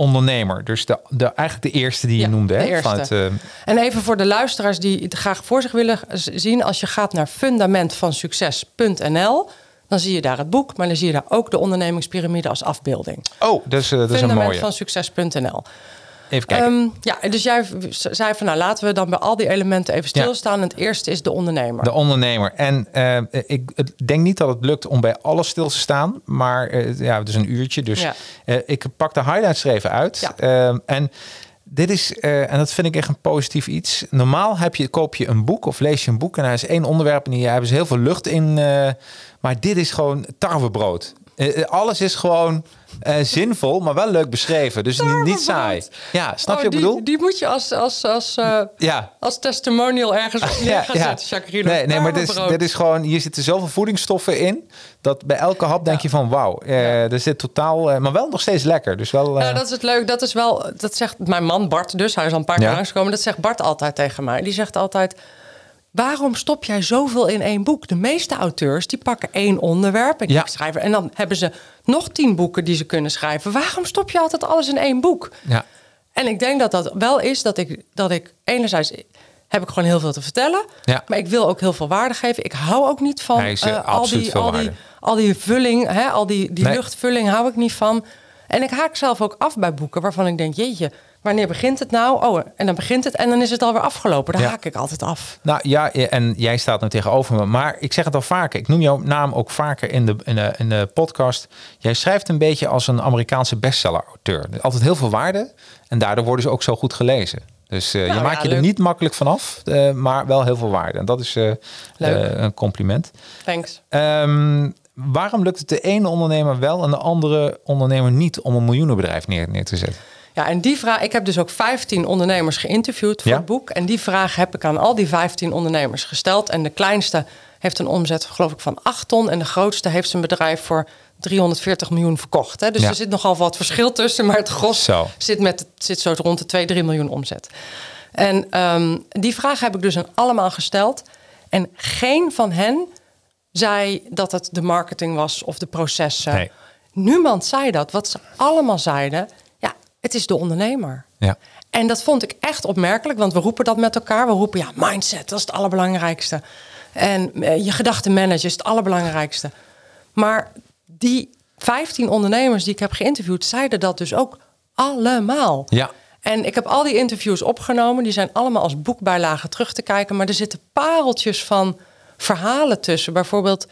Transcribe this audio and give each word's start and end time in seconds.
ondernemer. 0.00 0.64
Dus 0.64 0.84
de, 0.86 0.98
de, 1.08 1.24
eigenlijk 1.24 1.74
de 1.74 1.80
eerste 1.80 2.06
die 2.06 2.16
je 2.16 2.22
Ja, 2.22 2.28
noemde. 2.28 2.54
de 2.54 2.60
Hè? 2.60 2.82
Vanuit, 2.82 3.10
eh, 3.10 3.24
En 3.64 3.78
even 3.78 4.02
voor 4.02 4.16
de 4.16 4.26
luisteraars 4.26 4.78
die 4.78 5.02
het 5.02 5.14
graag 5.14 5.44
voor 5.44 5.62
zich 5.62 5.72
willen 5.72 5.98
zien. 6.12 6.62
Als 6.62 6.80
je 6.80 6.86
gaat 6.86 7.12
naar 7.12 7.26
fundamentvansucces.nl, 7.26 9.48
dan 9.88 9.98
zie 9.98 10.14
je 10.14 10.20
daar 10.20 10.38
het 10.38 10.50
boek. 10.50 10.76
Maar 10.76 10.86
dan 10.86 10.96
zie 10.96 11.06
je 11.06 11.12
daar 11.12 11.24
ook 11.28 11.50
de 11.50 11.58
ondernemingspyramide 11.58 12.48
als 12.48 12.64
afbeelding. 12.64 13.24
oh, 13.38 13.64
is, 13.68 13.92
eh, 13.92 13.98
dat 13.98 14.10
is 14.10 14.20
een 14.20 14.28
mooie. 14.28 14.38
Fundamentvansucces.nl. 14.38 15.62
Even 16.30 16.46
kijken. 16.46 16.66
Ehm, 16.66 16.88
ja, 17.00 17.28
dus 17.28 17.42
jij 17.42 17.64
zei 17.90 18.34
van 18.34 18.46
nou 18.46 18.58
laten 18.58 18.86
we 18.86 18.92
dan 18.92 19.10
bij 19.10 19.18
al 19.18 19.36
die 19.36 19.48
elementen 19.48 19.94
even 19.94 20.10
Ja. 20.12 20.20
stilstaan. 20.20 20.54
En 20.54 20.68
het 20.68 20.76
eerste 20.76 21.10
is 21.10 21.22
de 21.22 21.30
ondernemer. 21.30 21.84
De 21.84 21.92
ondernemer. 21.92 22.52
En 22.56 22.88
eh, 22.92 23.16
ik 23.46 23.70
denk 24.06 24.20
niet 24.22 24.36
dat 24.36 24.48
het 24.48 24.64
lukt 24.64 24.86
om 24.86 25.00
bij 25.00 25.16
alles 25.22 25.48
stil 25.48 25.68
te 25.68 25.78
staan. 25.78 26.20
Maar 26.24 26.66
eh, 26.68 26.98
ja, 26.98 27.18
het 27.18 27.28
is 27.28 27.34
een 27.34 27.52
uurtje. 27.52 27.82
Dus 27.82 28.02
Ja. 28.02 28.14
eh, 28.44 28.56
ik 28.66 28.84
pak 28.96 29.14
de 29.14 29.22
highlights 29.24 29.64
er 29.64 29.72
even 29.74 29.90
uit. 29.90 30.18
Ja. 30.18 30.34
Ehm, 30.36 30.78
en 30.86 31.10
dit 31.64 31.90
is, 31.90 32.12
en 32.20 32.58
dat 32.58 32.72
vind 32.72 32.86
ik 32.86 32.96
echt 32.96 33.08
een 33.08 33.20
positief 33.20 33.66
iets. 33.66 34.04
Normaal 34.10 34.58
heb 34.58 34.76
je, 34.76 34.88
koop 34.88 35.14
je 35.16 35.28
een 35.28 35.44
boek 35.44 35.66
of 35.66 35.78
lees 35.80 36.04
je 36.04 36.10
een 36.10 36.18
boek. 36.18 36.36
En 36.36 36.42
daar 36.42 36.52
is 36.52 36.66
één 36.66 36.84
onderwerp 36.84 37.26
en 37.26 37.32
hier 37.32 37.50
hebben 37.50 37.68
ze 37.68 37.74
heel 37.74 37.86
veel 37.86 37.98
lucht 37.98 38.26
in. 38.26 38.54
maar 39.40 39.60
dit 39.60 39.76
is 39.76 39.90
gewoon 39.90 40.26
tarwebrood. 40.38 41.12
Eh, 41.40 41.58
eh, 41.62 41.64
alles 41.68 42.00
is 42.00 42.14
gewoon 42.14 42.64
eh, 43.00 43.14
zinvol, 43.22 43.80
maar 43.80 43.94
wel 43.94 44.10
leuk 44.10 44.30
beschreven. 44.30 44.84
Dus 44.84 45.00
niet, 45.00 45.24
niet 45.24 45.40
saai. 45.40 45.82
Ja, 46.12 46.32
snap 46.36 46.56
Oh, 46.56 46.62
je 46.62 46.68
wat 46.68 46.74
ik 46.74 46.80
bedoel? 46.86 47.04
Die 47.04 47.18
moet 47.18 47.38
je 47.38 47.46
als, 47.46 47.72
als, 47.72 48.04
als, 48.04 48.34
Ja. 48.76 49.12
als 49.20 49.38
testimonial 49.38 50.14
ergens 50.16 50.42
op 50.42 50.48
neer 50.64 50.82
gaan 50.82 50.96
zetten, 50.96 51.26
Jacqueline. 51.26 51.70
Nee, 51.70 51.86
nee 51.86 52.00
maar 52.00 52.12
dit 52.12 52.28
is, 52.28 52.34
dit 52.48 52.62
is 52.62 52.74
gewoon, 52.74 53.02
hier 53.02 53.20
zitten 53.20 53.42
zoveel 53.42 53.68
voedingsstoffen 53.68 54.38
in. 54.38 54.70
Dat 55.00 55.26
bij 55.26 55.36
elke 55.36 55.64
hap 55.64 55.84
denk 55.84 56.00
je 56.00 56.08
van 56.08 56.28
wauw, 56.28 56.58
eh, 56.58 57.12
er 57.12 57.20
zit 57.20 57.38
totaal, 57.38 58.00
maar 58.00 58.12
wel 58.12 58.28
nog 58.28 58.40
steeds 58.40 58.64
lekker. 58.64 58.96
Dus 58.96 59.10
wel. 59.10 59.40
Ja, 59.40 59.52
dat 59.52 59.64
is 59.64 59.70
het 59.70 59.82
leuk. 59.82 60.06
Dat 60.06 60.22
is 60.22 60.32
wel, 60.32 60.70
dat 60.76 60.96
zegt 60.96 61.18
mijn 61.18 61.44
man 61.44 61.68
Bart 61.68 61.98
dus. 61.98 62.14
Hij 62.14 62.26
is 62.26 62.32
al 62.32 62.38
een 62.38 62.44
paar 62.44 62.56
keer 62.58 62.68
Ja. 62.68 62.74
langsgekomen. 62.74 63.10
Dat 63.10 63.20
zegt 63.20 63.38
Bart 63.38 63.62
altijd 63.62 63.94
tegen 63.94 64.24
mij. 64.24 64.42
Die 64.42 64.52
zegt 64.52 64.76
altijd, 64.76 65.14
waarom 65.90 66.34
stop 66.34 66.64
jij 66.64 66.82
zoveel 66.82 67.26
in 67.26 67.40
één 67.42 67.64
boek? 67.64 67.86
De 67.88 67.94
meeste 67.94 68.34
auteurs, 68.34 68.86
die 68.86 68.98
pakken 68.98 69.28
één 69.32 69.58
onderwerp 69.58 70.20
en, 70.20 70.28
Ja. 70.28 70.46
schrijven, 70.46 70.80
en 70.80 70.90
dan 70.92 71.10
hebben 71.14 71.36
ze 71.36 71.52
nog 71.84 72.08
tien 72.08 72.34
boeken 72.36 72.64
die 72.64 72.76
ze 72.76 72.84
kunnen 72.84 73.10
schrijven. 73.10 73.52
Waarom 73.52 73.84
stop 73.84 74.10
je 74.10 74.18
altijd 74.18 74.44
alles 74.44 74.68
in 74.68 74.78
één 74.78 75.00
boek? 75.00 75.30
ja. 75.48 75.64
En 76.12 76.26
ik 76.26 76.38
denk 76.38 76.60
dat 76.60 76.70
dat 76.70 76.92
wel 76.94 77.20
is 77.20 77.42
dat 77.42 77.58
ik, 77.58 77.82
dat 77.94 78.10
ik 78.10 78.34
enerzijds 78.44 78.92
heb 79.48 79.62
ik 79.62 79.68
gewoon 79.68 79.84
heel 79.84 80.00
veel 80.00 80.12
te 80.12 80.22
vertellen. 80.22 80.64
Ja. 80.84 81.04
Maar 81.06 81.18
ik 81.18 81.26
wil 81.26 81.48
ook 81.48 81.60
heel 81.60 81.72
veel 81.72 81.88
waarde 81.88 82.14
geven. 82.14 82.44
Ik 82.44 82.52
hou 82.52 82.88
ook 82.88 83.00
niet 83.00 83.22
van 83.22 83.36
Nee, 83.38 83.56
eh, 83.60 83.84
al, 83.88 84.08
die, 84.08 84.34
al, 84.34 84.50
die, 84.50 84.70
al 85.00 85.14
die 85.14 85.36
vulling, 85.36 85.86
hè, 85.92 86.08
al 86.08 86.26
die, 86.26 86.52
die 86.52 86.64
Nee. 86.64 86.74
luchtvulling 86.74 87.28
hou 87.28 87.48
ik 87.48 87.56
niet 87.56 87.72
van. 87.72 88.04
En 88.46 88.62
ik 88.62 88.70
haak 88.70 88.96
zelf 88.96 89.20
ook 89.20 89.34
af 89.38 89.56
bij 89.56 89.74
boeken 89.74 90.00
waarvan 90.02 90.26
ik 90.26 90.38
denk, 90.38 90.54
jeetje, 90.54 90.92
wanneer 91.22 91.46
begint 91.46 91.78
het 91.78 91.90
nou? 91.90 92.24
Oh, 92.26 92.40
en 92.56 92.66
dan 92.66 92.74
begint 92.74 93.04
het 93.04 93.16
en 93.16 93.28
dan 93.28 93.42
is 93.42 93.50
het 93.50 93.62
alweer 93.62 93.80
afgelopen. 93.82 94.32
Daar 94.32 94.42
Ja. 94.42 94.48
haak 94.48 94.64
ik 94.64 94.74
altijd 94.74 95.02
af. 95.02 95.38
Nou 95.42 95.60
ja, 95.62 95.92
en 95.92 96.34
jij 96.36 96.56
staat 96.56 96.80
nu 96.80 96.88
tegenover 96.88 97.34
me. 97.34 97.44
Maar 97.46 97.76
ik 97.78 97.92
zeg 97.92 98.04
het 98.04 98.14
al 98.14 98.22
vaker. 98.22 98.60
Ik 98.60 98.68
noem 98.68 98.80
jouw 98.80 98.98
naam 98.98 99.32
ook 99.32 99.50
vaker 99.50 99.92
in 99.92 100.06
de, 100.06 100.16
in 100.24 100.34
de, 100.34 100.52
in 100.58 100.68
de 100.68 100.90
podcast. 100.94 101.48
Jij 101.78 101.94
schrijft 101.94 102.28
een 102.28 102.38
beetje 102.38 102.68
als 102.68 102.86
een 102.86 103.02
Amerikaanse 103.02 103.56
bestseller-auteur. 103.56 104.46
Altijd 104.60 104.82
heel 104.82 104.96
veel 104.96 105.10
waarde. 105.10 105.52
En 105.88 105.98
daardoor 105.98 106.24
worden 106.24 106.42
ze 106.44 106.50
ook 106.50 106.62
zo 106.62 106.76
goed 106.76 106.92
gelezen. 106.94 107.42
Dus 107.68 107.92
Nou, 107.92 108.06
je 108.14 108.20
maakt 108.20 108.42
ja, 108.42 108.48
je 108.48 108.54
er 108.54 108.60
niet 108.60 108.78
makkelijk 108.78 109.14
vanaf. 109.14 109.60
eh 109.64 109.90
maar 109.90 110.26
wel 110.26 110.44
heel 110.44 110.56
veel 110.56 110.70
waarde. 110.70 110.98
En 110.98 111.04
dat 111.04 111.20
is 111.20 111.36
eh, 111.36 111.50
een 111.98 112.54
compliment. 112.54 113.10
Thanks. 113.44 113.82
Ehm, 113.88 114.70
waarom 114.94 115.42
lukt 115.42 115.58
het 115.58 115.68
de 115.68 115.80
ene 115.80 116.08
ondernemer 116.08 116.58
wel 116.58 116.84
en 116.84 116.90
de 116.90 116.96
andere 116.96 117.60
ondernemer 117.64 118.10
niet 118.12 118.40
om 118.40 118.54
een 118.54 118.64
miljoenenbedrijf 118.64 119.26
neer, 119.26 119.48
neer 119.48 119.64
te 119.64 119.76
zetten? 119.76 119.98
Ja, 120.40 120.48
en 120.48 120.60
die 120.60 120.78
vraag, 120.78 121.00
ik 121.02 121.12
heb 121.12 121.24
dus 121.24 121.38
ook 121.38 121.50
15 121.50 122.06
ondernemers 122.06 122.56
geïnterviewd 122.56 123.22
voor 123.22 123.30
Ja. 123.30 123.36
het 123.36 123.46
boek. 123.46 123.70
En 123.70 123.86
die 123.86 124.00
vraag 124.00 124.36
heb 124.36 124.54
ik 124.54 124.64
aan 124.64 124.78
al 124.78 124.94
die 124.94 125.08
15 125.08 125.52
ondernemers 125.52 126.04
gesteld. 126.04 126.48
En 126.50 126.62
de 126.62 126.70
kleinste 126.70 127.24
heeft 127.58 127.78
een 127.78 127.86
omzet, 127.86 128.24
geloof 128.24 128.52
ik, 128.52 128.60
van 128.60 128.78
8 128.82 129.08
ton. 129.08 129.30
En 129.30 129.38
de 129.38 129.44
grootste 129.44 129.88
heeft 129.88 130.08
zijn 130.08 130.22
bedrijf 130.22 130.60
voor 130.60 130.88
340 131.20 131.90
miljoen 131.90 132.18
verkocht. 132.18 132.60
Hè? 132.60 132.70
Dus 132.70 132.82
Ja. 132.82 132.88
er 132.88 132.94
zit 132.94 133.08
nogal 133.08 133.36
wat 133.36 133.56
verschil 133.56 133.92
tussen. 133.92 134.26
Maar 134.26 134.36
het 134.36 134.48
gros 134.48 134.84
Zo. 134.84 135.08
zit, 135.18 135.38
met, 135.40 135.66
zit 135.78 136.00
zo 136.00 136.12
rond 136.16 136.38
de 136.38 136.46
2, 136.46 136.66
3 136.66 136.82
miljoen 136.82 137.08
omzet. 137.08 137.48
En 138.12 138.46
ehm, 138.50 138.96
die 139.08 139.34
vraag 139.34 139.60
heb 139.60 139.74
ik 139.74 139.82
dus 139.82 139.96
aan 139.98 140.06
allemaal 140.14 140.50
gesteld. 140.50 141.02
En 141.48 141.68
geen 141.74 142.32
van 142.32 142.52
hen 142.52 142.86
zei 143.52 144.02
dat 144.10 144.32
het 144.32 144.48
de 144.52 144.62
marketing 144.62 145.14
was 145.14 145.42
of 145.44 145.58
de 145.58 145.66
processen. 145.66 146.34
Nee. 146.34 146.50
Niemand 146.92 147.44
zei 147.44 147.70
dat. 147.70 147.90
Wat 147.92 148.08
ze 148.08 148.18
allemaal 148.36 148.78
zeiden, 148.78 149.28
het 150.00 150.14
is 150.14 150.26
de 150.26 150.36
ondernemer. 150.36 151.04
Ja. 151.18 151.38
En 151.70 151.86
dat 151.86 152.02
vond 152.02 152.22
ik 152.22 152.34
echt 152.40 152.64
opmerkelijk, 152.64 153.18
want 153.18 153.32
we 153.32 153.38
roepen 153.38 153.64
dat 153.64 153.76
met 153.76 153.94
elkaar. 153.94 154.26
We 154.26 154.32
roepen, 154.32 154.60
ja, 154.60 154.70
mindset, 154.74 155.28
dat 155.28 155.38
is 155.38 155.46
het 155.46 155.54
allerbelangrijkste. 155.54 156.42
En 156.92 157.42
eh, 157.42 157.64
je 157.64 157.72
gedachtenmanager 157.72 158.44
is 158.44 158.52
het 158.52 158.64
allerbelangrijkste. 158.64 159.50
Maar 160.12 160.52
die 160.84 161.30
15 161.58 162.08
ondernemers 162.08 162.64
die 162.64 162.72
ik 162.72 162.78
heb 162.78 162.92
geïnterviewd, 162.92 163.44
zeiden 163.44 163.80
dat 163.80 163.98
dus 163.98 164.14
ook 164.14 164.38
allemaal. 164.74 165.64
Ja. 165.68 165.90
En 166.20 166.44
ik 166.44 166.54
heb 166.54 166.66
al 166.66 166.82
die 166.82 166.96
interviews 166.96 167.42
opgenomen. 167.42 168.04
Die 168.04 168.12
zijn 168.12 168.30
allemaal 168.32 168.62
als 168.62 168.82
boekbijlagen 168.82 169.50
terug 169.50 169.72
te 169.72 169.82
kijken. 169.82 170.16
Maar 170.16 170.28
er 170.28 170.34
zitten 170.34 170.60
pareltjes 170.72 171.44
van 171.44 171.78
verhalen 172.16 172.80
tussen. 172.80 173.12
Bijvoorbeeld, 173.12 173.66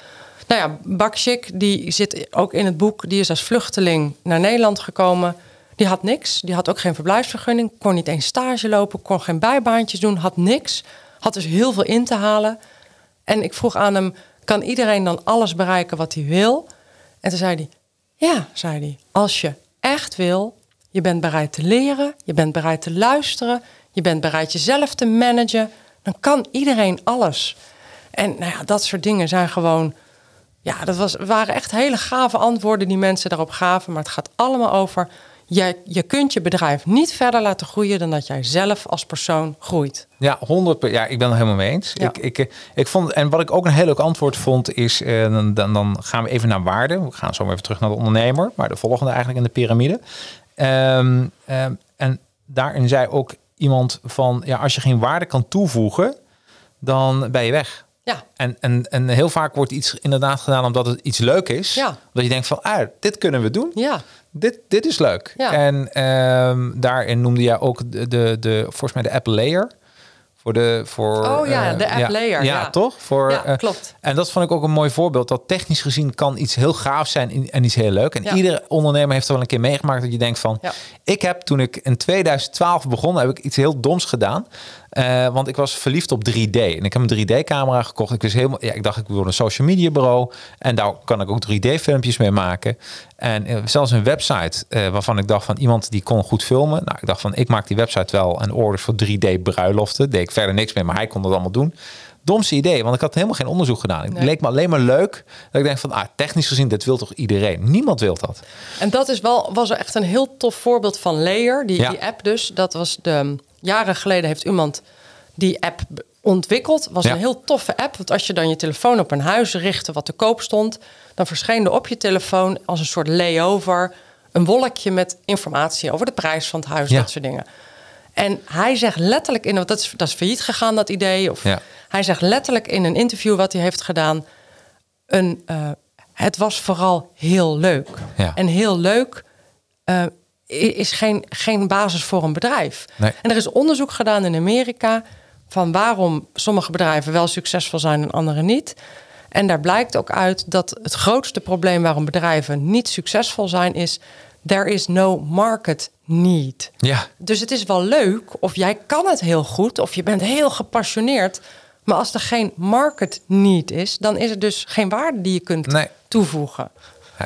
nou 0.47 0.61
ja, 0.61 0.79
Bakshik, 0.83 1.61
die 1.61 1.91
zit 1.91 2.27
ook 2.31 2.53
in 2.53 2.65
het 2.65 2.77
boek. 2.77 3.09
Die 3.09 3.21
is 3.21 3.31
als 3.31 3.43
vluchteling 3.43 4.15
naar 4.23 4.41
Nederland 4.41 4.81
gekomen. 4.81 5.37
Die 5.79 5.87
had 5.87 6.03
niks. 6.03 6.41
Die 6.41 6.55
had 6.55 6.69
ook 6.69 6.79
geen 6.79 6.95
verblijfsvergunning. 6.95 7.73
Kon 7.79 7.95
niet 7.95 8.09
eens 8.09 8.27
stage 8.27 8.69
lopen. 8.69 9.03
Kon 9.03 9.21
geen 9.21 9.39
bijbaantjes 9.39 10.01
doen. 10.01 10.17
Had 10.17 10.37
niks. 10.37 10.85
Had 11.19 11.35
dus 11.35 11.45
heel 11.45 11.73
veel 11.73 11.85
in 11.85 12.05
te 12.05 12.15
halen. 12.15 12.59
En 13.25 13.43
ik 13.43 13.55
vroeg 13.55 13.77
aan 13.77 13.95
hem, 13.95 14.15
kan 14.45 14.63
iedereen 14.63 15.05
dan 15.05 15.21
alles 15.25 15.55
bereiken 15.55 15.97
wat 15.97 16.15
hij 16.15 16.25
wil? 16.25 16.69
En 17.21 17.31
toen 17.31 17.39
zei 17.39 17.55
hij, 17.55 17.69
ja, 18.15 18.49
zei 18.53 18.79
hij, 18.79 18.99
als 19.13 19.41
je 19.41 19.53
echt 19.81 20.17
wil, 20.17 20.59
je 20.91 21.01
bent 21.01 21.21
bereid 21.21 21.53
te 21.53 21.63
leren, 21.63 22.15
je 22.25 22.35
bent 22.35 22.53
bereid 22.53 22.83
te 22.83 22.93
luisteren, 22.93 23.63
je 23.93 24.03
bent 24.03 24.21
bereid 24.21 24.53
jezelf 24.53 24.95
te 24.95 25.07
managen, 25.07 25.71
dan 26.03 26.15
kan 26.21 26.47
iedereen 26.51 27.01
alles. 27.05 27.57
En 28.11 28.37
nou 28.39 28.53
ja, 28.53 28.65
dat 28.65 28.85
soort 28.85 29.03
dingen 29.03 29.29
zijn 29.29 29.49
gewoon, 29.49 29.95
ja, 30.61 30.85
dat 30.85 30.97
was, 30.97 31.17
waren 31.19 31.55
echt 31.55 31.71
hele 31.71 31.97
gave 31.97 32.39
antwoorden 32.39 32.89
die 32.89 32.99
mensen 32.99 33.31
daarop 33.31 33.51
gaven. 33.51 33.93
Maar 33.93 34.03
het 34.03 34.13
gaat 34.13 34.31
allemaal 34.37 34.73
over, 34.73 35.09
je, 35.51 35.77
je 35.85 36.03
kunt 36.03 36.33
je 36.33 36.41
bedrijf 36.41 36.87
niet 36.87 37.13
verder 37.13 37.43
laten 37.43 37.67
groeien 37.67 37.99
dan 37.99 38.11
dat 38.11 38.27
jij 38.27 38.43
zelf 38.43 38.87
als 38.87 39.07
persoon 39.07 39.57
groeit. 39.59 40.07
Ja, 40.19 40.37
100 40.41 40.79
per- 40.79 40.91
Ja, 40.93 41.07
ik 41.07 41.19
ben 41.19 41.29
het 41.29 41.37
helemaal 41.37 41.57
mee 41.59 41.71
eens. 41.71 41.93
Ja. 41.95 42.09
Ik, 42.09 42.19
ik, 42.19 42.39
eh, 42.39 42.47
ik 42.75 42.87
vond, 42.87 43.13
en 43.13 43.29
wat 43.31 43.41
ik 43.41 43.51
ook 43.53 43.67
een 43.67 43.73
heel 43.73 43.85
leuk 43.85 43.99
antwoord 43.99 44.37
vond, 44.37 44.75
is: 44.75 45.03
eh, 45.03 45.23
dan, 45.23 45.55
dan, 45.55 45.73
dan 45.73 45.97
gaan 46.01 46.25
we 46.25 46.31
even 46.31 46.49
naar 46.49 46.63
waarde. 46.63 47.01
We 47.01 47.11
gaan 47.13 47.35
zo 47.35 47.43
maar 47.45 47.53
even 47.53 47.65
terug 47.65 47.81
naar 47.81 47.91
de 47.91 47.97
ondernemer, 47.97 48.51
maar 48.55 48.69
de 48.69 48.77
volgende 48.77 49.11
eigenlijk 49.13 49.39
in 49.39 49.45
de 49.45 49.53
piramide. 49.53 50.01
Ehm, 50.55 51.27
ehm, 51.45 51.73
en 51.97 52.21
daarin 52.47 52.89
zei 52.89 53.07
ook 53.09 53.35
iemand 53.57 54.01
van: 54.05 54.43
ja, 54.45 54.57
als 54.59 54.75
je 54.75 54.81
geen 54.81 54.99
waarde 54.99 55.27
kan 55.27 55.49
toevoegen, 55.49 56.15
dan 56.79 57.31
ben 57.31 57.45
je 57.45 57.53
weg. 57.53 57.87
Ja, 58.03 58.23
En, 58.37 58.57
en, 58.61 58.83
en 58.91 59.09
heel 59.09 59.29
vaak 59.29 59.55
wordt 59.55 59.73
iets 59.73 59.95
inderdaad 59.95 60.41
gedaan 60.41 60.65
omdat 60.65 60.87
het 60.87 61.01
iets 61.01 61.19
leuk 61.19 61.49
is. 61.49 61.75
Ja. 61.75 61.97
Dat 62.13 62.23
je 62.23 62.29
denkt 62.29 62.47
van, 62.47 62.63
ah, 62.63 62.87
dit 63.01 63.19
kunnen 63.19 63.43
we 63.43 63.51
doen. 63.51 63.71
ja, 63.75 64.01
Dit, 64.31 64.61
dit 64.69 64.87
is 64.87 64.99
leuk. 64.99 65.35
Ja. 65.37 65.53
En 65.53 65.93
ehm, 65.93 66.71
daarin 66.81 67.21
noemde 67.21 67.43
jij 67.43 67.61
ook 67.61 67.81
de, 67.93 68.09
de, 68.09 68.37
de, 68.41 68.63
volgens 68.63 68.93
mij 68.93 69.03
de 69.03 69.13
app 69.13 69.27
layer. 69.27 69.71
Voor 70.43 70.53
de, 70.53 70.83
voor, 70.85 71.27
Oh 71.39 71.47
ja, 71.47 71.73
eh, 71.73 71.79
de 71.79 71.91
app 71.91 72.09
layer, 72.11 72.45
Ja, 72.45 72.61
ja. 72.61 72.71
toch? 72.71 72.95
Voor, 72.99 73.31
Ja, 73.31 73.45
eh, 73.45 73.57
klopt. 73.57 73.95
En 74.01 74.15
dat 74.15 74.31
vond 74.31 74.45
ik 74.45 74.51
ook 74.53 74.63
een 74.63 74.71
mooi 74.71 74.91
voorbeeld. 74.91 75.29
Dat 75.29 75.43
technisch 75.47 75.83
gezien 75.83 76.15
kan 76.15 76.37
iets 76.37 76.55
heel 76.55 76.73
gaaf 76.73 77.09
zijn 77.09 77.49
en- 77.51 77.65
iets 77.65 77.75
heel 77.75 77.91
leuk. 77.91 78.15
En 78.15 78.37
iedere 78.37 78.65
ondernemer 78.69 79.13
heeft 79.13 79.27
er 79.27 79.33
wel 79.33 79.41
een 79.41 79.47
keer 79.49 79.61
meegemaakt 79.61 80.03
dat 80.03 80.13
je 80.13 80.19
denkt 80.19 80.39
van... 80.39 80.59
Ja. 80.61 80.73
Ik 81.05 81.23
heb 81.23 81.41
toen 81.41 81.61
ik 81.61 81.77
in 81.77 81.97
2012 81.97 82.89
begon, 82.89 83.17
heb 83.17 83.29
ik 83.29 83.39
iets 83.39 83.57
heel 83.57 83.81
doms 83.81 84.05
gedaan. 84.05 84.47
Eh, 84.99 85.29
want 85.29 85.49
ik 85.49 85.57
was 85.57 85.75
verliefd 85.75 86.13
op 86.13 86.25
3D. 86.25 86.57
En 86.57 86.85
ik 86.85 86.93
heb 86.93 87.11
een 87.11 87.27
3D-camera 87.27 87.83
gekocht. 87.83 88.13
Ik, 88.13 88.23
wist 88.23 88.35
helemaal, 88.35 88.65
ja, 88.65 88.73
ik 88.73 88.83
dacht, 88.83 88.97
ik 88.97 89.07
wil 89.09 89.27
een 89.27 89.33
social 89.33 89.67
media 89.67 89.91
bureau. 89.91 90.31
En 90.59 90.75
daar 90.75 90.93
kan 91.05 91.21
ik 91.21 91.31
ook 91.31 91.41
3D-filmpjes 91.53 92.17
mee 92.19 92.31
maken. 92.31 92.79
En 93.17 93.47
eh, 93.47 93.57
zelfs 93.65 93.91
een 93.91 94.05
website 94.05 94.65
eh, 94.69 94.89
waarvan 94.89 95.19
ik 95.19 95.29
dacht 95.29 95.45
van 95.45 95.57
iemand 95.57 95.91
die 95.91 96.03
kon 96.03 96.23
goed 96.23 96.45
filmen. 96.45 96.83
Nou, 96.85 96.99
ik 97.01 97.07
dacht 97.07 97.21
van, 97.21 97.35
ik 97.35 97.49
maak 97.49 97.67
die 97.67 97.77
website 97.77 98.17
wel 98.17 98.41
en 98.41 98.53
orders 98.53 98.83
voor 98.83 98.95
3D-bruiloften. 99.05 100.11
Deed 100.11 100.21
ik 100.23 100.31
verder 100.31 100.55
niks 100.55 100.73
mee, 100.73 100.85
maar 100.85 100.97
hij 100.97 101.07
kon 101.07 101.23
dat 101.23 101.33
allemaal 101.33 101.51
doen. 101.51 101.75
Domste 102.23 102.55
idee, 102.55 102.83
want 102.83 102.95
ik 102.95 103.01
had 103.01 103.15
helemaal 103.15 103.35
geen 103.37 103.47
onderzoek 103.47 103.81
gedaan. 103.81 104.03
Het 104.05 104.13
Nee. 104.13 104.25
leek 104.25 104.41
me 104.41 104.47
alleen 104.47 104.71
maar 104.71 104.81
leuk. 104.81 105.25
Dat 105.51 105.61
ik 105.61 105.65
denk 105.67 105.79
van, 105.79 105.93
ah, 105.93 106.05
technisch 106.17 106.49
gezien, 106.49 106.69
dit 106.69 106.85
wil 106.85 106.97
toch 106.97 107.13
iedereen? 107.13 107.71
Niemand 107.71 108.01
wil 108.01 108.15
dat. 108.15 108.41
En 108.79 108.91
dat 108.91 109.09
is 109.09 109.21
wel, 109.21 109.51
was 109.53 109.71
echt 109.71 109.95
een 109.95 110.03
heel 110.03 110.37
tof 110.37 110.55
voorbeeld 110.55 110.99
van 110.99 111.23
Layer, 111.23 111.67
die, 111.67 111.81
Ja. 111.81 111.91
die 111.91 112.05
app 112.05 112.25
dus. 112.25 112.51
Dat 112.55 112.73
was 112.73 112.99
de, 113.03 113.37
jaren 113.61 113.97
geleden 113.97 114.29
heeft 114.29 114.45
iemand 114.45 114.83
die 115.35 115.63
app 115.63 115.81
ontwikkeld. 116.21 116.89
Was 116.91 117.05
Ja. 117.05 117.13
een 117.13 117.19
heel 117.19 117.41
toffe 117.45 117.77
app. 117.77 117.97
Want 117.97 118.11
als 118.11 118.27
je 118.27 118.33
dan 118.33 118.49
je 118.49 118.57
telefoon 118.57 118.99
op 119.01 119.11
een 119.11 119.21
huis 119.21 119.55
richtte 119.55 119.93
wat 119.93 120.05
te 120.05 120.13
koop 120.13 120.41
stond... 120.41 120.79
dan 121.15 121.27
verscheen 121.27 121.65
er 121.65 121.71
op 121.73 121.89
je 121.89 121.97
telefoon 121.97 122.59
als 122.65 122.81
een 122.81 122.87
soort 122.87 123.09
layover... 123.09 123.95
een 124.33 124.45
wolkje 124.45 124.91
met 124.91 125.17
informatie 125.25 125.93
over 125.93 126.07
de 126.07 126.13
prijs 126.13 126.49
van 126.49 126.61
het 126.61 126.69
huis, 126.69 126.91
Ja. 126.91 127.01
dat 127.01 127.11
soort 127.11 127.25
dingen. 127.25 127.45
En 128.13 128.41
hij 128.45 128.77
zegt 128.77 128.97
letterlijk, 128.99 129.47
in, 129.47 129.55
want 129.55 129.69
dat 129.69 129.79
is, 129.79 129.93
dat 129.97 130.09
is 130.09 130.15
failliet 130.15 130.41
gegaan, 130.41 130.75
dat 130.77 130.89
idee. 130.89 131.31
Of, 131.31 131.43
Ja. 131.43 131.61
Hij 131.89 132.03
zegt 132.03 132.21
letterlijk 132.21 132.69
in 132.69 132.85
een 132.85 132.95
interview 132.95 133.37
wat 133.37 133.53
hij 133.53 133.63
heeft 133.63 133.83
gedaan... 133.83 134.25
Een, 135.07 135.43
eh, 135.47 135.71
het 136.13 136.37
was 136.37 136.61
vooral 136.61 137.11
heel 137.15 137.59
leuk. 137.59 137.89
En 138.35 138.47
heel 138.47 138.79
leuk 138.79 139.25
eh, 139.85 140.05
is 140.57 140.93
geen, 140.93 141.25
geen 141.29 141.67
basis 141.69 142.05
voor 142.05 142.23
een 142.25 142.33
bedrijf. 142.33 142.85
Nee. 142.97 143.13
En 143.23 143.31
er 143.31 143.37
is 143.37 143.49
onderzoek 143.53 143.91
gedaan 143.91 144.25
in 144.25 144.35
Amerika 144.35 145.03
van 145.49 145.73
waarom 145.73 146.27
sommige 146.35 146.71
bedrijven 146.71 147.13
wel 147.13 147.27
succesvol 147.27 147.79
zijn 147.79 148.03
en 148.03 148.11
andere 148.11 148.43
niet. 148.43 148.75
En 149.29 149.47
daar 149.47 149.61
blijkt 149.61 149.97
ook 149.97 150.11
uit 150.11 150.51
dat 150.51 150.79
het 150.83 150.93
grootste 150.95 151.41
probleem 151.41 151.83
waarom 151.83 152.05
bedrijven 152.05 152.71
niet 152.71 152.89
succesvol 152.89 153.49
zijn 153.49 153.75
is 153.75 154.01
there 154.47 154.71
is 154.71 154.87
no 154.87 155.19
market 155.19 155.91
need. 156.05 156.71
Ja, 156.77 157.07
Dus 157.17 157.41
het 157.41 157.51
is 157.51 157.63
wel 157.65 157.83
leuk 157.83 158.23
of 158.43 158.57
jij 158.57 158.79
kan 158.87 159.07
het 159.07 159.21
heel 159.21 159.45
goed 159.45 159.79
of 159.79 159.95
je 159.95 160.03
bent 160.03 160.21
heel 160.21 160.51
gepassioneerd, 160.51 161.41
maar 161.85 161.97
als 161.97 162.15
er 162.15 162.21
geen 162.21 162.53
market 162.57 163.21
need 163.27 163.71
is, 163.71 163.99
dan 163.99 164.17
is 164.17 164.31
er 164.31 164.39
dus 164.39 164.65
geen 164.69 164.89
waarde 164.89 165.21
die 165.21 165.33
je 165.33 165.41
kunt 165.41 165.67
Nee. 165.67 165.87
toevoegen. 166.09 166.71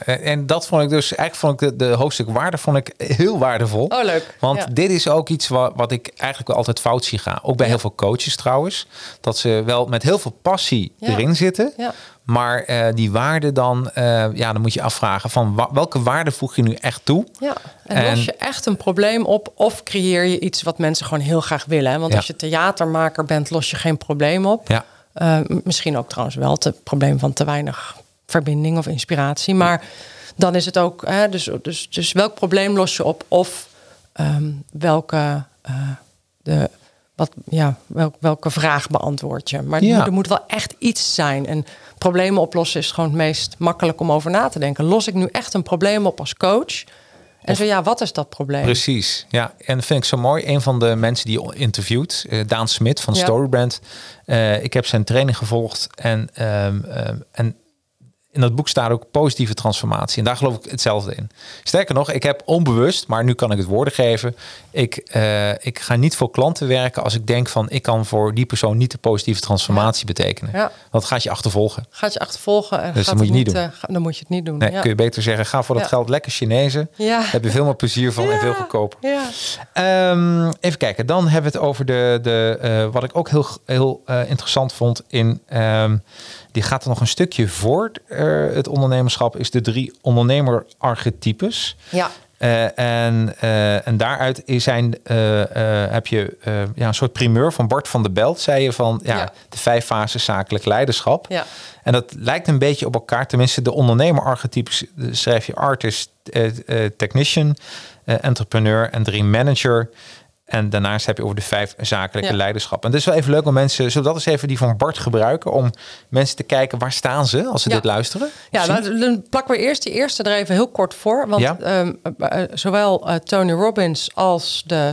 En 0.05 0.21
en 0.23 0.47
dat 0.47 0.67
vond 0.67 0.83
ik 0.83 0.89
dus, 0.89 1.15
eigenlijk 1.15 1.35
vond 1.35 1.63
ik 1.73 1.79
de, 1.79 1.87
de 1.89 1.95
hoofdstuk 1.95 2.29
waarde 2.31 2.59
vond 2.59 2.77
ik 2.77 2.93
heel 2.97 3.39
waardevol. 3.39 3.85
Oh, 3.85 4.05
leuk. 4.05 4.37
Want 4.41 4.59
Ja. 4.59 4.67
dit 4.73 4.91
is 4.91 5.09
ook 5.09 5.29
iets 5.29 5.49
wat, 5.49 5.73
wat 5.77 5.93
ik 5.93 6.13
eigenlijk 6.17 6.49
wel 6.49 6.57
altijd 6.57 6.81
fout 6.81 7.05
zie 7.05 7.19
gaan. 7.19 7.39
Ook 7.43 7.57
bij 7.57 7.67
heel 7.67 7.79
veel 7.79 7.95
coaches 7.95 8.37
trouwens. 8.37 8.87
Dat 9.21 9.39
ze 9.39 9.63
wel 9.67 9.87
met 9.87 10.03
heel 10.03 10.19
veel 10.19 10.37
passie 10.43 10.93
Ja. 10.97 11.09
erin 11.09 11.37
zitten. 11.37 11.73
Ja. 11.77 11.95
Maar 12.23 12.63
eh, 12.63 12.95
die 12.95 13.11
waarde 13.11 13.53
dan, 13.53 13.91
eh, 13.91 14.35
ja, 14.35 14.53
dan 14.53 14.61
moet 14.63 14.73
je 14.75 14.83
afvragen 14.83 15.31
van 15.31 15.55
wa- 15.55 15.69
welke 15.73 16.03
waarde 16.03 16.31
voeg 16.31 16.57
je 16.57 16.63
nu 16.63 16.75
echt 16.75 17.01
toe? 17.05 17.25
Ja, 17.41 17.55
en, 17.87 17.97
En- 17.97 18.11
los 18.11 18.25
je 18.25 18.33
echt 18.35 18.67
een 18.67 18.77
probleem 18.77 19.25
op 19.25 19.53
of 19.55 19.83
creëer 19.83 20.25
je 20.25 20.41
iets 20.41 20.63
wat 20.63 20.79
mensen 20.79 21.07
gewoon 21.07 21.23
heel 21.25 21.41
graag 21.41 21.65
willen. 21.65 21.93
hè? 21.93 21.99
Want 21.99 22.15
als 22.15 22.27
je 22.27 22.37
theatermaker 22.37 23.25
bent, 23.25 23.51
los 23.51 23.71
je 23.71 23.77
geen 23.77 23.97
probleem 23.99 24.47
op. 24.47 24.69
Ja. 24.69 24.85
Eh, 25.13 25.39
misschien 25.65 25.97
ook 25.99 26.09
trouwens 26.09 26.37
wel 26.37 26.51
het 26.59 26.83
probleem 26.85 27.19
van 27.19 27.33
te 27.33 27.45
weinig 27.45 27.97
verbinding 28.33 28.79
of 28.79 28.87
inspiratie. 28.87 29.55
Maar 29.55 29.85
dan 30.37 30.55
is 30.55 30.65
het 30.67 30.79
ook, 30.79 31.07
hè, 31.07 31.29
dus, 31.29 31.51
dus, 31.63 31.89
dus 31.91 32.13
welk 32.13 32.35
probleem 32.35 32.77
los 32.77 32.97
je 32.97 33.05
op 33.05 33.25
of 33.29 33.69
ehm, 34.13 34.51
welke, 34.73 35.45
eh, 35.63 35.75
de, 36.43 36.71
wat, 37.15 37.31
ja, 37.49 37.77
welk, 37.87 38.15
welke 38.21 38.51
vraag 38.51 38.89
beantwoord 38.89 39.51
je. 39.51 39.63
Maar 39.63 39.85
Ja. 39.85 40.07
er 40.07 40.13
moet 40.13 40.29
wel 40.29 40.47
echt 40.47 40.75
iets 40.79 41.15
zijn. 41.15 41.47
En 41.47 41.65
problemen 41.99 42.41
oplossen 42.43 42.81
is 42.81 42.91
gewoon 42.91 43.09
het 43.11 43.19
meest 43.19 43.55
makkelijk 43.59 44.01
om 44.01 44.13
over 44.13 44.31
na 44.31 44.49
te 44.49 44.59
denken. 44.59 44.85
Los 44.85 45.07
ik 45.09 45.15
nu 45.15 45.29
echt 45.33 45.55
een 45.55 45.63
probleem 45.63 46.07
op 46.07 46.19
als 46.21 46.35
coach? 46.35 46.85
En 47.43 47.57
zo 47.57 47.65
ja, 47.65 47.83
wat 47.83 48.01
is 48.01 48.13
dat 48.13 48.29
probleem? 48.29 48.63
Precies, 48.63 49.27
ja. 49.29 49.55
En 49.65 49.77
dat 49.77 49.85
vind 49.87 49.99
ik 49.99 50.05
zo 50.05 50.17
mooi. 50.17 50.47
Een 50.47 50.61
van 50.61 50.79
de 50.79 50.95
mensen 50.97 51.27
die 51.27 51.41
je 51.43 51.55
interviewt, 51.55 52.27
uh, 52.29 52.41
Daan 52.47 52.69
Smit 52.69 53.01
van 53.01 53.15
Ja. 53.15 53.21
Storybrand. 53.21 53.81
Eh, 54.25 54.63
ik 54.65 54.73
heb 54.73 54.87
zijn 54.87 55.05
training 55.05 55.37
gevolgd 55.37 55.89
en, 55.95 56.29
ehm, 56.35 56.81
en 57.33 57.57
in 58.33 58.41
dat 58.41 58.55
boek 58.55 58.69
staat 58.69 58.91
ook 58.91 59.11
positieve 59.11 59.55
transformatie. 59.55 60.19
En 60.19 60.25
daar 60.25 60.37
geloof 60.37 60.57
ik 60.57 60.71
hetzelfde 60.71 61.15
in. 61.15 61.31
Sterker 61.63 61.95
nog, 61.95 62.11
ik 62.11 62.23
heb 62.23 62.43
onbewust, 62.45 63.07
maar 63.07 63.25
nu 63.25 63.35
kan 63.35 63.53
ik 63.53 63.59
het 63.59 63.67
woorden 63.67 63.95
geven. 63.95 64.37
Ik, 64.71 64.97
eh, 64.97 65.51
ik 65.51 65.79
ga 65.79 65.97
niet 65.97 66.17
voor 66.17 66.31
klanten 66.31 66.69
werken 66.69 67.03
als 67.03 67.15
ik 67.15 67.27
denk 67.27 67.49
van 67.49 67.71
ik 67.71 67.83
kan 67.83 68.07
voor 68.07 68.35
die 68.35 68.47
persoon 68.47 68.77
niet 68.77 68.91
de 68.91 68.99
positieve 68.99 69.41
transformatie 69.41 70.07
betekenen. 70.07 70.51
Ja. 70.55 70.73
Dat 70.91 71.05
gaat 71.05 71.23
je 71.23 71.31
achtervolgen. 71.31 71.87
Gaat 71.91 72.13
je 72.13 72.19
achtervolgen 72.19 72.83
en 72.83 72.93
Dus 72.93 73.07
dat 73.07 73.17
moet 73.17 73.27
je 73.27 73.33
niet 73.33 73.55
doen. 73.55 73.71
dan 73.81 74.03
moet 74.03 74.15
je 74.15 74.21
het 74.21 74.29
niet 74.29 74.47
doen. 74.47 74.59
Nee, 74.59 74.71
ja. 74.71 74.81
kun 74.81 74.91
je 74.91 74.97
beter 74.97 75.23
zeggen, 75.23 75.47
ga 75.47 75.63
voor 75.63 75.79
dat 75.79 75.87
geld 75.87 76.09
lekker 76.09 76.33
Chinezen. 76.33 76.91
Ja. 76.95 77.19
Daar 77.19 77.33
heb 77.33 77.45
je 77.45 77.51
veel 77.51 77.65
meer 77.65 77.77
plezier 77.77 78.13
van 78.13 78.31
en 78.31 78.41
veel 78.41 78.55
goedkoper. 78.55 78.99
Ja. 79.01 79.29
Ehm, 79.73 80.53
even 80.61 80.79
kijken, 80.79 81.07
dan 81.07 81.29
hebben 81.29 81.53
we 81.53 81.59
het 81.59 81.67
over 81.67 81.85
de, 81.85 82.19
de 82.23 82.59
eh, 82.61 82.87
wat 82.93 83.05
ik 83.05 83.17
ook 83.17 83.29
heel, 83.29 83.47
heel 83.67 84.03
eh, 84.07 84.29
interessant 84.29 84.73
vond 84.73 85.03
in, 85.09 85.41
ehm, 85.47 85.97
die 86.53 86.63
gaat 86.63 86.83
er 86.83 86.89
nog 86.89 87.01
een 87.01 87.07
stukje 87.07 87.49
voor 87.49 87.91
eh, 88.09 88.47
het 88.53 88.69
ondernemerschap, 88.69 89.37
is 89.37 89.51
de 89.51 89.61
drie 89.61 89.93
ondernemer-archetypes. 90.01 91.77
ja. 91.89 92.11
Eh, 92.39 92.79
en, 92.79 93.35
eh, 93.41 93.87
en 93.87 93.97
daaruit 93.97 94.43
is 94.45 94.65
zijn, 94.65 94.95
heb 95.91 96.07
je 96.07 96.37
ja, 96.75 96.87
een 96.87 96.95
soort 96.95 97.13
primeur 97.13 97.53
van 97.53 97.69
Bart 97.69 97.89
van 97.89 98.03
der 98.03 98.13
Belt, 98.13 98.41
zei 98.41 98.63
je 98.63 98.73
van 98.73 99.01
ja, 99.05 99.17
Ja. 99.17 99.33
de 99.49 99.59
vijf 99.59 99.85
fases 99.85 100.25
zakelijk 100.25 100.65
leiderschap. 100.65 101.27
Ja. 101.29 101.45
En 101.83 101.93
dat 101.93 102.15
lijkt 102.19 102.49
een 102.49 102.59
beetje 102.59 102.87
op 102.87 102.95
elkaar. 102.95 103.27
Tenminste, 103.27 103.63
de 103.63 103.73
ondernemer-archetypes 103.73 104.85
schrijf 105.11 105.47
je 105.47 105.55
artist, 105.55 106.11
technician, 106.97 107.57
entrepreneur 108.05 108.91
en 108.91 109.03
drie 109.03 109.25
manager. 109.25 109.91
En 110.53 110.71
daarnaast 110.71 111.07
heb 111.07 111.17
je 111.17 111.23
over 111.23 111.37
de 111.37 111.43
vijf 111.43 111.75
zakelijke 111.81 112.31
Ja. 112.31 112.37
leiderschap. 112.37 112.85
En 112.85 112.91
het 112.91 112.99
is 112.99 113.05
wel 113.05 113.15
even 113.15 113.31
leuk 113.31 113.47
om 113.47 113.53
mensen, 113.53 113.77
zullen 113.91 114.09
we 114.09 114.15
dat 114.15 114.15
eens 114.15 114.35
even 114.35 114.49
die 114.49 114.59
van 114.59 114.77
Bart 114.77 114.99
gebruiken 114.99 115.53
om 115.53 115.71
mensen 116.09 116.37
te 116.37 116.43
kijken 116.43 116.79
waar 116.79 116.93
staan 116.93 117.27
ze 117.27 117.45
als 117.47 117.63
ze 117.63 117.69
Ja. 117.69 117.75
dit 117.75 117.85
luisteren? 117.85 118.29
Ja, 118.51 118.67
nou, 118.67 118.99
dan 118.99 119.25
plakken 119.31 119.55
we 119.55 119.61
eerst 119.61 119.83
die 119.83 119.93
eerste 119.93 120.23
er 120.23 120.37
even 120.37 120.55
heel 120.55 120.69
kort 120.69 120.95
voor. 120.95 121.29
Want 121.29 121.43
Ja. 121.43 121.57
ehm, 121.61 121.93
eh, 122.19 122.43
eh, 122.43 122.49
zowel 122.55 123.09
eh, 123.09 123.15
Tony 123.15 123.53
Robbins 123.53 124.11
als 124.15 124.63
de, 124.67 124.91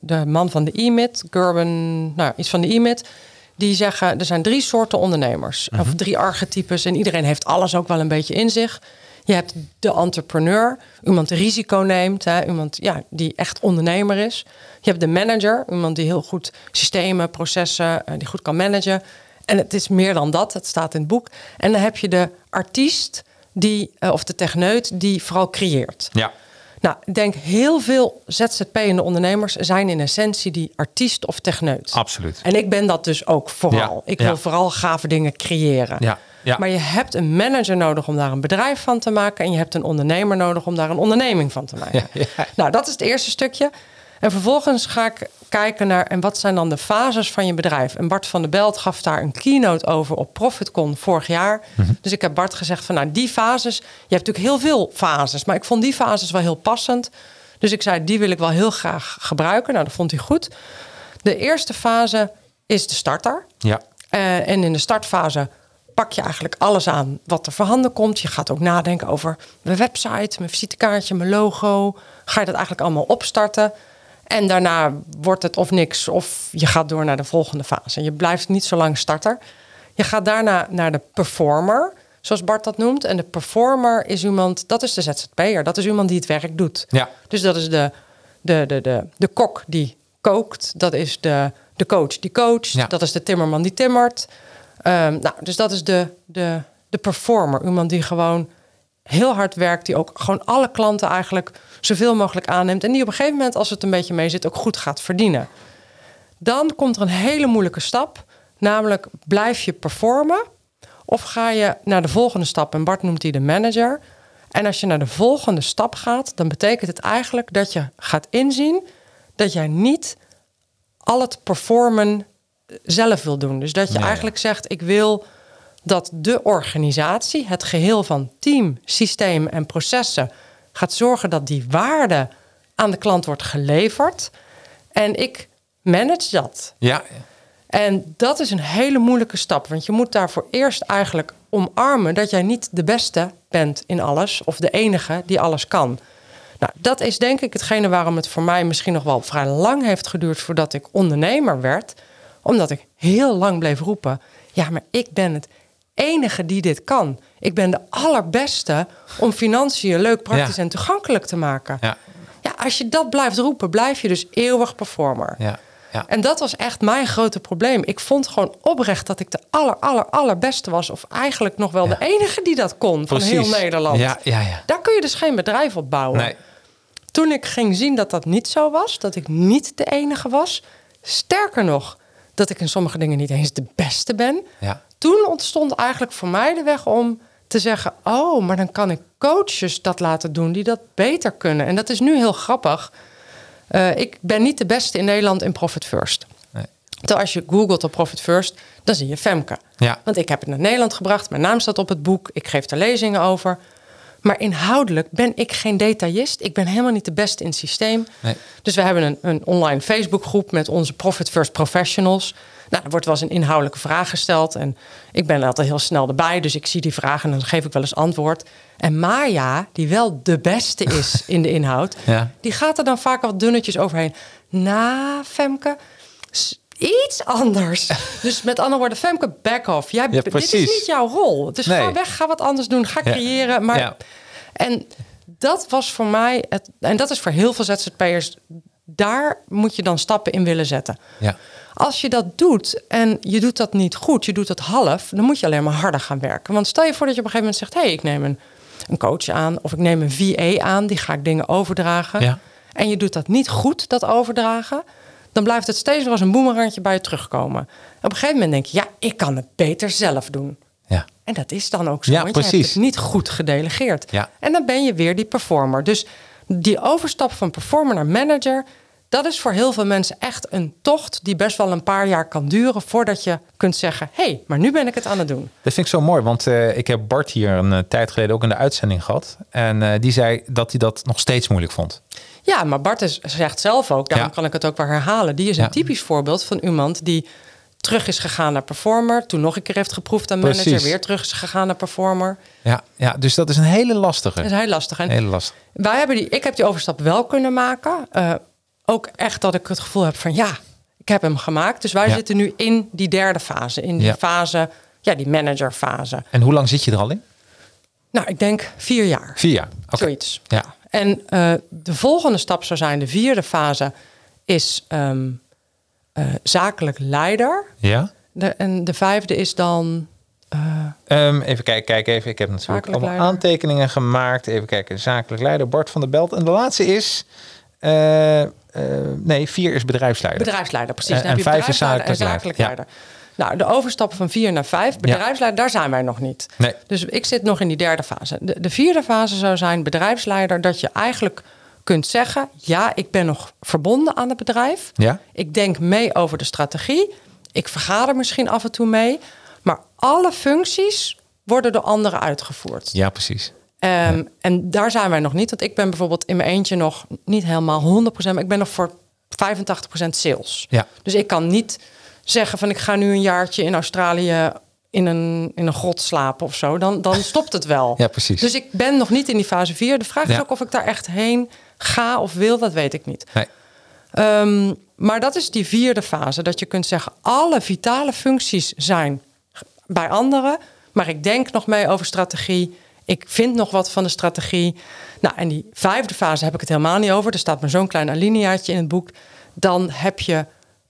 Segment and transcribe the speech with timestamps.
[0.00, 3.08] de man van de E-Myth, Gerben, nou iets van de E-Myth,
[3.56, 5.68] die zeggen er zijn drie soorten ondernemers.
[5.70, 5.80] Mhm.
[5.80, 6.84] Of drie archetypes.
[6.84, 8.80] En iedereen heeft alles ook wel een beetje in zich.
[9.24, 14.46] Je hebt de entrepreneur, iemand die risico neemt, hè, iemand ja, die echt ondernemer is.
[14.80, 19.02] Je hebt de manager, iemand die heel goed systemen, processen, eh, die goed kan managen.
[19.44, 21.28] En het is meer dan dat, het staat in het boek.
[21.56, 26.08] En dan heb je de artiest, die, eh, of de techneut, die vooral creëert.
[26.12, 26.32] Ja,
[26.80, 31.90] Nou, ik denk heel veel ZZP-ende ondernemers zijn in essentie die artiest of techneut.
[31.92, 32.40] absoluut.
[32.42, 34.02] En ik ben dat dus ook vooral.
[34.06, 34.36] Ja, ik wil ja.
[34.36, 35.96] vooral gave dingen creëren.
[36.00, 36.56] Ja, ja.
[36.58, 39.44] Maar je hebt een manager nodig om daar een bedrijf van te maken.
[39.44, 42.06] En je hebt een ondernemer nodig om daar een onderneming van te maken.
[42.12, 42.46] Ja, ja.
[42.56, 43.70] Nou, dat is het eerste stukje.
[44.20, 47.94] En vervolgens ga ik kijken naar en wat zijn dan de fases van je bedrijf.
[47.94, 51.60] En Bart van der Belt gaf daar een keynote over op ProfitCon vorig jaar.
[51.74, 51.92] Mhm.
[52.00, 53.76] Dus ik heb Bart gezegd van nou die fases.
[53.76, 57.10] Je hebt natuurlijk heel veel fases, maar ik vond die fases wel heel passend.
[57.58, 59.72] Dus ik zei die wil ik wel heel graag gebruiken.
[59.72, 60.48] Nou, dat vond hij goed.
[61.22, 62.32] De eerste fase
[62.66, 63.46] is de starter.
[63.58, 65.48] Ja, Eh, en in de startfase
[66.00, 68.20] pak je eigenlijk alles aan wat er voorhanden komt.
[68.20, 71.96] Je gaat ook nadenken over mijn website, mijn visitekaartje, mijn logo.
[72.24, 73.72] Ga je dat eigenlijk allemaal opstarten.
[74.24, 78.02] En daarna wordt het of niks, of je gaat door naar de volgende fase.
[78.02, 79.38] Je blijft niet zo lang starter.
[79.94, 83.04] Je gaat daarna naar de performer, zoals Bart dat noemt.
[83.04, 85.64] En de performer is iemand, dat is de ZZP'er.
[85.64, 86.86] Dat is iemand die het werk doet.
[86.88, 87.08] Ja.
[87.28, 87.90] Dus dat is de,
[88.40, 90.72] de, de, de, de kok die kookt.
[90.76, 92.70] Dat is de, de coach die coacht.
[92.70, 92.86] Ja.
[92.86, 94.28] Dat is de timmerman die timmert.
[94.82, 97.64] Ehm, nou, dus dat is de, de, de performer.
[97.64, 98.50] Iemand die gewoon
[99.02, 99.86] heel hard werkt.
[99.86, 101.50] Die ook gewoon alle klanten eigenlijk
[101.80, 102.84] zoveel mogelijk aanneemt.
[102.84, 105.00] En die op een gegeven moment, als het een beetje mee zit, ook goed gaat
[105.00, 105.48] verdienen.
[106.38, 108.24] Dan komt er een hele moeilijke stap.
[108.58, 110.44] Namelijk, blijf je performen?
[111.04, 112.74] Of ga je naar de volgende stap?
[112.74, 114.00] En Bart noemt die de manager.
[114.50, 118.26] En als je naar de volgende stap gaat, dan betekent het eigenlijk dat je gaat
[118.30, 118.86] inzien
[119.36, 120.16] dat jij niet
[120.98, 122.26] al het performen
[122.82, 123.60] zelf wil doen.
[123.60, 125.24] Dus dat je eigenlijk zegt: ik wil
[125.82, 130.30] dat de organisatie, het geheel van team, systeem en processen,
[130.72, 132.28] gaat zorgen dat die waarde
[132.74, 134.30] aan de klant wordt geleverd.
[134.92, 135.48] En ik
[135.82, 136.74] manage dat.
[136.78, 137.02] ja,
[137.66, 139.66] En dat is een hele moeilijke stap.
[139.66, 144.44] Want je moet daarvoor eerst eigenlijk omarmen dat jij niet de beste bent in alles.
[144.44, 145.98] Of de enige die alles kan.
[146.58, 149.84] Nou, dat is denk ik hetgene waarom het voor mij misschien nog wel vrij lang
[149.84, 151.94] heeft geduurd voordat ik ondernemer werd.
[152.42, 154.20] Omdat ik heel lang bleef roepen:
[154.52, 155.48] ja, maar ik ben het
[155.94, 157.20] enige die dit kan.
[157.38, 158.86] Ik ben de allerbeste
[159.18, 160.62] om financiën leuk, praktisch Ja.
[160.62, 161.78] en toegankelijk te maken.
[161.80, 161.96] ja,
[162.42, 165.34] Ja, als je dat blijft roepen, blijf je dus eeuwig performer.
[165.38, 165.58] ja.
[165.92, 166.04] ja.
[166.06, 167.82] En dat was echt mijn grote probleem.
[167.84, 170.90] Ik vond gewoon oprecht dat ik de aller, aller, allerbeste was.
[170.90, 171.94] Of eigenlijk nog wel Ja.
[171.94, 173.98] de enige die dat kon van heel Nederland.
[173.98, 174.62] Ja, ja, ja.
[174.66, 176.18] Daar kun je dus geen bedrijf op bouwen.
[176.20, 176.36] Nee.
[177.10, 180.62] Toen ik ging zien dat dat niet zo was, dat ik niet de enige was.
[181.02, 181.98] Sterker nog,
[182.40, 184.42] dat ik in sommige dingen niet eens de beste ben.
[184.58, 184.82] Ja.
[184.98, 189.00] Toen ontstond eigenlijk voor mij de weg om te zeggen: Oh, maar dan kan ik
[189.18, 191.66] coaches dat laten doen die dat beter kunnen.
[191.66, 192.92] En dat is nu heel grappig.
[193.66, 196.26] Eh, ik ben niet de beste in Nederland in Profit First.
[196.50, 196.64] Nee.
[196.88, 199.58] Terwijl als je googelt op Profit First, dan zie je Femke.
[199.76, 200.00] Ja.
[200.04, 201.30] Want ik heb het naar Nederland gebracht.
[201.30, 202.30] Mijn naam staat op het boek.
[202.32, 203.58] Ik geef er lezingen over.
[204.20, 206.40] Maar inhoudelijk ben ik geen detailist.
[206.40, 208.06] Ik ben helemaal niet de beste in het systeem.
[208.20, 208.34] Nee.
[208.62, 212.34] Dus we hebben een, een online Facebookgroep met onze Profit First professionals.
[212.68, 214.54] Nou, er wordt wel eens een inhoudelijke vraag gesteld.
[214.54, 214.76] En
[215.12, 216.40] ik ben altijd heel snel erbij.
[216.40, 218.48] Dus ik zie die vraag en dan geef ik wel eens antwoord.
[218.76, 222.30] En Maya, die wel de beste is in de inhoud, Ja.
[222.40, 224.14] die gaat er dan vaak wat dunnetjes overheen.
[224.48, 225.76] Na, Femke,
[226.30, 227.90] s- iets anders.
[228.22, 229.90] dus met andere woorden, Femke, back off.
[229.90, 231.52] Jij, Ja, dit is niet jouw rol.
[231.52, 231.78] Dus Nee.
[231.80, 233.10] ga weg, ga wat anders doen, ga Ja.
[233.12, 233.64] creëren.
[233.64, 233.96] Maar, Ja.
[234.52, 234.86] En
[235.24, 238.36] dat was voor mij, het, en dat is voor heel veel ZZP'ers,
[238.84, 240.98] daar moet je dan stappen in willen zetten.
[241.20, 241.36] Ja.
[241.74, 245.24] Als je dat doet en je doet dat niet goed, je doet het half, dan
[245.24, 246.54] moet je alleen maar harder gaan werken.
[246.54, 248.24] Want stel je voor dat je op een gegeven moment zegt: hé, hey, ik neem
[248.24, 248.38] een,
[248.88, 252.20] een coach aan of ik neem een VA aan, die ga ik dingen overdragen.
[252.20, 252.38] Ja.
[252.72, 254.82] En je doet dat niet goed, dat overdragen,
[255.32, 257.68] dan blijft het steeds weer als een boemerangje bij je terugkomen.
[258.02, 260.56] Op een gegeven moment denk je: ja, ik kan het beter zelf doen.
[260.86, 261.04] Ja.
[261.24, 262.74] En dat is dan ook zo, Ja, want je hebt precies.
[262.74, 264.10] het niet goed gedelegeerd.
[264.10, 264.30] Ja.
[264.40, 265.84] En dan ben je weer die performer.
[265.84, 266.06] Dus
[266.46, 268.64] die overstap van performer naar manager...
[269.10, 271.20] dat is voor heel veel mensen echt een tocht...
[271.22, 272.82] die best wel een paar jaar kan duren...
[272.82, 274.10] voordat je kunt zeggen...
[274.12, 275.50] hé, hey, maar nu ben ik het aan het doen.
[275.62, 278.34] Dat vind ik zo mooi, want eh, ik heb Bart hier een eh, tijd geleden
[278.34, 279.36] ook in de uitzending gehad.
[279.50, 282.02] En eh, die zei dat hij dat nog steeds moeilijk vond.
[282.42, 284.08] Ja, maar Bart is, zegt zelf ook...
[284.08, 284.34] daarom Ja.
[284.34, 285.36] kan ik het ook wel herhalen...
[285.36, 285.68] die is een Ja.
[285.68, 287.04] typisch voorbeeld van iemand...
[287.04, 287.26] die
[287.76, 289.26] terug is gegaan naar performer...
[289.26, 290.62] toen nog een keer heeft geproefd aan manager...
[290.62, 290.82] Precies.
[290.82, 292.36] weer terug is gegaan naar performer.
[292.62, 294.42] Ja, ja dus dat is een hele lastige.
[294.42, 294.98] Dat is heel lastig.
[294.98, 295.54] En Hele lastig.
[295.72, 298.08] Wij hebben die, ik heb die overstap wel kunnen maken.
[298.90, 300.50] Ook echt dat ik het gevoel heb van ja,
[300.96, 301.82] ik heb hem gemaakt.
[301.82, 302.14] Dus wij Ja.
[302.14, 303.80] zitten nu in die derde fase.
[303.82, 304.14] In die Ja.
[304.16, 304.68] fase,
[305.00, 306.22] ja, die managerfase.
[306.30, 307.22] En hoe lang zit je er al in?
[308.10, 309.32] Nou, ik denk vier jaar.
[309.36, 309.68] Vier jaar.
[309.86, 309.96] Oké.
[309.96, 310.40] Zoiets.
[310.46, 310.64] Ja.
[310.90, 313.92] En eh, de volgende stap zou zijn, de vierde fase,
[314.44, 315.28] is ehm,
[316.12, 317.64] eh, zakelijk leider.
[317.76, 318.12] Ja.
[318.32, 320.06] De, en de vijfde is dan.
[320.48, 322.30] eh, Ehm, even kijken, kijk even.
[322.30, 323.26] Ik heb natuurlijk allemaal leider.
[323.26, 324.46] aantekeningen gemaakt.
[324.46, 324.98] Even kijken.
[324.98, 326.32] Zakelijk leider Bart van der Belt.
[326.32, 327.24] En de laatste is...
[328.72, 330.44] eh, eh, nee, vier is bedrijfsleider.
[330.44, 331.10] Bedrijfsleider, precies.
[331.16, 332.76] En- heb en je vijf is zakelijk zakelijk leider.
[332.76, 332.86] leider.
[333.34, 336.46] Nou, de overstap van vier naar vijf, bedrijfsleider, daar zijn wij nog niet.
[336.56, 336.74] Nee.
[336.86, 338.38] Dus ik zit nog in die derde fase.
[338.40, 341.42] De, de vierde fase zou zijn bedrijfsleider, dat je eigenlijk
[341.84, 344.90] kunt zeggen: ja, ik ben nog verbonden aan het bedrijf.
[344.94, 345.18] Ja.
[345.32, 347.14] Ik denk mee over de strategie.
[347.52, 349.20] Ik vergader misschien af en toe mee.
[349.62, 352.90] Maar alle functies worden door anderen uitgevoerd.
[352.92, 353.52] Ja, precies.
[353.80, 355.50] Ehm, En daar zijn wij nog niet.
[355.50, 358.34] Want ik ben bijvoorbeeld in mijn eentje nog niet helemaal 100%.
[358.34, 358.90] Maar ik ben nog voor
[359.28, 360.66] 85% sales.
[360.70, 360.86] Ja.
[361.02, 361.78] Dus ik kan niet
[362.24, 364.52] zeggen van ik ga nu een jaartje in Australië
[364.90, 366.78] in een, in een grot slapen of zo.
[366.78, 367.94] Dan, dan stopt het wel.
[367.98, 368.40] Ja, precies.
[368.40, 369.98] Dus ik ben nog niet in die fase 4.
[369.98, 372.58] De vraag is ook of ik daar echt heen ga of wil.
[372.58, 373.24] Dat weet ik niet.
[373.34, 373.46] Nee.
[374.10, 376.42] Ehm, maar dat is die vierde fase.
[376.42, 379.22] Dat je kunt zeggen, alle vitale functies zijn
[379.86, 380.58] bij anderen.
[380.92, 382.78] Maar ik denk nog mee over strategie.
[383.10, 384.76] Ik vind nog wat van de strategie.
[385.20, 387.32] Nou, en die vijfde fase heb ik het helemaal niet over.
[387.32, 389.08] Er staat maar zo'n klein alineaatje in het boek.
[389.54, 390.46] Dan heb je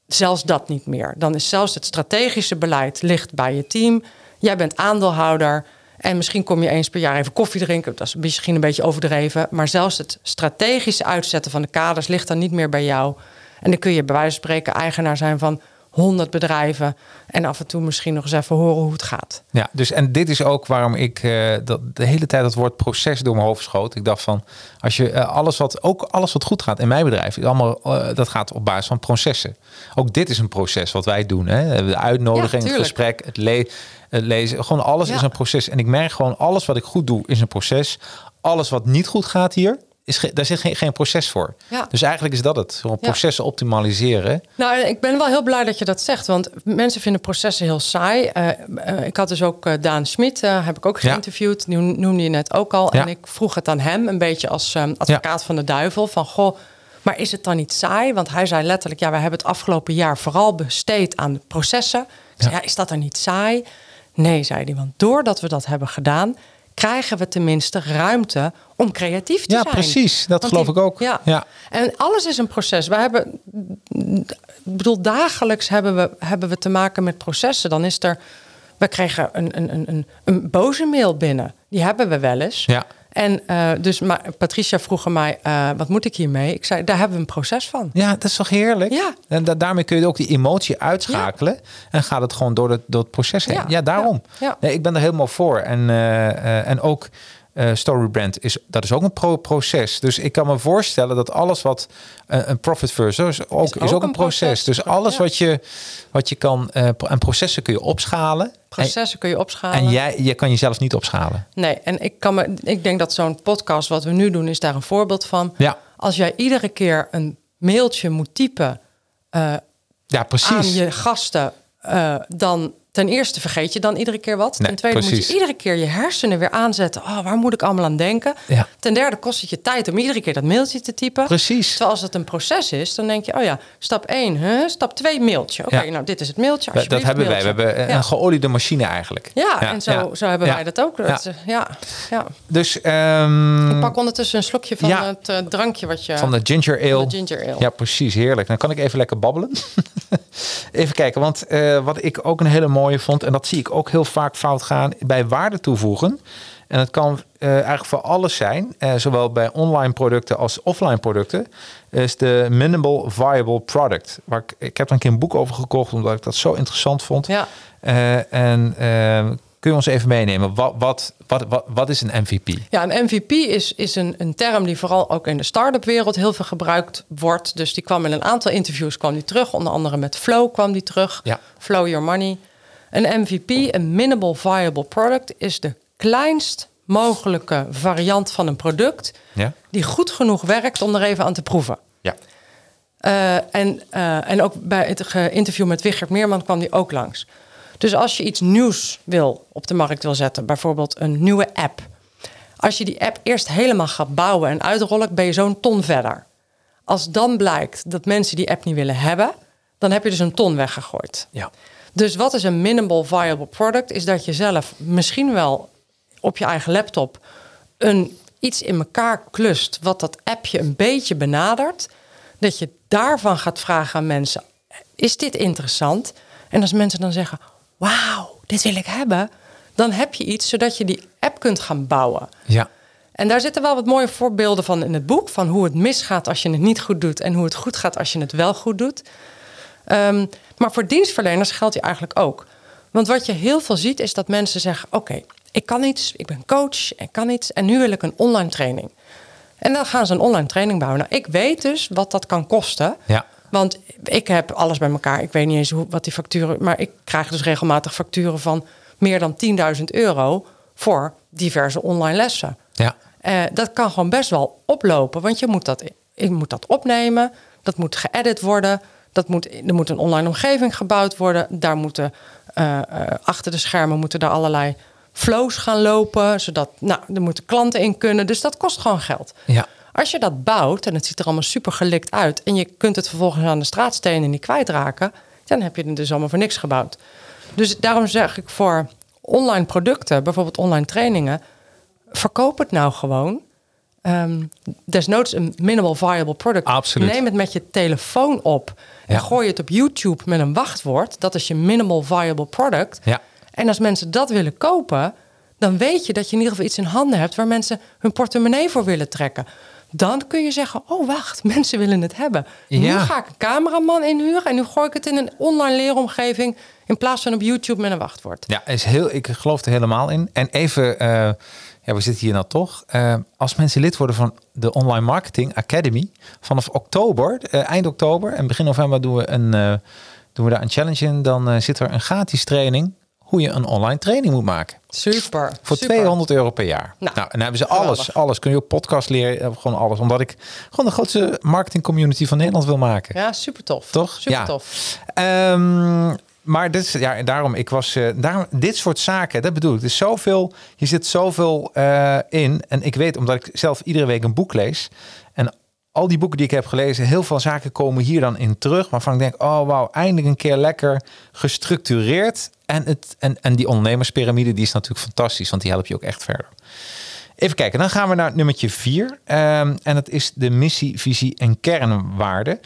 [0.07, 1.15] zelfs dat niet meer.
[1.17, 4.03] Dan is zelfs het strategische beleid ligt bij je team.
[4.39, 5.67] Jij bent aandeelhouder.
[5.97, 7.97] En misschien kom je eens per jaar even koffie drinken.
[7.97, 9.47] Dat is misschien een beetje overdreven.
[9.51, 13.15] Maar zelfs het strategische uitzetten van de kaders ligt dan niet meer bij jou.
[13.61, 15.61] En dan kun je bij wijze van spreken eigenaar zijn van
[15.91, 16.97] 100 bedrijven.
[17.27, 19.43] En af en toe misschien nog eens even horen hoe het gaat.
[19.51, 22.77] Ja, dus en dit is ook waarom ik eh, dat de hele tijd het woord
[22.77, 23.95] proces door mijn hoofd schoot.
[23.97, 24.45] Ik dacht van,
[24.79, 27.81] als je eh, alles wat, ook alles wat goed gaat in mijn bedrijf, is allemaal,
[27.83, 29.57] eh, dat gaat op basis van processen.
[29.95, 31.47] Ook dit is een proces wat wij doen.
[31.47, 31.87] Hè?
[31.87, 33.71] De uitnodiging, het gesprek, het, le
[34.09, 35.15] het lezen, gewoon alles Ja.
[35.15, 35.69] is een proces.
[35.69, 37.99] En ik merk gewoon, alles wat ik goed doe is een proces.
[38.41, 39.79] Alles wat niet goed gaat hier,
[40.11, 41.55] is daar zit geen, geen proces voor.
[41.69, 41.87] Ja.
[41.91, 42.75] Dus eigenlijk is dat het.
[42.81, 43.09] Gewoon Ja.
[43.09, 44.41] processen optimaliseren.
[44.55, 46.27] Nou, ik ben wel heel blij dat je dat zegt.
[46.27, 48.25] Want mensen vinden processen heel saai.
[48.27, 51.11] Eh, eh, ik had dus ook eh, Daan Smit, heb ik ook Ja.
[51.11, 51.67] geïnterviewd.
[51.67, 52.95] Die noemde je net ook al.
[52.95, 53.01] Ja.
[53.03, 56.07] En ik vroeg het aan hem, een beetje als advocaat van de duivel.
[56.07, 56.57] Van, goh,
[57.03, 58.13] maar is het dan niet saai?
[58.13, 62.01] Want hij zei letterlijk, ja, we hebben het afgelopen jaar vooral besteed aan de processen.
[62.37, 63.65] Ik zei, ja, is dat dan niet saai?
[64.15, 66.37] Nee, zei hij, want doordat we dat hebben gedaan...
[66.81, 69.75] krijgen we tenminste ruimte om creatief te Ja, zijn.
[69.75, 70.27] precies.
[70.27, 70.99] Dat Want geloof die- ik ook.
[70.99, 71.21] Ja.
[71.25, 71.45] Ja.
[71.71, 72.89] En alles is een proces.
[72.89, 73.41] We hebben,
[73.89, 77.71] ik bedoel, dagelijks hebben we, hebben we te maken met processen.
[77.71, 78.19] Dan is er,
[78.77, 81.55] we kregen een, een, een, een, een boze mail binnen.
[81.69, 82.65] Die hebben we wel eens.
[82.65, 82.85] Ja.
[83.11, 86.55] En eh, dus maar Patricia vroeg aan mij, eh, wat moet ik hiermee?
[86.55, 87.91] Ik zei, daar hebben we een proces van.
[87.93, 88.93] Ja, dat is toch heerlijk?
[88.93, 89.15] Ja.
[89.29, 91.59] En da- daarmee kun je ook die emotie uitschakelen.
[91.91, 93.55] En gaat het gewoon door het, door het proces heen.
[93.57, 94.23] Ja, Ja, daarom.
[94.41, 94.57] ja.
[94.61, 95.59] Nee, ik ben er helemaal voor.
[95.59, 97.09] En, eh, en ook
[97.53, 100.01] eh Storybrand, is, dat is ook een pro proces.
[100.01, 101.89] Dus ik kan me voorstellen dat alles wat
[102.27, 104.39] eh, een profit first is ook, is ook, een proces.
[104.49, 104.65] proces.
[104.65, 105.23] Dus alles Ja.
[105.23, 105.61] wat, je,
[106.11, 106.71] wat je kan...
[106.71, 108.53] eh, en processen kun je opschalen.
[108.69, 109.79] Processen kun je En, opschalen.
[109.79, 111.47] en jij je kan jezelf niet opschalen.
[111.55, 114.59] Nee, en ik, kan me, ik denk dat zo'n podcast wat we nu doen, is
[114.61, 115.55] daar een voorbeeld van.
[115.57, 115.79] Ja.
[115.97, 118.81] Als jij iedere keer een mailtje moet typen
[119.31, 119.61] Ja,
[120.19, 120.75] aan precies.
[120.75, 121.53] je gasten
[122.29, 124.59] dan ten eerste vergeet je dan iedere keer wat.
[124.59, 127.03] Nee, ten tweede moet je iedere keer je hersenen weer aanzetten.
[127.03, 128.35] Oh, waar moet ik allemaal aan denken?
[128.47, 128.67] Ja.
[128.79, 131.27] Ten derde kost het je tijd om iedere keer dat mailtje te typen.
[131.27, 131.69] Precies.
[131.69, 134.69] Terwijl als het een proces is, dan denk je, oh ja, stap 1, huh?
[134.69, 135.65] stap 2, mailtje.
[135.65, 135.91] Oké, Ja.
[135.91, 136.71] nou dit is het mailtje.
[136.73, 137.41] Dat alsjeblieft, hebben wij.
[137.41, 139.31] We hebben een geoliede machine eigenlijk.
[139.35, 140.97] Ja, en zo, zo hebben wij dat ook.
[140.97, 141.07] Ja.
[141.07, 141.69] Dat, eh, ja.
[142.11, 146.19] Ja, Dus ehm, Ik pak ondertussen een slokje van het eh, drankje wat je...
[146.19, 147.07] van de ginger ale.
[147.07, 147.57] de ginger ale.
[147.59, 148.15] Ja, precies.
[148.15, 148.49] Heerlijk.
[148.49, 149.51] Dan kan ik even lekker babbelen.
[150.73, 153.23] even kijken, want eh, wat ik ook een hele mooie vond...
[153.23, 154.93] en dat zie ik ook heel vaak fout gaan...
[154.99, 156.21] bij waarde toevoegen.
[156.69, 158.75] En dat kan eh, eigenlijk voor alles zijn.
[158.79, 161.47] eh, zowel bij online producten als offline producten.
[161.91, 164.21] Is de minimal viable product.
[164.25, 165.93] Waar ik, ik heb er een keer een boek over gekocht...
[165.93, 167.27] omdat ik dat zo interessant vond.
[167.27, 167.49] Ja.
[167.81, 168.75] Eh, en
[169.61, 170.55] kun je ons even meenemen?
[170.55, 172.49] Wat, wat, wat, wat, wat is een MVP?
[172.71, 176.17] Ja, een MVP is, is een, een term die vooral ook in de start-up wereld
[176.17, 177.57] heel veel gebruikt wordt.
[177.57, 179.53] Dus die kwam in een aantal interviews kwam die terug.
[179.53, 181.21] Onder andere met Flow kwam die terug.
[181.25, 181.41] Ja.
[181.59, 182.39] Flow Your Money.
[182.91, 189.53] Een MVP, een minimal viable product, is de kleinst mogelijke variant van een product Ja?
[189.71, 191.79] die goed genoeg werkt om er even aan te proeven.
[192.01, 192.15] Ja.
[192.99, 197.27] Eh, en, eh, en ook bij het interview met Wigert Meerman kwam die ook langs.
[197.79, 201.83] Dus als je iets nieuws wil op de markt wil zetten, bijvoorbeeld een nieuwe app.
[202.57, 206.27] Als je die app eerst helemaal gaat bouwen en uitrollen, ben je zo'n ton verder.
[206.85, 209.31] Als dan blijkt dat mensen die app niet willen hebben,
[209.79, 211.29] dan heb je dus een ton weggegooid.
[211.31, 211.51] Ja.
[211.93, 213.93] Dus wat is een minimal viable product?
[213.93, 215.69] Is dat je zelf misschien wel
[216.21, 217.19] op je eigen laptop
[217.79, 221.89] een, iets in elkaar klust wat dat appje een beetje benadert.
[222.39, 224.43] Dat je daarvan gaat vragen aan mensen:
[224.95, 226.13] is dit interessant?
[226.49, 227.39] En als mensen dan zeggen:
[227.77, 229.31] wauw, dit wil ik hebben,
[229.75, 232.29] dan heb je iets zodat je die app kunt gaan bouwen.
[232.47, 232.71] Ja.
[233.13, 235.29] En daar zitten wel wat mooie voorbeelden van in het boek.
[235.29, 237.21] Van hoe het misgaat als je het niet goed doet.
[237.21, 239.03] En hoe het goed gaat als je het wel goed doet.
[239.85, 240.27] Ehm,
[240.61, 242.47] maar voor dienstverleners geldt die eigenlijk ook.
[242.91, 244.89] Want wat je heel veel ziet is dat mensen zeggen...
[244.91, 247.53] oké, ik kan iets, ik ben coach, ik kan iets...
[247.53, 248.91] en nu wil ik een online training.
[249.59, 251.01] En dan gaan ze een online training bouwen.
[251.01, 252.97] Nou, ik weet dus wat dat kan kosten.
[253.07, 253.27] Ja.
[253.51, 255.23] Want ik heb alles bij elkaar.
[255.23, 256.57] Ik weet niet eens hoe, wat die facturen...
[256.61, 258.67] maar ik krijg dus regelmatig facturen van
[258.99, 259.37] meer dan
[259.77, 260.47] 10.000 euro...
[260.75, 262.57] voor diverse online lessen.
[262.73, 262.97] Ja.
[263.21, 265.85] Eh, dat kan gewoon best wel oplopen, want je moet dat,
[266.15, 267.33] je moet dat opnemen,
[267.63, 268.81] dat moet geëdit worden,
[269.13, 272.15] dat moet, er moet een online omgeving gebouwd worden, daar moeten
[272.55, 272.85] eh, eh,
[273.23, 274.77] achter de schermen moeten daar allerlei
[275.13, 279.35] flows gaan lopen, zodat nou, er moeten klanten in kunnen, dus dat kost gewoon geld.
[279.47, 279.67] Ja.
[279.93, 282.97] Als je dat bouwt en het ziet er allemaal super gelikt uit en je kunt
[282.97, 285.13] het vervolgens aan de straatstenen niet kwijtraken,
[285.45, 286.99] dan heb je het dus allemaal voor niks gebouwd.
[287.55, 288.89] Dus daarom zeg ik voor
[289.21, 291.43] online producten, bijvoorbeeld online trainingen,
[292.11, 293.41] verkoop het nou gewoon.
[294.03, 294.43] Ehm,
[294.85, 296.67] desnoods een minimal viable product.
[296.67, 297.13] Absoluut.
[297.13, 298.73] Neem het met je telefoon op
[299.15, 301.21] en gooi het op YouTube met een wachtwoord.
[301.21, 303.01] Dat is je minimal viable product.
[303.05, 303.21] Ja.
[303.51, 305.15] En als mensen dat willen kopen,
[305.59, 308.13] dan weet je dat je in ieder geval iets in handen hebt waar mensen hun
[308.13, 309.47] portemonnee voor willen trekken.
[309.93, 312.47] Dan kun je zeggen: Oh, wacht, mensen willen het hebben.
[312.69, 312.99] Nu Ja.
[312.99, 316.57] ga ik een cameraman inhuren en nu gooi ik het in een online leeromgeving
[316.87, 318.45] in plaats van op YouTube met een wachtwoord.
[318.49, 320.31] Ja, is heel, ik geloof er helemaal in.
[320.33, 321.31] En even, eh,
[321.91, 322.83] ja, we zitten hier nou toch.
[322.87, 326.11] Eh, als mensen lid worden van de Online Marketing Academy,
[326.41, 329.73] vanaf oktober, eh, eind oktober en begin november doen we, een, eh,
[330.33, 331.23] doen we daar een challenge in.
[331.23, 334.79] Dan zit er een gratis training hoe je een online training moet maken.
[334.89, 335.53] Super.
[335.63, 335.95] Voor super.
[335.97, 336.95] 200 euro per jaar.
[336.99, 338.15] Nou, Nou, en dan hebben ze alles, geweldig.
[338.15, 338.39] alles.
[338.39, 339.99] Kun je op podcast leren, gewoon alles.
[339.99, 340.37] Omdat ik
[340.71, 343.21] gewoon de grootste marketing community van Nederland wil maken.
[343.21, 343.91] Ja, super tof.
[343.91, 344.13] Toch?
[344.13, 344.45] Super Ja.
[344.45, 344.99] tof.
[345.15, 349.79] Ehm, maar dit ja, daarom, ik was, daarom, dit soort zaken, dat bedoel ik.
[349.79, 352.63] Er is zoveel, je zit zoveel eh, in.
[352.69, 354.91] En ik weet, omdat ik zelf iedere week een boek lees.
[355.33, 355.55] En
[355.93, 358.91] al die boeken die ik heb gelezen, heel veel zaken komen hier dan in terug.
[358.91, 362.51] Waarvan ik denk, oh wauw, eindelijk een keer lekker gestructureerd.
[362.67, 366.03] En, het, en, en die ondernemerspyramide, die is natuurlijk fantastisch, want die helpt je ook
[366.03, 366.49] echt verder.
[367.37, 369.19] Even kijken, dan gaan we naar nummertje vier.
[369.25, 372.61] Ehm, en dat is de missie, visie en kernwaarden.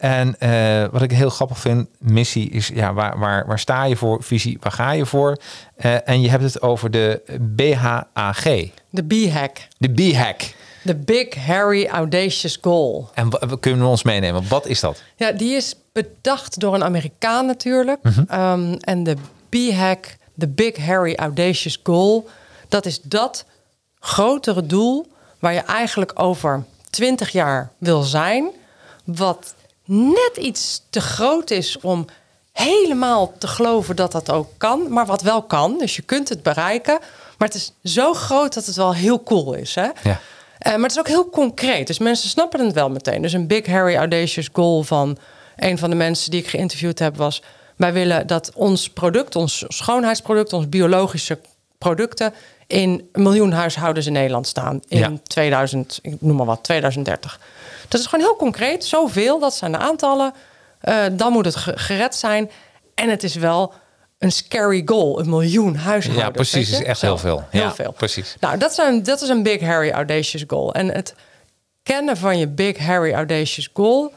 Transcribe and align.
En 0.00 0.38
eh, 0.38 0.84
wat 0.92 1.02
ik 1.02 1.10
heel 1.10 1.30
grappig 1.30 1.58
vind, 1.58 1.88
missie 1.98 2.50
is 2.50 2.68
ja, 2.68 2.92
waar, 2.92 3.18
waar, 3.18 3.46
waar 3.46 3.58
sta 3.58 3.84
je 3.84 3.96
voor? 3.96 4.22
Visie, 4.22 4.58
waar 4.60 4.72
ga 4.72 4.90
je 4.92 5.06
voor? 5.06 5.36
Eh, 5.76 6.08
en 6.08 6.20
je 6.20 6.30
hebt 6.30 6.42
het 6.42 6.62
over 6.62 6.90
de 6.90 7.22
BHAG, 7.40 8.42
De 8.90 9.02
B-hack. 9.02 9.58
de 9.78 9.88
B-hack. 9.92 10.40
De 10.82 10.94
Big 10.96 11.34
Harry 11.46 11.86
Audacious 11.86 12.58
Goal. 12.60 13.10
En 13.14 13.28
kunnen 13.60 13.80
we 13.80 13.86
ons 13.86 14.02
meenemen? 14.02 14.48
Wat 14.48 14.66
is 14.66 14.80
dat? 14.80 15.02
Ja, 15.16 15.32
die 15.32 15.54
is 15.54 15.74
bedacht 15.92 16.60
door 16.60 16.74
een 16.74 16.84
Amerikaan 16.84 17.46
natuurlijk. 17.46 18.02
Mhm. 18.02 18.22
Ehm, 18.28 18.72
en 18.80 19.04
de 19.04 19.16
B-hack, 19.48 20.16
de 20.34 20.48
Big 20.48 20.76
Harry 20.76 21.14
Audacious 21.14 21.80
Goal, 21.82 22.28
dat 22.68 22.86
is 22.86 23.00
dat 23.00 23.44
grotere 23.98 24.66
doel 24.66 25.06
waar 25.38 25.52
je 25.52 25.60
eigenlijk 25.60 26.12
over 26.14 26.64
20 26.90 27.30
jaar 27.30 27.72
wil 27.78 28.02
zijn, 28.02 28.50
wat 29.04 29.54
net 29.90 30.36
iets 30.40 30.82
te 30.90 31.00
groot 31.00 31.50
is 31.50 31.80
om 31.80 32.06
helemaal 32.52 33.32
te 33.38 33.46
geloven 33.46 33.96
dat 33.96 34.12
dat 34.12 34.30
ook 34.30 34.48
kan, 34.56 34.92
maar 34.92 35.06
wat 35.06 35.22
wel 35.22 35.42
kan. 35.42 35.78
Dus 35.78 35.96
je 35.96 36.02
kunt 36.02 36.28
het 36.28 36.42
bereiken, 36.42 36.98
maar 37.38 37.48
het 37.48 37.56
is 37.56 37.72
zo 37.92 38.14
groot 38.14 38.54
dat 38.54 38.66
het 38.66 38.76
wel 38.76 38.94
heel 38.94 39.22
cool 39.22 39.54
is. 39.54 39.74
Hè? 39.74 39.88
Ja. 40.02 40.20
Eh, 40.58 40.72
maar 40.72 40.82
het 40.82 40.90
is 40.90 40.98
ook 40.98 41.08
heel 41.08 41.30
concreet. 41.30 41.86
Dus 41.86 41.98
mensen 41.98 42.28
snappen 42.28 42.64
het 42.64 42.74
wel 42.74 42.90
meteen. 42.90 43.22
Dus 43.22 43.32
een 43.32 43.46
Big 43.46 43.66
Harry 43.66 43.96
Audacious 43.96 44.48
Goal 44.52 44.82
van 44.82 45.18
een 45.56 45.78
van 45.78 45.90
de 45.90 45.96
mensen 45.96 46.30
die 46.30 46.40
ik 46.40 46.48
geïnterviewd 46.48 46.98
heb 46.98 47.16
was... 47.16 47.42
Wij 47.76 47.92
willen 47.92 48.26
dat 48.26 48.50
ons 48.54 48.90
product, 48.90 49.36
ons 49.36 49.64
schoonheidsproduct, 49.68 50.52
ons 50.52 50.68
biologische 50.68 51.38
producten 51.78 52.34
in 52.66 53.08
een 53.12 53.22
miljoen 53.22 53.52
huishoudens 53.52 54.06
in 54.06 54.12
Nederland 54.12 54.46
staan 54.46 54.80
in 54.88 54.98
Ja. 54.98 55.12
2000, 55.26 55.98
ik 56.02 56.16
noem 56.20 56.36
maar 56.36 56.46
wat, 56.46 56.62
2030. 56.62 57.40
Dat 57.90 58.00
is 58.00 58.06
gewoon 58.06 58.24
heel 58.24 58.36
concreet, 58.36 58.84
zoveel, 58.84 59.38
dat 59.38 59.54
zijn 59.54 59.72
de 59.72 59.78
aantallen. 59.78 60.32
Eh, 60.80 61.04
dan 61.12 61.32
moet 61.32 61.44
het 61.44 61.56
ge- 61.56 61.78
gered 61.78 62.14
zijn. 62.14 62.50
En 62.94 63.08
het 63.10 63.22
is 63.22 63.34
wel 63.34 63.72
een 64.18 64.32
scary 64.32 64.82
goal, 64.84 65.20
een 65.20 65.28
miljoen 65.28 65.76
huishoudens. 65.76 66.26
Ja, 66.26 66.32
precies. 66.32 66.70
is 66.70 66.82
echt 66.82 66.98
Zo, 66.98 67.06
heel 67.06 67.18
veel. 67.18 67.44
Heel 67.50 67.62
ja, 67.62 67.74
veel. 67.74 67.92
Precies. 67.92 68.36
Nou, 68.40 68.58
dat, 68.58 68.74
zijn, 68.74 69.02
dat 69.02 69.20
is 69.22 69.28
een 69.28 69.42
big, 69.42 69.60
hairy, 69.60 69.90
audacious 69.90 70.44
goal. 70.46 70.74
En 70.74 70.88
het 70.94 71.14
kennen 71.82 72.16
van 72.16 72.38
je 72.38 72.48
big, 72.48 72.78
hairy, 72.78 73.12
audacious 73.12 73.68
goal 73.74 74.12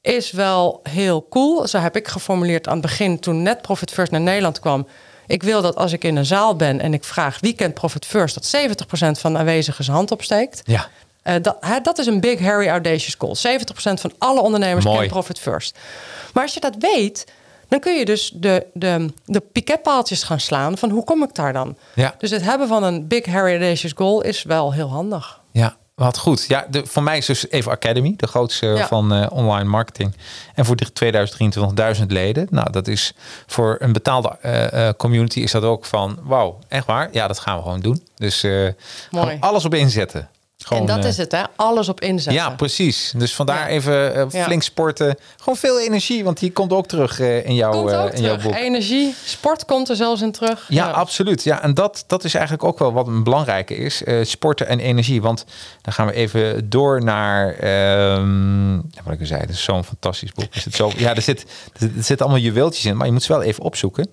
is 0.00 0.30
wel 0.30 0.80
heel 0.82 1.26
cool. 1.28 1.66
Zo 1.66 1.78
heb 1.78 1.96
ik 1.96 2.08
geformuleerd 2.08 2.66
aan 2.66 2.72
het 2.72 2.82
begin 2.82 3.18
toen 3.20 3.42
net 3.42 3.62
Profit 3.62 3.90
First 3.90 4.12
naar 4.12 4.20
Nederland 4.20 4.60
kwam. 4.60 4.86
Ik 5.26 5.42
wil 5.42 5.62
dat 5.62 5.76
als 5.76 5.92
ik 5.92 6.04
in 6.04 6.16
een 6.16 6.26
zaal 6.26 6.56
ben 6.56 6.80
en 6.80 6.94
ik 6.94 7.04
vraag 7.04 7.40
wie 7.40 7.54
kent 7.54 7.74
Profit 7.74 8.06
First, 8.06 8.34
dat 8.34 8.46
70% 8.46 9.20
van 9.20 9.32
de 9.32 9.38
aanwezigen 9.38 9.84
zijn 9.84 9.96
hand 9.96 10.10
opsteekt. 10.10 10.60
Ja. 10.64 10.88
Eh, 11.24 11.34
dat, 11.42 11.56
hè, 11.60 11.80
dat 11.80 11.98
is 11.98 12.06
een 12.06 12.20
big, 12.20 12.40
hairy, 12.40 12.68
audacious 12.68 13.14
goal. 13.18 13.36
70% 13.36 14.00
van 14.00 14.12
alle 14.18 14.40
ondernemers 14.40 14.84
Mooi. 14.84 15.08
Profit 15.08 15.38
First. 15.38 15.78
Maar 16.32 16.42
als 16.42 16.54
je 16.54 16.60
dat 16.60 16.74
weet, 16.78 17.24
dan 17.68 17.80
kun 17.80 17.98
je 17.98 18.04
dus 18.04 18.32
de, 18.34 18.66
de, 18.72 19.12
de 19.24 19.40
piketpaaltjes 19.40 20.22
gaan 20.22 20.40
slaan 20.40 20.78
van 20.78 20.90
hoe 20.90 21.04
kom 21.04 21.22
ik 21.22 21.34
daar 21.34 21.52
dan? 21.52 21.76
Ja. 21.94 22.14
Dus 22.18 22.30
het 22.30 22.42
hebben 22.42 22.68
van 22.68 22.82
een 22.82 23.06
big, 23.08 23.26
hairy, 23.26 23.50
audacious 23.50 23.92
goal 23.96 24.22
is 24.22 24.42
wel 24.42 24.72
heel 24.72 24.88
handig. 24.88 25.40
Ja, 25.50 25.76
wat 25.94 26.18
goed. 26.18 26.44
Ja, 26.48 26.66
de, 26.70 26.86
voor 26.86 27.02
mij 27.02 27.16
is 27.16 27.26
dus 27.26 27.50
even 27.50 27.72
Academy, 27.72 28.14
de 28.16 28.26
grootste 28.26 28.66
Ja. 28.66 28.86
van 28.86 29.12
eh, 29.12 29.26
online 29.30 29.68
marketing. 29.68 30.16
En 30.54 30.64
voor 30.64 30.76
die 30.76 30.92
2023 30.92 31.74
1000 31.74 32.10
leden. 32.10 32.46
Nou, 32.50 32.70
dat 32.70 32.88
is 32.88 33.12
voor 33.46 33.76
een 33.78 33.92
betaalde 33.92 34.28
eh, 34.28 34.88
community 34.96 35.40
is 35.40 35.50
dat 35.50 35.62
ook 35.62 35.84
van, 35.84 36.18
wauw, 36.22 36.58
echt 36.68 36.86
waar? 36.86 37.08
Ja, 37.12 37.26
dat 37.26 37.38
gaan 37.38 37.56
we 37.56 37.62
gewoon 37.62 37.80
doen. 37.80 38.06
Dus 38.16 38.40
gewoon 39.10 39.40
alles 39.40 39.64
op 39.64 39.74
inzetten. 39.74 40.28
Gewoon, 40.64 40.82
en 40.88 40.94
dat 40.94 41.04
eh, 41.04 41.10
is 41.10 41.16
het, 41.16 41.32
hè? 41.32 41.42
Alles 41.56 41.88
op 41.88 42.00
inzetten. 42.00 42.42
Ja, 42.42 42.50
precies. 42.50 43.12
Dus 43.16 43.34
vandaar 43.34 43.58
Ja. 43.58 43.66
even 43.66 44.14
eh, 44.14 44.24
Ja. 44.30 44.44
flink 44.44 44.62
sporten. 44.62 45.16
Gewoon 45.36 45.56
veel 45.56 45.80
energie, 45.80 46.24
want 46.24 46.38
die 46.38 46.52
komt 46.52 46.72
ook 46.72 46.86
terug 46.86 47.20
eh, 47.20 47.46
in, 47.46 47.54
jouw, 47.54 47.70
Komt 47.70 47.92
ook 47.94 48.10
in 48.12 48.22
jouw 48.22 48.36
boek. 48.38 48.54
Energie, 48.54 49.14
sport 49.24 49.64
komt 49.64 49.88
er 49.88 49.96
zelfs 49.96 50.22
in 50.22 50.32
terug. 50.32 50.66
Ja, 50.68 50.90
absoluut. 50.90 51.42
Ja, 51.44 51.62
en 51.62 51.74
dat, 51.74 52.04
dat 52.06 52.24
is 52.24 52.34
eigenlijk 52.34 52.64
ook 52.64 52.78
wel 52.78 52.92
wat 52.92 53.06
een 53.06 53.22
belangrijke 53.22 53.74
is. 53.76 54.02
sporten 54.22 54.66
en 54.68 54.78
energie. 54.80 55.22
Want 55.22 55.44
dan 55.80 55.92
gaan 55.92 56.06
we 56.06 56.12
even 56.12 56.70
door 56.70 57.04
naar... 57.04 57.54
ehm, 57.54 58.76
wat 59.04 59.12
ik 59.14 59.20
al 59.20 59.26
zei, 59.26 59.40
het 59.40 59.50
is 59.50 59.62
zo'n 59.62 59.84
fantastisch 59.84 60.32
boek. 60.32 60.54
Er 60.54 60.60
zit 60.60 60.74
zo, 60.74 60.92
ja, 60.96 61.14
er 61.14 61.22
zit, 61.22 61.44
er 61.80 61.90
zitten 61.96 62.18
allemaal 62.26 62.42
juweeltjes 62.44 62.84
in, 62.84 62.96
maar 62.96 63.06
je 63.06 63.12
moet 63.12 63.22
ze 63.22 63.32
wel 63.32 63.42
even 63.42 63.62
opzoeken. 63.62 64.08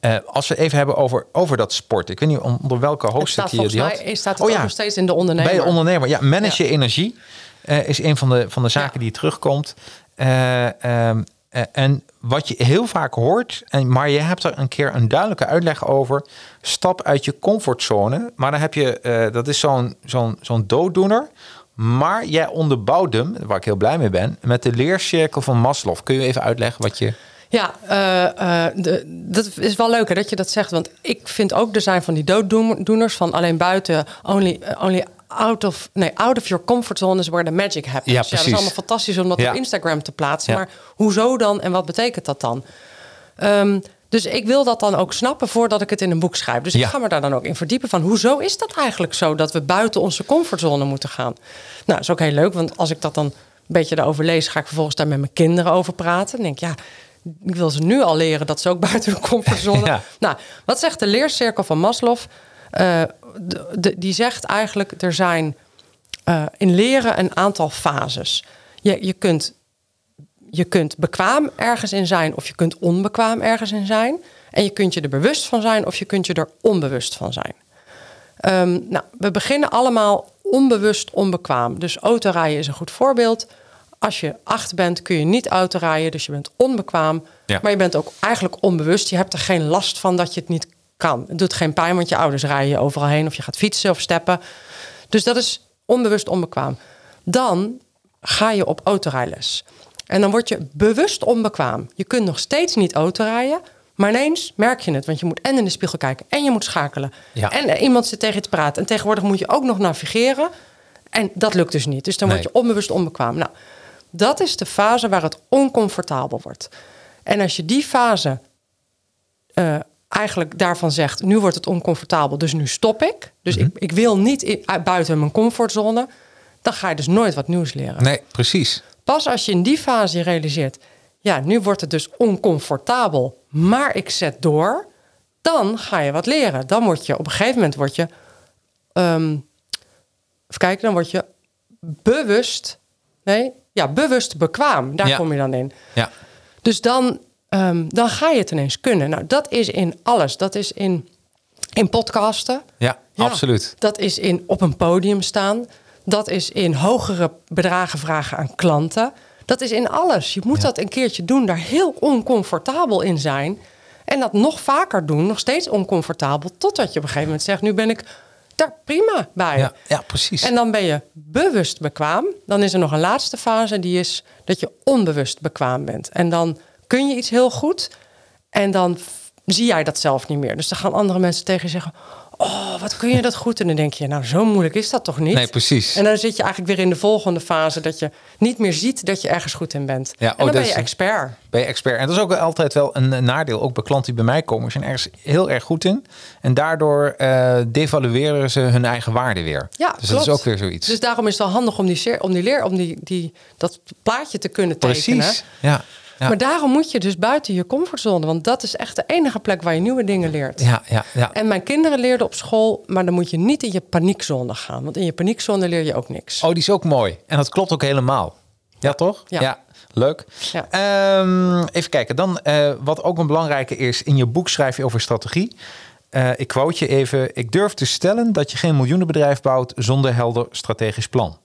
Eh, 0.00 0.16
als 0.26 0.48
we 0.48 0.58
even 0.58 0.76
hebben 0.76 0.96
over, 0.96 1.26
over 1.32 1.56
dat 1.56 1.72
sport. 1.72 2.10
Ik 2.10 2.20
weet 2.20 2.28
niet 2.28 2.38
onder 2.38 2.80
welke 2.80 3.06
hoofdstuk 3.06 3.46
je 3.46 3.68
die 3.68 3.80
mij 3.80 4.00
had. 4.04 4.16
staat 4.16 4.38
het 4.38 4.46
Oh 4.46 4.52
ja. 4.52 4.62
nog 4.62 4.70
steeds 4.70 4.96
in 4.96 5.06
de 5.06 5.14
ondernemer. 5.14 5.50
Bij 5.52 5.60
je 5.60 5.66
ondernemer. 5.66 6.08
Ja, 6.08 6.18
manage 6.20 6.62
Ja. 6.62 6.68
je 6.68 6.74
energie 6.74 7.18
eh, 7.60 7.88
is 7.88 8.02
een 8.02 8.16
van 8.16 8.28
de, 8.28 8.44
van 8.48 8.62
de 8.62 8.68
zaken 8.68 8.92
Ja. 8.94 9.00
die 9.00 9.10
terugkomt. 9.10 9.74
Eh, 10.14 10.82
ehm, 10.84 11.22
eh, 11.48 11.62
en 11.72 12.02
wat 12.20 12.48
je 12.48 12.54
heel 12.64 12.86
vaak 12.86 13.14
hoort, 13.14 13.62
en, 13.68 13.88
maar 13.92 14.08
je 14.10 14.18
hebt 14.18 14.44
er 14.44 14.58
een 14.58 14.68
keer 14.68 14.94
een 14.94 15.08
duidelijke 15.08 15.46
uitleg 15.46 15.86
over. 15.86 16.26
Stap 16.60 17.02
uit 17.02 17.24
je 17.24 17.38
comfortzone. 17.38 18.32
Maar 18.36 18.50
dan 18.50 18.60
heb 18.60 18.74
je, 18.74 19.28
dat 19.32 19.48
is 19.48 19.58
zo'n 19.58 19.96
zo'n 20.04 20.38
zo'n 20.40 20.64
dooddoener. 20.66 21.28
Maar 21.74 22.24
jij 22.26 22.46
onderbouwt 22.46 23.12
hem, 23.12 23.36
waar 23.46 23.56
ik 23.56 23.64
heel 23.64 23.76
blij 23.76 23.98
mee 23.98 24.10
ben, 24.10 24.38
met 24.42 24.62
de 24.62 24.72
leercirkel 24.72 25.40
van 25.40 25.56
Maslow. 25.58 25.96
Kun 26.04 26.14
je 26.14 26.26
even 26.26 26.42
uitleggen 26.42 26.82
wat 26.82 26.98
je... 26.98 27.14
Ja, 27.48 27.74
eh, 27.88 28.66
eh, 28.66 28.72
de, 28.76 29.02
dat 29.06 29.50
is 29.56 29.76
wel 29.76 29.90
leuk 29.90 30.08
hè, 30.08 30.14
dat 30.14 30.30
je 30.30 30.36
dat 30.36 30.50
zegt. 30.50 30.70
Want 30.70 30.90
ik 31.00 31.28
vind 31.28 31.52
ook, 31.52 31.74
er 31.74 31.80
zijn 31.80 32.02
van 32.02 32.14
die 32.14 32.24
dooddoeners 32.24 33.16
van 33.16 33.32
alleen 33.32 33.56
buiten, 33.56 34.04
only, 34.22 34.58
eh, 34.60 34.82
only 34.82 35.04
out 35.26 35.64
of, 35.64 35.88
nee, 35.92 36.10
out 36.14 36.38
of 36.38 36.48
your 36.48 36.64
comfort 36.64 36.98
zone 36.98 37.20
is 37.20 37.28
where 37.28 37.44
the 37.44 37.50
magic 37.50 37.86
happens. 37.86 38.14
Ja, 38.14 38.22
dat 38.22 38.24
is 38.24 38.28
precies. 38.30 38.52
allemaal 38.52 38.70
fantastisch 38.72 39.18
om 39.18 39.28
dat 39.28 39.40
Ja. 39.40 39.50
op 39.50 39.56
Instagram 39.56 40.02
te 40.02 40.12
plaatsen. 40.12 40.52
Ja. 40.52 40.58
Maar 40.58 40.68
hoezo 40.94 41.36
dan 41.36 41.60
en 41.60 41.72
wat 41.72 41.86
betekent 41.86 42.24
dat 42.24 42.40
dan? 42.40 42.64
Ehm, 43.36 43.80
dus 44.08 44.24
ik 44.26 44.46
wil 44.46 44.64
dat 44.64 44.80
dan 44.80 44.94
ook 44.94 45.12
snappen 45.12 45.48
voordat 45.48 45.80
ik 45.80 45.90
het 45.90 46.00
in 46.00 46.10
een 46.10 46.18
boek 46.18 46.36
schrijf. 46.36 46.62
Dus 46.62 46.72
Ja. 46.72 46.80
ik 46.80 46.86
ga 46.86 46.98
me 46.98 47.08
daar 47.08 47.20
dan 47.20 47.34
ook 47.34 47.44
in 47.44 47.56
verdiepen 47.56 47.88
van 47.88 48.02
hoezo 48.02 48.38
is 48.38 48.58
dat 48.58 48.72
eigenlijk 48.76 49.14
zo 49.14 49.34
dat 49.34 49.52
we 49.52 49.60
buiten 49.60 50.00
onze 50.00 50.24
comfortzone 50.24 50.84
moeten 50.84 51.08
gaan. 51.08 51.32
Nou, 51.34 51.36
dat 51.86 52.00
is 52.00 52.10
ook 52.10 52.18
heel 52.18 52.32
leuk, 52.32 52.52
want 52.52 52.76
als 52.76 52.90
ik 52.90 53.00
dat 53.00 53.14
dan 53.14 53.24
een 53.24 53.32
beetje 53.66 53.94
daarover 53.94 54.24
lees, 54.24 54.48
ga 54.48 54.60
ik 54.60 54.66
vervolgens 54.66 54.96
daar 54.96 55.08
met 55.08 55.18
mijn 55.18 55.32
kinderen 55.32 55.72
over 55.72 55.92
praten. 55.92 56.36
Dan 56.36 56.44
denk 56.44 56.54
ik, 56.60 56.68
ja, 56.68 56.74
ik 57.44 57.54
wil 57.56 57.70
ze 57.70 57.80
nu 57.82 58.02
al 58.02 58.16
leren 58.16 58.46
dat 58.46 58.60
ze 58.60 58.68
ook 58.68 58.80
buiten 58.90 59.12
hun 59.12 59.20
comfortzone. 59.20 59.86
Ja. 59.86 60.02
Nou, 60.18 60.36
wat 60.64 60.78
zegt 60.78 60.98
de 60.98 61.06
leercirkel 61.06 61.64
van 61.64 61.78
Maslow? 61.78 62.16
Eh, 62.70 63.02
de- 63.36 63.68
de- 63.78 63.98
die 63.98 64.12
zegt 64.12 64.44
eigenlijk, 64.44 65.02
er 65.02 65.12
zijn 65.12 65.56
eh, 66.24 66.44
in 66.56 66.74
leren 66.74 67.18
een 67.18 67.36
aantal 67.36 67.70
fases. 67.70 68.44
Je, 68.82 69.06
je, 69.06 69.12
kunt, 69.12 69.54
je 70.50 70.64
kunt 70.64 70.96
bekwaam 70.96 71.50
ergens 71.56 71.92
in 71.92 72.06
zijn 72.06 72.36
of 72.36 72.46
je 72.46 72.54
kunt 72.54 72.78
onbekwaam 72.78 73.40
ergens 73.40 73.72
in 73.72 73.86
zijn. 73.86 74.16
En 74.50 74.62
je 74.64 74.70
kunt 74.70 74.94
je 74.94 75.00
er 75.00 75.08
bewust 75.08 75.46
van 75.46 75.60
zijn 75.62 75.86
of 75.86 75.96
je 75.96 76.04
kunt 76.04 76.26
je 76.26 76.32
er 76.34 76.48
onbewust 76.60 77.16
van 77.16 77.32
zijn. 77.32 77.54
Ehm, 78.36 78.78
nou, 78.88 79.04
we 79.18 79.30
beginnen 79.30 79.70
allemaal 79.70 80.32
onbewust 80.42 81.10
onbekwaam. 81.10 81.78
Dus 81.78 81.96
autorijden 81.96 82.58
is 82.58 82.66
een 82.66 82.74
goed 82.74 82.90
voorbeeld. 82.90 83.46
Als 83.98 84.20
je 84.20 84.34
acht 84.44 84.74
bent, 84.74 85.02
kun 85.02 85.16
je 85.16 85.24
niet 85.24 85.48
autorijden, 85.48 86.10
dus 86.10 86.26
je 86.26 86.32
bent 86.32 86.50
onbekwaam. 86.56 87.26
Ja. 87.46 87.58
Maar 87.62 87.70
je 87.70 87.76
bent 87.76 87.96
ook 87.96 88.12
eigenlijk 88.20 88.62
onbewust. 88.62 89.08
Je 89.08 89.16
hebt 89.16 89.32
er 89.32 89.38
geen 89.38 89.66
last 89.66 89.98
van 89.98 90.16
dat 90.16 90.34
je 90.34 90.40
het 90.40 90.48
niet 90.48 90.66
kan. 90.96 91.24
Het 91.28 91.38
doet 91.38 91.54
geen 91.54 91.72
pijn, 91.72 91.96
want 91.96 92.08
je 92.08 92.16
ouders 92.16 92.42
rijden 92.42 92.68
je 92.68 92.78
overal 92.78 93.08
heen... 93.08 93.26
of 93.26 93.34
je 93.34 93.42
gaat 93.42 93.56
fietsen 93.56 93.90
of 93.90 94.00
steppen. 94.00 94.40
Dus 95.08 95.24
dat 95.24 95.36
is 95.36 95.68
onbewust 95.84 96.28
onbekwaam. 96.28 96.78
Dan 97.24 97.80
ga 98.20 98.50
je 98.50 98.66
op 98.66 98.80
autorijles. 98.84 99.64
En 100.06 100.20
dan 100.20 100.30
word 100.30 100.48
je 100.48 100.66
bewust 100.72 101.24
onbekwaam. 101.24 101.86
Je 101.94 102.04
kunt 102.04 102.24
nog 102.24 102.38
steeds 102.38 102.74
niet 102.74 102.94
autorijden... 102.94 103.60
maar 103.94 104.10
ineens 104.10 104.52
merk 104.56 104.80
je 104.80 104.92
het, 104.92 105.06
want 105.06 105.20
je 105.20 105.26
moet 105.26 105.40
en 105.40 105.58
in 105.58 105.64
de 105.64 105.70
spiegel 105.70 105.98
kijken... 105.98 106.26
en 106.28 106.44
je 106.44 106.50
moet 106.50 106.64
schakelen. 106.64 107.12
Ja. 107.32 107.50
En 107.50 107.68
er 107.68 107.78
iemand 107.78 108.06
zit 108.06 108.20
tegen 108.20 108.34
je 108.34 108.40
te 108.40 108.48
praten. 108.48 108.82
En 108.82 108.88
tegenwoordig 108.88 109.24
moet 109.24 109.38
je 109.38 109.48
ook 109.48 109.64
nog 109.64 109.78
navigeren... 109.78 110.48
En 111.10 111.30
dat 111.34 111.54
lukt 111.54 111.72
dus 111.72 111.86
niet. 111.86 112.04
Dus 112.04 112.16
dan 112.16 112.28
word 112.28 112.42
je 112.42 112.52
onbewust 112.52 112.90
onbekwaam. 112.90 113.36
Nou, 113.36 113.50
dat 114.10 114.40
is 114.40 114.56
de 114.56 114.66
fase 114.66 115.08
waar 115.08 115.22
het 115.22 115.40
oncomfortabel 115.48 116.40
wordt. 116.42 116.68
En 117.22 117.40
als 117.40 117.56
je 117.56 117.64
die 117.64 117.82
fase 117.82 118.40
eh, 119.54 119.76
eigenlijk 120.08 120.58
daarvan 120.58 120.92
zegt... 120.92 121.22
nu 121.22 121.38
wordt 121.38 121.54
het 121.56 121.66
oncomfortabel, 121.66 122.38
dus 122.38 122.52
nu 122.52 122.66
stop 122.66 123.02
ik. 123.02 123.32
Dus 123.42 123.56
Mhm. 123.56 123.66
ik, 123.66 123.78
ik 123.78 123.92
wil 123.92 124.18
niet 124.18 124.42
in- 124.42 124.64
buiten 124.84 125.18
mijn 125.18 125.30
comfortzone. 125.32 126.08
Dan 126.62 126.72
ga 126.72 126.88
je 126.88 126.94
dus 126.94 127.06
nooit 127.06 127.34
wat 127.34 127.48
nieuws 127.48 127.72
leren. 127.74 128.02
Nee, 128.02 128.20
precies. 128.32 128.82
Pas 129.04 129.26
als 129.26 129.44
je 129.44 129.52
in 129.52 129.62
die 129.62 129.78
fase 129.78 130.16
je 130.18 130.22
realiseert... 130.24 130.78
ja, 131.20 131.40
nu 131.40 131.60
wordt 131.60 131.80
het 131.80 131.90
dus 131.90 132.08
oncomfortabel, 132.16 133.42
maar 133.48 133.96
ik 133.96 134.10
zet 134.10 134.42
door... 134.42 134.86
dan 135.40 135.78
ga 135.78 135.98
je 135.98 136.12
wat 136.12 136.26
leren. 136.26 136.66
Dan 136.66 136.84
word 136.84 137.06
je 137.06 137.18
op 137.18 137.24
een 137.26 137.30
gegeven 137.32 137.54
moment... 137.54 137.74
Word 137.74 137.94
je, 137.96 138.08
ehm, 138.92 139.30
even 139.30 140.58
kijken, 140.58 140.82
dan 140.84 140.92
word 140.92 141.10
je 141.10 141.24
bewust... 141.80 142.78
nee, 143.24 143.52
ja, 143.78 143.88
bewust 143.88 144.36
bekwaam. 144.38 144.96
Daar 144.96 145.08
Ja. 145.08 145.16
kom 145.16 145.32
je 145.32 145.38
dan 145.38 145.54
in. 145.54 145.72
Ja. 145.94 146.10
Dus 146.62 146.80
dan, 146.80 147.18
ehm, 147.48 147.84
dan 147.88 148.08
ga 148.08 148.30
je 148.30 148.38
het 148.38 148.50
ineens 148.50 148.80
kunnen. 148.80 149.10
Nou, 149.10 149.26
dat 149.26 149.50
is 149.52 149.68
in 149.68 149.94
alles. 150.02 150.36
Dat 150.36 150.54
is 150.54 150.72
in, 150.72 151.08
in 151.72 151.88
podcasten. 151.88 152.62
Ja, 152.78 152.98
Ja. 153.14 153.24
absoluut. 153.24 153.74
Dat 153.78 153.98
is 153.98 154.18
in 154.18 154.44
op 154.46 154.60
een 154.60 154.76
podium 154.76 155.22
staan. 155.22 155.66
Dat 156.04 156.28
is 156.28 156.50
in 156.50 156.74
hogere 156.74 157.30
bedragen 157.48 157.98
vragen 157.98 158.38
aan 158.38 158.54
klanten. 158.54 159.12
Dat 159.44 159.60
is 159.60 159.70
in 159.72 159.88
alles. 159.88 160.34
Je 160.34 160.40
moet 160.44 160.56
Ja. 160.56 160.62
dat 160.62 160.78
een 160.78 160.88
keertje 160.88 161.24
doen, 161.24 161.46
daar 161.46 161.56
heel 161.58 161.94
oncomfortabel 162.00 163.00
in 163.00 163.18
zijn. 163.18 163.58
En 164.04 164.20
dat 164.20 164.32
nog 164.32 164.60
vaker 164.60 165.06
doen, 165.06 165.26
nog 165.26 165.38
steeds 165.38 165.68
oncomfortabel. 165.68 166.50
Totdat 166.58 166.92
je 166.92 166.98
op 166.98 167.02
een 167.04 167.08
gegeven 167.08 167.22
moment 167.28 167.42
zegt: 167.42 167.62
Nu 167.62 167.74
ben 167.74 167.90
ik 167.90 168.04
daar 168.58 168.74
prima 168.84 169.28
bij. 169.34 169.58
Ja, 169.58 169.72
ja 169.88 170.02
precies. 170.06 170.42
En 170.42 170.54
dan 170.54 170.70
ben 170.70 170.82
je 170.82 171.00
bewust 171.12 171.80
bekwaam. 171.80 172.26
Dan 172.46 172.62
is 172.62 172.72
er 172.72 172.78
nog 172.78 172.92
een 172.92 173.00
laatste 173.00 173.36
fase, 173.36 173.78
die 173.78 173.98
is 173.98 174.24
dat 174.44 174.60
je 174.60 174.70
onbewust 174.84 175.40
bekwaam 175.40 175.84
bent. 175.84 176.08
En 176.08 176.28
dan 176.28 176.58
kun 176.86 177.08
je 177.08 177.16
iets 177.16 177.30
heel 177.30 177.50
goed 177.50 177.90
en 178.50 178.70
dan 178.70 178.98
zie 179.44 179.66
jij 179.66 179.84
dat 179.84 179.98
zelf 179.98 180.28
niet 180.28 180.38
meer. 180.38 180.56
Dus 180.56 180.68
dan 180.68 180.78
gaan 180.78 180.92
andere 180.92 181.18
mensen 181.18 181.44
tegen 181.44 181.62
je 181.62 181.68
zeggen... 181.68 181.92
oh, 182.38 182.80
wat 182.80 182.96
kun 182.96 183.08
je 183.08 183.22
dat 183.22 183.34
goed? 183.34 183.60
En 183.60 183.66
dan 183.66 183.76
denk 183.76 183.92
je, 183.92 184.06
nou, 184.06 184.24
zo 184.24 184.44
moeilijk 184.44 184.74
is 184.74 184.90
dat 184.90 185.04
toch 185.04 185.18
niet? 185.18 185.34
Nee, 185.34 185.46
precies. 185.46 185.96
En 185.96 186.04
dan 186.04 186.16
zit 186.16 186.36
je 186.36 186.42
eigenlijk 186.42 186.76
weer 186.76 186.84
in 186.84 186.90
de 186.90 186.96
volgende 186.96 187.40
fase... 187.40 187.80
dat 187.80 187.98
je 187.98 188.10
niet 188.38 188.58
meer 188.58 188.72
ziet 188.72 189.06
dat 189.06 189.22
je 189.22 189.28
ergens 189.28 189.54
goed 189.54 189.74
in 189.74 189.86
bent. 189.86 190.12
Ja, 190.18 190.28
en 190.28 190.32
oh, 190.32 190.38
dan 190.38 190.50
ben 190.50 190.64
je 190.64 190.74
expert. 190.74 191.30
Ben 191.50 191.60
je 191.60 191.66
expert. 191.66 191.98
En 191.98 192.06
dat 192.06 192.16
is 192.16 192.22
ook 192.22 192.32
altijd 192.32 192.74
wel 192.74 192.96
een 192.96 193.08
een 193.12 193.24
nadeel. 193.24 193.60
Ook 193.60 193.74
bij 193.74 193.82
klanten 193.82 194.14
die 194.14 194.24
bij 194.24 194.32
mij 194.32 194.42
komen, 194.42 194.70
zijn 194.70 194.84
ergens 194.84 195.08
heel 195.22 195.50
erg 195.50 195.64
goed 195.64 195.84
in. 195.84 196.06
En 196.40 196.54
daardoor 196.54 197.14
eh, 197.16 197.58
devalueren 197.68 198.50
ze 198.50 198.60
hun 198.60 198.84
eigen 198.84 199.12
waarde 199.12 199.42
weer. 199.42 199.68
Ja, 199.70 199.96
dus 200.00 200.08
dat 200.08 200.20
is 200.20 200.28
ook 200.28 200.44
weer 200.44 200.58
zoiets. 200.58 200.86
Dus 200.86 201.00
daarom 201.00 201.26
is 201.26 201.38
het 201.38 201.42
wel 201.42 201.52
handig 201.52 201.78
om 201.78 201.86
die, 201.86 202.22
om 202.22 202.32
die 202.32 202.42
leer, 202.42 202.64
om 202.64 202.76
die, 202.76 202.98
die, 203.00 203.32
dat 203.56 203.80
plaatje 204.02 204.38
te 204.38 204.48
kunnen 204.48 204.78
tekenen. 204.78 205.18
Precies. 205.18 205.44
Ja. 205.60 205.84
Ja. 206.18 206.28
Maar 206.28 206.38
daarom 206.38 206.70
moet 206.70 206.90
je 206.90 206.98
dus 206.98 207.18
buiten 207.18 207.54
je 207.54 207.66
comfortzone. 207.66 208.26
Want 208.26 208.44
dat 208.44 208.62
is 208.62 208.76
echt 208.76 208.96
de 208.96 209.04
enige 209.06 209.38
plek 209.38 209.62
waar 209.62 209.74
je 209.74 209.80
nieuwe 209.80 210.04
dingen 210.04 210.30
leert. 210.30 210.60
Ja, 210.60 210.82
ja, 210.88 211.04
ja. 211.14 211.32
En 211.32 211.48
mijn 211.48 211.62
kinderen 211.62 211.98
leerden 211.98 212.26
op 212.26 212.34
school, 212.34 212.84
maar 212.86 213.04
dan 213.04 213.14
moet 213.14 213.30
je 213.30 213.38
niet 213.38 213.62
in 213.62 213.72
je 213.72 213.80
paniekzone 213.80 214.54
gaan. 214.54 214.84
Want 214.84 214.96
in 214.96 215.04
je 215.04 215.12
paniekzone 215.12 215.68
leer 215.68 215.84
je 215.84 215.94
ook 215.94 216.08
niks. 216.08 216.42
Oh, 216.42 216.48
die 216.48 216.58
is 216.58 216.70
ook 216.70 216.84
mooi. 216.84 217.16
En 217.26 217.36
dat 217.36 217.48
klopt 217.48 217.72
ook 217.72 217.82
helemaal. 217.82 218.36
Ja, 218.80 218.92
toch? 218.92 219.24
Ja. 219.26 219.58
leuk. 219.92 220.24
Ja. 220.52 220.66
Ehm, 220.70 221.64
even 221.72 221.90
kijken. 221.90 222.16
Dan, 222.16 222.38
eh, 222.38 222.72
wat 222.80 223.02
ook 223.02 223.18
een 223.18 223.26
belangrijke 223.26 223.76
is, 223.76 224.02
in 224.02 224.16
je 224.16 224.26
boek 224.26 224.48
schrijf 224.48 224.76
je 224.76 224.84
over 224.84 225.00
strategie. 225.00 225.56
Eh, 226.10 226.30
ik 226.36 226.48
quote 226.48 226.84
je 226.84 226.90
even. 226.90 227.36
Ik 227.36 227.52
durf 227.52 227.74
te 227.74 227.86
stellen 227.86 228.32
dat 228.32 228.50
je 228.50 228.56
geen 228.56 228.76
miljoenenbedrijf 228.76 229.40
bouwt 229.40 229.72
zonder 229.76 230.14
helder 230.14 230.46
strategisch 230.50 231.08
plan. 231.08 231.38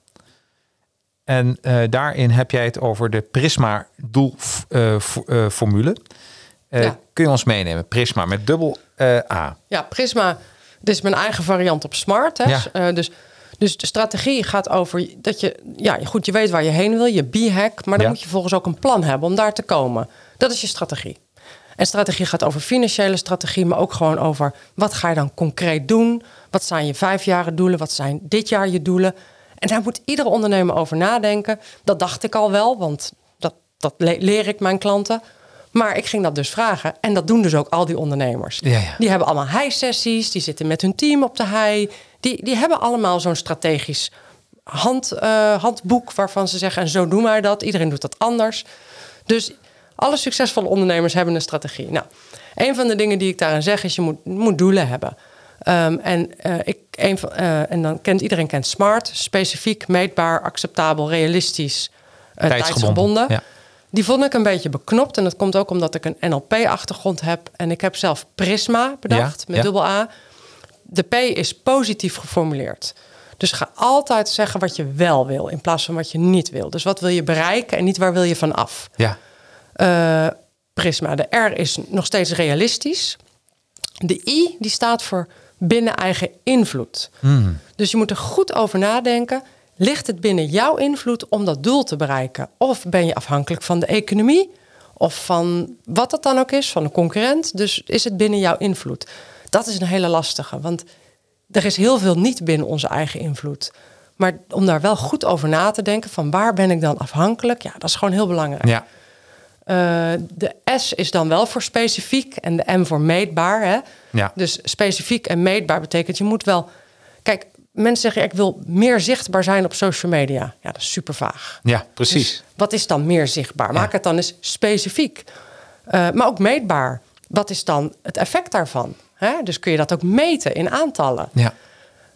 En 1.23 1.57
eh, 1.61 1.81
daarin 1.89 2.29
heb 2.29 2.51
jij 2.51 2.65
het 2.65 2.79
over 2.79 3.09
de 3.09 3.21
Prisma 3.21 3.87
doelformule. 3.97 5.95
Ja. 6.69 6.97
Kun 7.13 7.23
je 7.23 7.29
ons 7.29 7.43
meenemen? 7.43 7.87
Prisma 7.87 8.25
met 8.25 8.47
dubbel 8.47 8.77
eh, 8.95 9.17
A. 9.31 9.57
Ja, 9.67 9.81
Prisma. 9.81 10.37
Dit 10.79 10.95
is 10.95 11.01
mijn 11.01 11.15
eigen 11.15 11.43
variant 11.43 11.83
op 11.85 11.93
smart. 11.93 12.37
Hè? 12.37 12.49
Ja. 12.49 12.61
Eh, 12.73 12.95
dus, 12.95 13.11
dus 13.57 13.77
de 13.77 13.85
strategie 13.85 14.43
gaat 14.43 14.69
over 14.69 15.07
dat 15.17 15.39
je, 15.39 15.59
ja, 15.75 15.99
goed, 16.03 16.25
je 16.25 16.31
weet 16.31 16.49
waar 16.49 16.63
je 16.63 16.69
heen 16.69 16.91
wil, 16.91 17.05
je 17.05 17.23
b-hack, 17.23 17.85
maar 17.85 17.97
dan 17.97 18.05
Ja. 18.07 18.13
moet 18.13 18.21
je 18.21 18.29
volgens 18.29 18.53
ook 18.53 18.65
een 18.65 18.79
plan 18.79 19.03
hebben 19.03 19.29
om 19.29 19.35
daar 19.35 19.53
te 19.53 19.63
komen. 19.63 20.09
Dat 20.37 20.51
is 20.51 20.61
je 20.61 20.67
strategie. 20.67 21.17
En 21.75 21.85
strategie 21.85 22.25
gaat 22.25 22.43
over 22.43 22.59
financiële 22.61 23.17
strategie, 23.17 23.65
maar 23.65 23.77
ook 23.77 23.93
gewoon 23.93 24.19
over 24.19 24.53
wat 24.75 24.93
ga 24.93 25.09
je 25.09 25.15
dan 25.15 25.33
concreet 25.33 25.87
doen? 25.87 26.23
Wat 26.49 26.63
zijn 26.63 26.85
je 26.85 26.93
vijfjaren 26.93 27.55
doelen? 27.55 27.79
Wat 27.79 27.91
zijn 27.91 28.19
dit 28.21 28.49
jaar 28.49 28.67
je 28.69 28.81
doelen? 28.81 29.15
En 29.63 29.69
daar 29.69 29.81
moet 29.81 30.01
iedere 30.05 30.29
ondernemer 30.29 30.75
over 30.75 30.97
nadenken. 30.97 31.59
Dat 31.83 31.99
dacht 31.99 32.23
ik 32.23 32.35
al 32.35 32.51
wel, 32.51 32.77
want 32.77 33.11
dat, 33.39 33.53
dat 33.77 33.93
le- 33.97 34.17
leer 34.19 34.47
ik 34.47 34.59
mijn 34.59 34.77
klanten. 34.77 35.21
Maar 35.71 35.97
ik 35.97 36.05
ging 36.05 36.23
dat 36.23 36.35
dus 36.35 36.49
vragen. 36.49 36.93
En 37.01 37.13
dat 37.13 37.27
doen 37.27 37.41
dus 37.41 37.55
ook 37.55 37.67
al 37.69 37.85
die 37.85 37.97
ondernemers. 37.97 38.59
Ja, 38.63 38.71
ja. 38.71 38.95
Die 38.97 39.09
hebben 39.09 39.27
allemaal 39.27 39.59
high-sessies. 39.59 40.31
Die 40.31 40.41
zitten 40.41 40.67
met 40.67 40.81
hun 40.81 40.95
team 40.95 41.23
op 41.23 41.37
de 41.37 41.43
high. 41.43 41.91
Die, 42.19 42.43
die 42.43 42.55
hebben 42.55 42.79
allemaal 42.79 43.19
zo'n 43.19 43.35
strategisch 43.35 44.11
hand, 44.63 45.11
eh, 45.11 45.61
handboek 45.61 46.13
waarvan 46.13 46.47
ze 46.47 46.57
zeggen... 46.57 46.81
en 46.81 46.89
zo 46.89 47.07
doen 47.07 47.23
wij 47.23 47.41
dat. 47.41 47.61
Iedereen 47.63 47.89
doet 47.89 48.01
dat 48.01 48.19
anders. 48.19 48.65
Dus 49.25 49.51
alle 49.95 50.17
succesvolle 50.17 50.67
ondernemers 50.67 51.13
hebben 51.13 51.35
een 51.35 51.41
strategie. 51.41 51.91
Nou, 51.91 52.05
een 52.55 52.75
van 52.75 52.87
de 52.87 52.95
dingen 52.95 53.19
die 53.19 53.29
ik 53.29 53.37
daarin 53.37 53.63
zeg 53.63 53.83
is... 53.83 53.95
je 53.95 54.01
moet, 54.01 54.25
moet 54.25 54.57
doelen 54.57 54.87
hebben. 54.87 55.17
Ehm, 55.63 55.97
en, 55.97 56.39
eh, 56.39 56.55
ik, 56.63 56.77
een 56.91 57.17
van, 57.17 57.31
eh, 57.31 57.71
en 57.71 57.81
dan 57.81 58.01
kent 58.01 58.21
iedereen 58.21 58.47
kent 58.47 58.67
SMART. 58.67 59.09
Specifiek, 59.13 59.87
meetbaar, 59.87 60.41
acceptabel, 60.41 61.09
realistisch, 61.09 61.91
eh, 62.35 62.49
tijdsgebonden. 62.49 63.25
Ja. 63.29 63.41
Die 63.89 64.05
vond 64.05 64.23
ik 64.23 64.33
een 64.33 64.43
beetje 64.43 64.69
beknopt. 64.69 65.17
En 65.17 65.23
dat 65.23 65.35
komt 65.35 65.55
ook 65.55 65.69
omdat 65.69 65.95
ik 65.95 66.05
een 66.05 66.17
NLP-achtergrond 66.19 67.21
heb. 67.21 67.49
En 67.55 67.71
ik 67.71 67.81
heb 67.81 67.95
zelf 67.95 68.25
Prisma 68.35 68.95
bedacht 68.99 69.43
Ja, 69.47 69.53
met 69.53 69.63
dubbel 69.63 69.85
A. 69.85 70.09
De 70.81 71.01
P 71.01 71.13
is 71.13 71.53
positief 71.53 72.15
geformuleerd. 72.15 72.93
Dus 73.37 73.51
ga 73.51 73.69
altijd 73.75 74.29
zeggen 74.29 74.59
wat 74.59 74.75
je 74.75 74.91
wel 74.91 75.27
wil 75.27 75.47
in 75.47 75.61
plaats 75.61 75.85
van 75.85 75.95
wat 75.95 76.11
je 76.11 76.17
niet 76.17 76.49
wil. 76.49 76.69
Dus 76.69 76.83
wat 76.83 76.99
wil 76.99 77.09
je 77.09 77.23
bereiken 77.23 77.77
en 77.77 77.83
niet 77.83 77.97
waar 77.97 78.13
wil 78.13 78.23
je 78.23 78.35
van 78.35 78.53
af. 78.53 78.89
Ja. 78.95 79.17
Prisma. 80.73 81.15
De 81.15 81.27
R 81.29 81.57
is 81.57 81.77
nog 81.87 82.05
steeds 82.05 82.31
realistisch. 82.31 83.17
De 83.97 84.21
I 84.25 84.55
die 84.59 84.71
staat 84.71 85.03
voor 85.03 85.27
binnen 85.67 85.95
eigen 85.95 86.29
invloed. 86.43 87.09
Dus 87.75 87.91
je 87.91 87.97
moet 87.97 88.09
er 88.09 88.17
goed 88.17 88.53
over 88.53 88.79
nadenken. 88.79 89.43
Ligt 89.75 90.07
het 90.07 90.19
binnen 90.19 90.45
jouw 90.45 90.75
invloed 90.75 91.29
om 91.29 91.45
dat 91.45 91.63
doel 91.63 91.83
te 91.83 91.95
bereiken? 91.95 92.49
Of 92.57 92.85
ben 92.87 93.05
je 93.05 93.15
afhankelijk 93.15 93.63
van 93.63 93.79
de 93.79 93.85
economie? 93.85 94.51
Of 94.93 95.25
van 95.25 95.75
wat 95.85 96.11
het 96.11 96.23
dan 96.23 96.37
ook 96.37 96.51
is, 96.51 96.71
van 96.71 96.83
een 96.83 96.91
concurrent? 96.91 97.57
Dus 97.57 97.81
is 97.85 98.03
het 98.03 98.17
binnen 98.17 98.39
jouw 98.39 98.57
invloed? 98.57 99.07
Dat 99.49 99.67
is 99.67 99.79
een 99.79 99.87
hele 99.87 100.07
lastige, 100.07 100.59
want 100.59 100.83
er 101.51 101.65
is 101.65 101.77
heel 101.77 101.97
veel 101.97 102.17
niet 102.17 102.43
binnen 102.45 102.67
onze 102.67 102.87
eigen 102.87 103.19
invloed. 103.19 103.71
Maar 104.15 104.37
om 104.49 104.65
daar 104.65 104.81
wel 104.81 104.95
goed 104.95 105.25
over 105.25 105.49
na 105.49 105.71
te 105.71 105.81
denken, 105.81 106.09
van 106.09 106.31
waar 106.31 106.53
ben 106.53 106.71
ik 106.71 106.81
dan 106.81 106.97
afhankelijk? 106.97 107.61
Ja, 107.61 107.73
dat 107.77 107.89
is 107.89 107.95
gewoon 107.95 108.13
heel 108.13 108.27
belangrijk. 108.27 108.67
Ja. 108.67 108.85
Eh, 109.63 110.11
de 110.33 110.55
S 110.77 110.93
is 110.93 111.11
dan 111.11 111.29
wel 111.29 111.45
voor 111.45 111.61
specifiek 111.61 112.35
en 112.35 112.55
de 112.57 112.63
M 112.77 112.83
voor 112.85 113.01
meetbaar. 113.01 113.61
Hè? 113.63 113.77
Ja. 114.09 114.31
Dus 114.35 114.59
specifiek 114.63 115.27
en 115.27 115.41
meetbaar 115.43 115.81
betekent 115.81 116.17
je 116.17 116.23
moet 116.23 116.43
wel. 116.43 116.69
Kijk, 117.21 117.45
mensen 117.71 118.01
zeggen 118.01 118.23
ik 118.23 118.33
wil 118.33 118.59
meer 118.65 118.99
zichtbaar 118.99 119.43
zijn 119.43 119.65
op 119.65 119.73
social 119.73 120.11
media. 120.11 120.53
Ja, 120.61 120.71
dat 120.71 120.81
is 120.81 120.91
super 120.91 121.13
vaag. 121.13 121.59
ja, 121.63 121.85
precies. 121.93 122.29
Dus 122.29 122.43
wat 122.55 122.73
is 122.73 122.87
dan 122.87 123.05
meer 123.05 123.27
zichtbaar? 123.27 123.73
Maak 123.73 123.85
Ja. 123.89 123.91
het 123.91 124.03
dan 124.03 124.15
eens 124.15 124.33
specifiek. 124.39 125.23
Eh, 125.85 126.09
maar 126.11 126.27
ook 126.27 126.39
meetbaar. 126.39 127.01
Wat 127.27 127.49
is 127.49 127.63
dan 127.63 127.93
het 128.01 128.17
effect 128.17 128.51
daarvan? 128.51 128.95
Hè? 129.13 129.33
Dus 129.43 129.59
kun 129.59 129.71
je 129.71 129.77
dat 129.77 129.93
ook 129.93 130.03
meten 130.03 130.53
in 130.53 130.69
aantallen. 130.69 131.29
ja. 131.33 131.53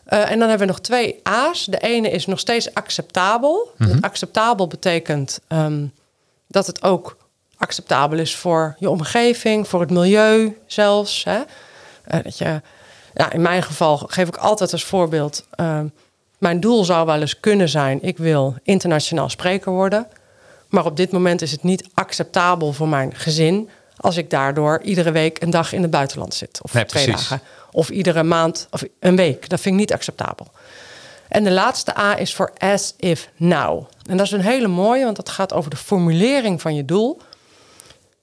Eh, 0.06 0.32
en 0.32 0.40
dan 0.40 0.50
hebben 0.50 0.68
we 0.68 0.74
nog 0.74 0.82
twee 0.82 1.20
A's. 1.24 1.66
De 1.66 1.78
ene 1.78 2.10
is 2.10 2.26
nog 2.26 2.40
steeds 2.40 2.74
acceptabel. 2.74 3.72
Mhm. 3.78 3.98
Acceptabel 4.02 4.68
betekent 4.68 5.40
ehm, 5.48 5.86
dat 6.48 6.68
het 6.68 6.84
ook 6.84 7.17
acceptabel 7.58 8.20
is 8.20 8.36
voor 8.36 8.76
je 8.80 8.90
omgeving, 8.90 9.68
voor 9.68 9.80
het 9.80 9.90
milieu 9.90 10.58
zelfs. 10.66 11.24
Hè? 11.24 11.40
Eh, 12.04 12.24
dat 12.24 12.38
je, 12.38 12.62
ja, 13.14 13.32
in 13.32 13.42
mijn 13.42 13.64
geval 13.64 13.98
geef 13.98 14.28
ik 14.28 14.36
altijd 14.36 14.72
als 14.72 14.84
voorbeeld. 14.84 15.46
ehm, 15.56 15.88
mijn 16.38 16.60
doel 16.60 16.84
zou 16.84 17.06
wel 17.06 17.20
eens 17.22 17.40
kunnen 17.40 17.70
zijn: 17.70 18.04
ik 18.04 18.18
wil 18.18 18.56
internationaal 18.64 19.30
spreker 19.30 19.72
worden. 19.72 20.08
Maar 20.70 20.86
op 20.86 20.98
dit 20.98 21.12
moment 21.12 21.42
is 21.42 21.52
het 21.52 21.64
niet 21.64 21.88
acceptabel 21.94 22.74
voor 22.74 22.88
mijn 22.88 23.16
gezin 23.16 23.70
als 23.98 24.18
ik 24.18 24.30
daardoor 24.30 24.82
iedere 24.82 25.12
week 25.12 25.42
een 25.42 25.50
dag 25.50 25.74
in 25.74 25.82
het 25.82 25.92
buitenland 25.92 26.34
zit. 26.34 26.60
Of 26.64 26.74
Nee, 26.74 26.86
twee 26.86 27.04
precies. 27.06 27.30
dagen. 27.30 27.46
Of 27.72 27.90
iedere 27.90 28.24
maand 28.24 28.68
of 28.72 28.84
een 29.00 29.16
week. 29.16 29.50
Dat 29.50 29.60
vind 29.60 29.74
ik 29.76 29.80
niet 29.80 29.94
acceptabel. 29.94 30.48
En 31.28 31.44
de 31.44 31.52
laatste 31.52 31.98
A 31.98 32.18
is 32.18 32.36
voor 32.36 32.52
as 32.58 32.94
if 32.98 33.30
now. 33.36 33.84
En 34.10 34.18
dat 34.18 34.26
is 34.26 34.32
een 34.32 34.42
hele 34.42 34.68
mooie, 34.68 35.04
want 35.04 35.16
dat 35.16 35.30
gaat 35.30 35.54
over 35.54 35.70
de 35.70 35.76
formulering 35.78 36.62
van 36.62 36.76
je 36.76 36.86
doel. 36.86 37.22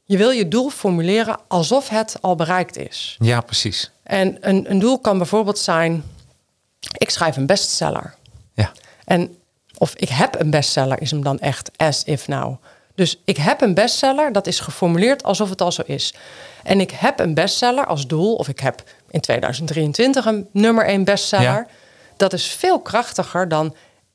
Je 0.04 0.16
wil 0.16 0.30
je 0.30 0.48
doel 0.48 0.70
formuleren 0.70 1.38
alsof 1.48 1.88
het 1.88 2.16
al 2.20 2.36
bereikt 2.36 2.76
is. 2.76 3.16
ja, 3.20 3.40
precies. 3.40 3.90
En 4.02 4.36
een, 4.40 4.70
een 4.70 4.78
doel 4.78 4.98
kan 4.98 5.18
bijvoorbeeld 5.18 5.58
zijn: 5.58 6.04
ik 6.98 7.10
schrijf 7.10 7.36
een 7.36 7.46
bestseller. 7.46 8.14
Ja. 8.52 8.72
En 9.04 9.36
of 9.78 9.94
ik 9.94 10.08
heb 10.08 10.40
een 10.40 10.50
bestseller 10.50 11.00
is 11.00 11.10
hem 11.10 11.22
dan 11.22 11.38
echt 11.38 11.70
as 11.76 12.04
if 12.04 12.28
now. 12.28 12.56
Dus 12.94 13.20
ik 13.24 13.36
heb 13.36 13.60
een 13.60 13.74
bestseller, 13.74 14.32
dat 14.32 14.46
is 14.46 14.60
geformuleerd 14.60 15.22
alsof 15.22 15.50
het 15.50 15.60
al 15.60 15.72
zo 15.72 15.82
is. 15.86 16.14
En 16.62 16.80
ik 16.80 16.90
heb 16.90 17.18
een 17.18 17.34
bestseller 17.34 17.86
als 17.86 18.06
doel, 18.06 18.34
of 18.34 18.48
ik 18.48 18.60
heb 18.60 18.82
in 19.10 19.20
2023 19.20 20.26
een 20.26 20.48
nummer 20.52 20.86
1 20.86 21.04
bestseller. 21.04 21.44
Ja. 21.44 21.66
Dat 22.16 22.32
is 22.32 22.46
veel 22.46 22.80
krachtiger 22.80 23.48
dan 23.48 23.74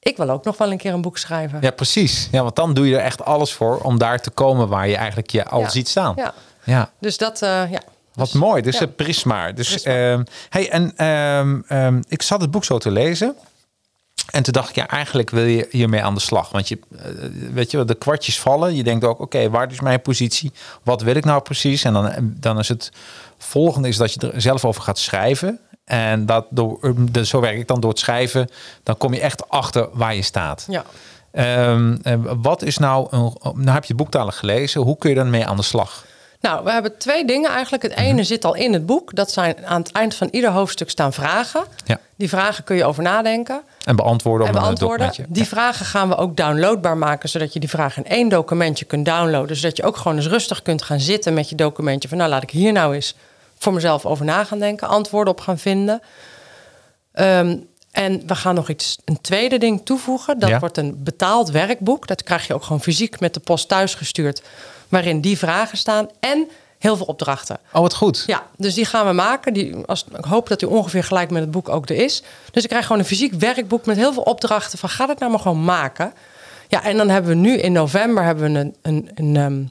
ik 0.10 0.18
wil 0.18 0.30
ook 0.30 0.44
nog 0.44 0.58
wel 0.58 0.72
een 0.72 0.78
keer 0.78 0.94
een 0.94 1.02
boek 1.02 1.18
schrijven. 1.18 1.58
Ja, 1.62 1.72
precies. 1.72 2.28
Ja, 2.32 2.44
want 2.44 2.56
dan 2.56 2.74
doe 2.74 2.88
je 2.88 2.96
er 2.98 3.04
echt 3.04 3.26
alles 3.26 3.54
voor 3.54 3.78
om 3.78 3.98
daar 3.98 4.22
te 4.22 4.30
komen 4.30 4.68
waar 4.68 4.88
je 4.88 4.96
eigenlijk 4.96 5.30
je 5.30 5.46
al 5.46 5.60
Ja. 5.60 5.70
ziet 5.70 5.88
staan. 5.90 6.14
Ja. 6.18 6.34
ja. 6.64 6.92
Dus 7.00 7.18
dat, 7.18 7.42
eh, 7.42 7.72
ja. 7.72 7.82
Wat 8.14 8.32
Dus- 8.32 8.42
mooi. 8.42 8.62
Dus 8.62 8.74
ja. 8.78 8.80
het 8.86 8.96
prisma. 8.96 9.52
Dus, 9.52 9.70
Prisma. 9.70 9.92
ehm, 9.94 10.24
hey, 10.50 10.70
en 10.70 10.94
ehm, 10.98 11.60
ehm, 11.68 12.02
ik 12.08 12.22
zat 12.22 12.42
het 12.42 12.52
boek 12.52 12.64
zo 12.64 12.78
te 12.78 12.92
lezen. 12.92 13.36
En 14.32 14.44
toen 14.44 14.54
dacht 14.54 14.70
ik, 14.70 14.76
ja, 14.76 14.88
eigenlijk 14.88 15.30
wil 15.30 15.44
je 15.44 15.68
hiermee 15.70 16.04
aan 16.04 16.14
de 16.14 16.20
slag. 16.20 16.50
Want 16.52 16.68
je, 16.68 16.80
eh, 16.98 17.06
weet 17.54 17.72
je, 17.72 17.78
wel, 17.78 17.86
de 17.86 17.96
kwartjes 17.96 18.40
vallen. 18.40 18.76
Je 18.76 18.84
denkt 18.84 19.06
ook, 19.06 19.20
oké, 19.20 19.50
waar 19.50 19.72
is 19.72 19.80
mijn 19.80 20.02
positie? 20.02 20.52
Wat 20.84 21.02
wil 21.02 21.16
ik 21.16 21.26
nou 21.26 21.42
precies? 21.42 21.84
En 21.84 21.94
dan, 21.94 22.12
dan 22.22 22.60
is 22.60 22.68
het 22.68 22.92
volgende 23.38 23.88
is 23.88 23.98
dat 23.98 24.14
je 24.14 24.32
er 24.32 24.42
zelf 24.42 24.66
over 24.66 24.82
gaat 24.82 24.98
schrijven. 25.00 25.60
En 25.90 26.26
dat 26.26 26.46
door, 26.50 26.96
de, 27.12 27.26
zo 27.26 27.40
werk 27.40 27.58
ik 27.58 27.68
dan 27.68 27.80
door 27.80 27.90
het 27.90 28.00
schrijven. 28.00 28.50
Dan 28.84 28.98
kom 28.98 29.14
je 29.14 29.20
echt 29.20 29.50
achter 29.50 29.88
waar 29.94 30.16
je 30.16 30.22
staat. 30.22 30.66
Ja. 30.68 30.84
Ehm, 31.32 31.98
eh, 32.04 32.14
wat 32.42 32.62
is 32.62 32.78
nou, 32.78 33.08
een, 33.10 33.34
nou 33.42 33.70
heb 33.70 33.86
je 33.86 33.94
het 33.94 34.12
boek 34.12 34.34
gelezen. 34.34 34.82
Hoe 34.82 34.98
kun 34.98 35.10
je 35.10 35.16
dan 35.16 35.30
mee 35.30 35.46
aan 35.46 35.56
de 35.56 35.62
slag? 35.62 36.06
Nou, 36.42 36.64
we 36.64 36.72
hebben 36.72 36.98
twee 36.98 37.26
dingen 37.26 37.50
eigenlijk. 37.50 37.84
Het 37.84 37.92
ene 37.92 38.24
zit 38.24 38.46
al 38.46 38.56
in 38.56 38.74
het 38.74 38.86
boek. 38.86 39.16
Dat 39.16 39.32
zijn 39.32 39.66
aan 39.66 39.82
het 39.82 39.92
eind 39.92 40.16
van 40.16 40.28
ieder 40.32 40.50
hoofdstuk 40.50 40.90
staan 40.90 41.14
vragen. 41.14 41.64
Ja. 41.86 42.00
Die 42.16 42.30
vragen 42.30 42.64
kun 42.64 42.76
je 42.76 42.86
over 42.86 43.04
nadenken. 43.04 43.62
En 43.86 43.96
beantwoorden 43.96 44.48
op 44.48 44.54
en 44.54 44.58
een 44.58 44.64
beantwoorden. 44.64 45.12
Die 45.28 45.48
vragen 45.48 45.86
gaan 45.86 46.10
we 46.10 46.16
ook 46.16 46.38
downloadbaar 46.38 46.98
maken, 46.98 47.30
zodat 47.30 47.54
je 47.54 47.60
die 47.60 47.70
vragen 47.70 48.04
in 48.04 48.12
één 48.12 48.30
documentje 48.30 48.86
kunt 48.86 49.06
downloaden. 49.06 49.56
Zodat 49.56 49.78
je 49.78 49.84
ook 49.84 49.98
gewoon 49.98 50.18
eens 50.18 50.28
rustig 50.28 50.62
kunt 50.62 50.82
gaan 50.82 51.00
zitten 51.00 51.34
met 51.34 51.50
je 51.50 51.56
documentje. 51.56 52.10
Van 52.10 52.18
nou, 52.18 52.30
laat 52.30 52.44
ik 52.44 52.50
hier 52.50 52.72
nou 52.72 52.96
eens 52.96 53.16
voor 53.60 53.74
mezelf 53.74 54.06
over 54.06 54.26
na 54.26 54.44
gaan 54.44 54.60
denken, 54.60 54.88
antwoorden 54.88 55.34
op 55.34 55.40
gaan 55.40 55.58
vinden. 55.60 56.02
Ehm, 57.12 57.58
en 57.92 58.24
we 58.28 58.36
gaan 58.36 58.56
nog 58.56 58.70
iets, 58.70 58.98
een 59.06 59.22
tweede 59.22 59.58
ding 59.58 59.86
toevoegen. 59.86 60.40
Dat 60.40 60.50
Ja. 60.50 60.60
wordt 60.60 60.78
een 60.78 61.04
betaald 61.04 61.50
werkboek. 61.50 62.08
Dat 62.08 62.24
krijg 62.24 62.48
je 62.48 62.54
ook 62.54 62.64
gewoon 62.64 62.82
fysiek 62.82 63.20
met 63.20 63.34
de 63.34 63.40
post 63.40 63.68
thuis 63.68 63.96
gestuurd. 63.96 64.42
Waarin 64.90 65.22
die 65.22 65.38
vragen 65.38 65.78
staan 65.78 66.10
en 66.20 66.48
heel 66.78 66.98
veel 66.98 67.06
opdrachten. 67.06 67.58
Oh, 67.74 67.82
wat 67.82 67.94
goed. 67.94 68.24
Ja, 68.28 68.44
dus 68.58 68.74
die 68.74 68.86
gaan 68.86 69.06
we 69.08 69.14
maken. 69.14 69.54
Die, 69.54 69.76
als, 69.86 70.06
ik 70.18 70.26
hoop 70.26 70.48
dat 70.48 70.60
die 70.60 70.70
ongeveer 70.70 71.04
gelijk 71.04 71.30
met 71.30 71.42
het 71.42 71.52
boek 71.52 71.70
ook 71.70 71.90
er 71.90 71.96
is. 71.96 72.24
Dus 72.52 72.64
ik 72.64 72.70
krijg 72.70 72.86
gewoon 72.86 73.02
een 73.02 73.08
fysiek 73.08 73.34
werkboek 73.34 73.86
met 73.86 73.98
heel 73.98 74.14
veel 74.14 74.24
opdrachten 74.24 74.80
van 74.80 74.90
ga 74.90 75.08
het 75.08 75.20
nou 75.20 75.32
maar 75.32 75.40
gewoon 75.40 75.64
maken. 75.64 76.14
Ja, 76.68 76.84
en 76.84 76.98
dan 76.98 77.10
hebben 77.10 77.32
we 77.32 77.38
nu 77.38 77.58
in 77.58 77.72
november 77.72 78.24
hebben 78.24 78.54
we 78.54 78.60
een, 78.60 78.76
een, 78.82 79.10
een, 79.16 79.36
ehm, 79.36 79.64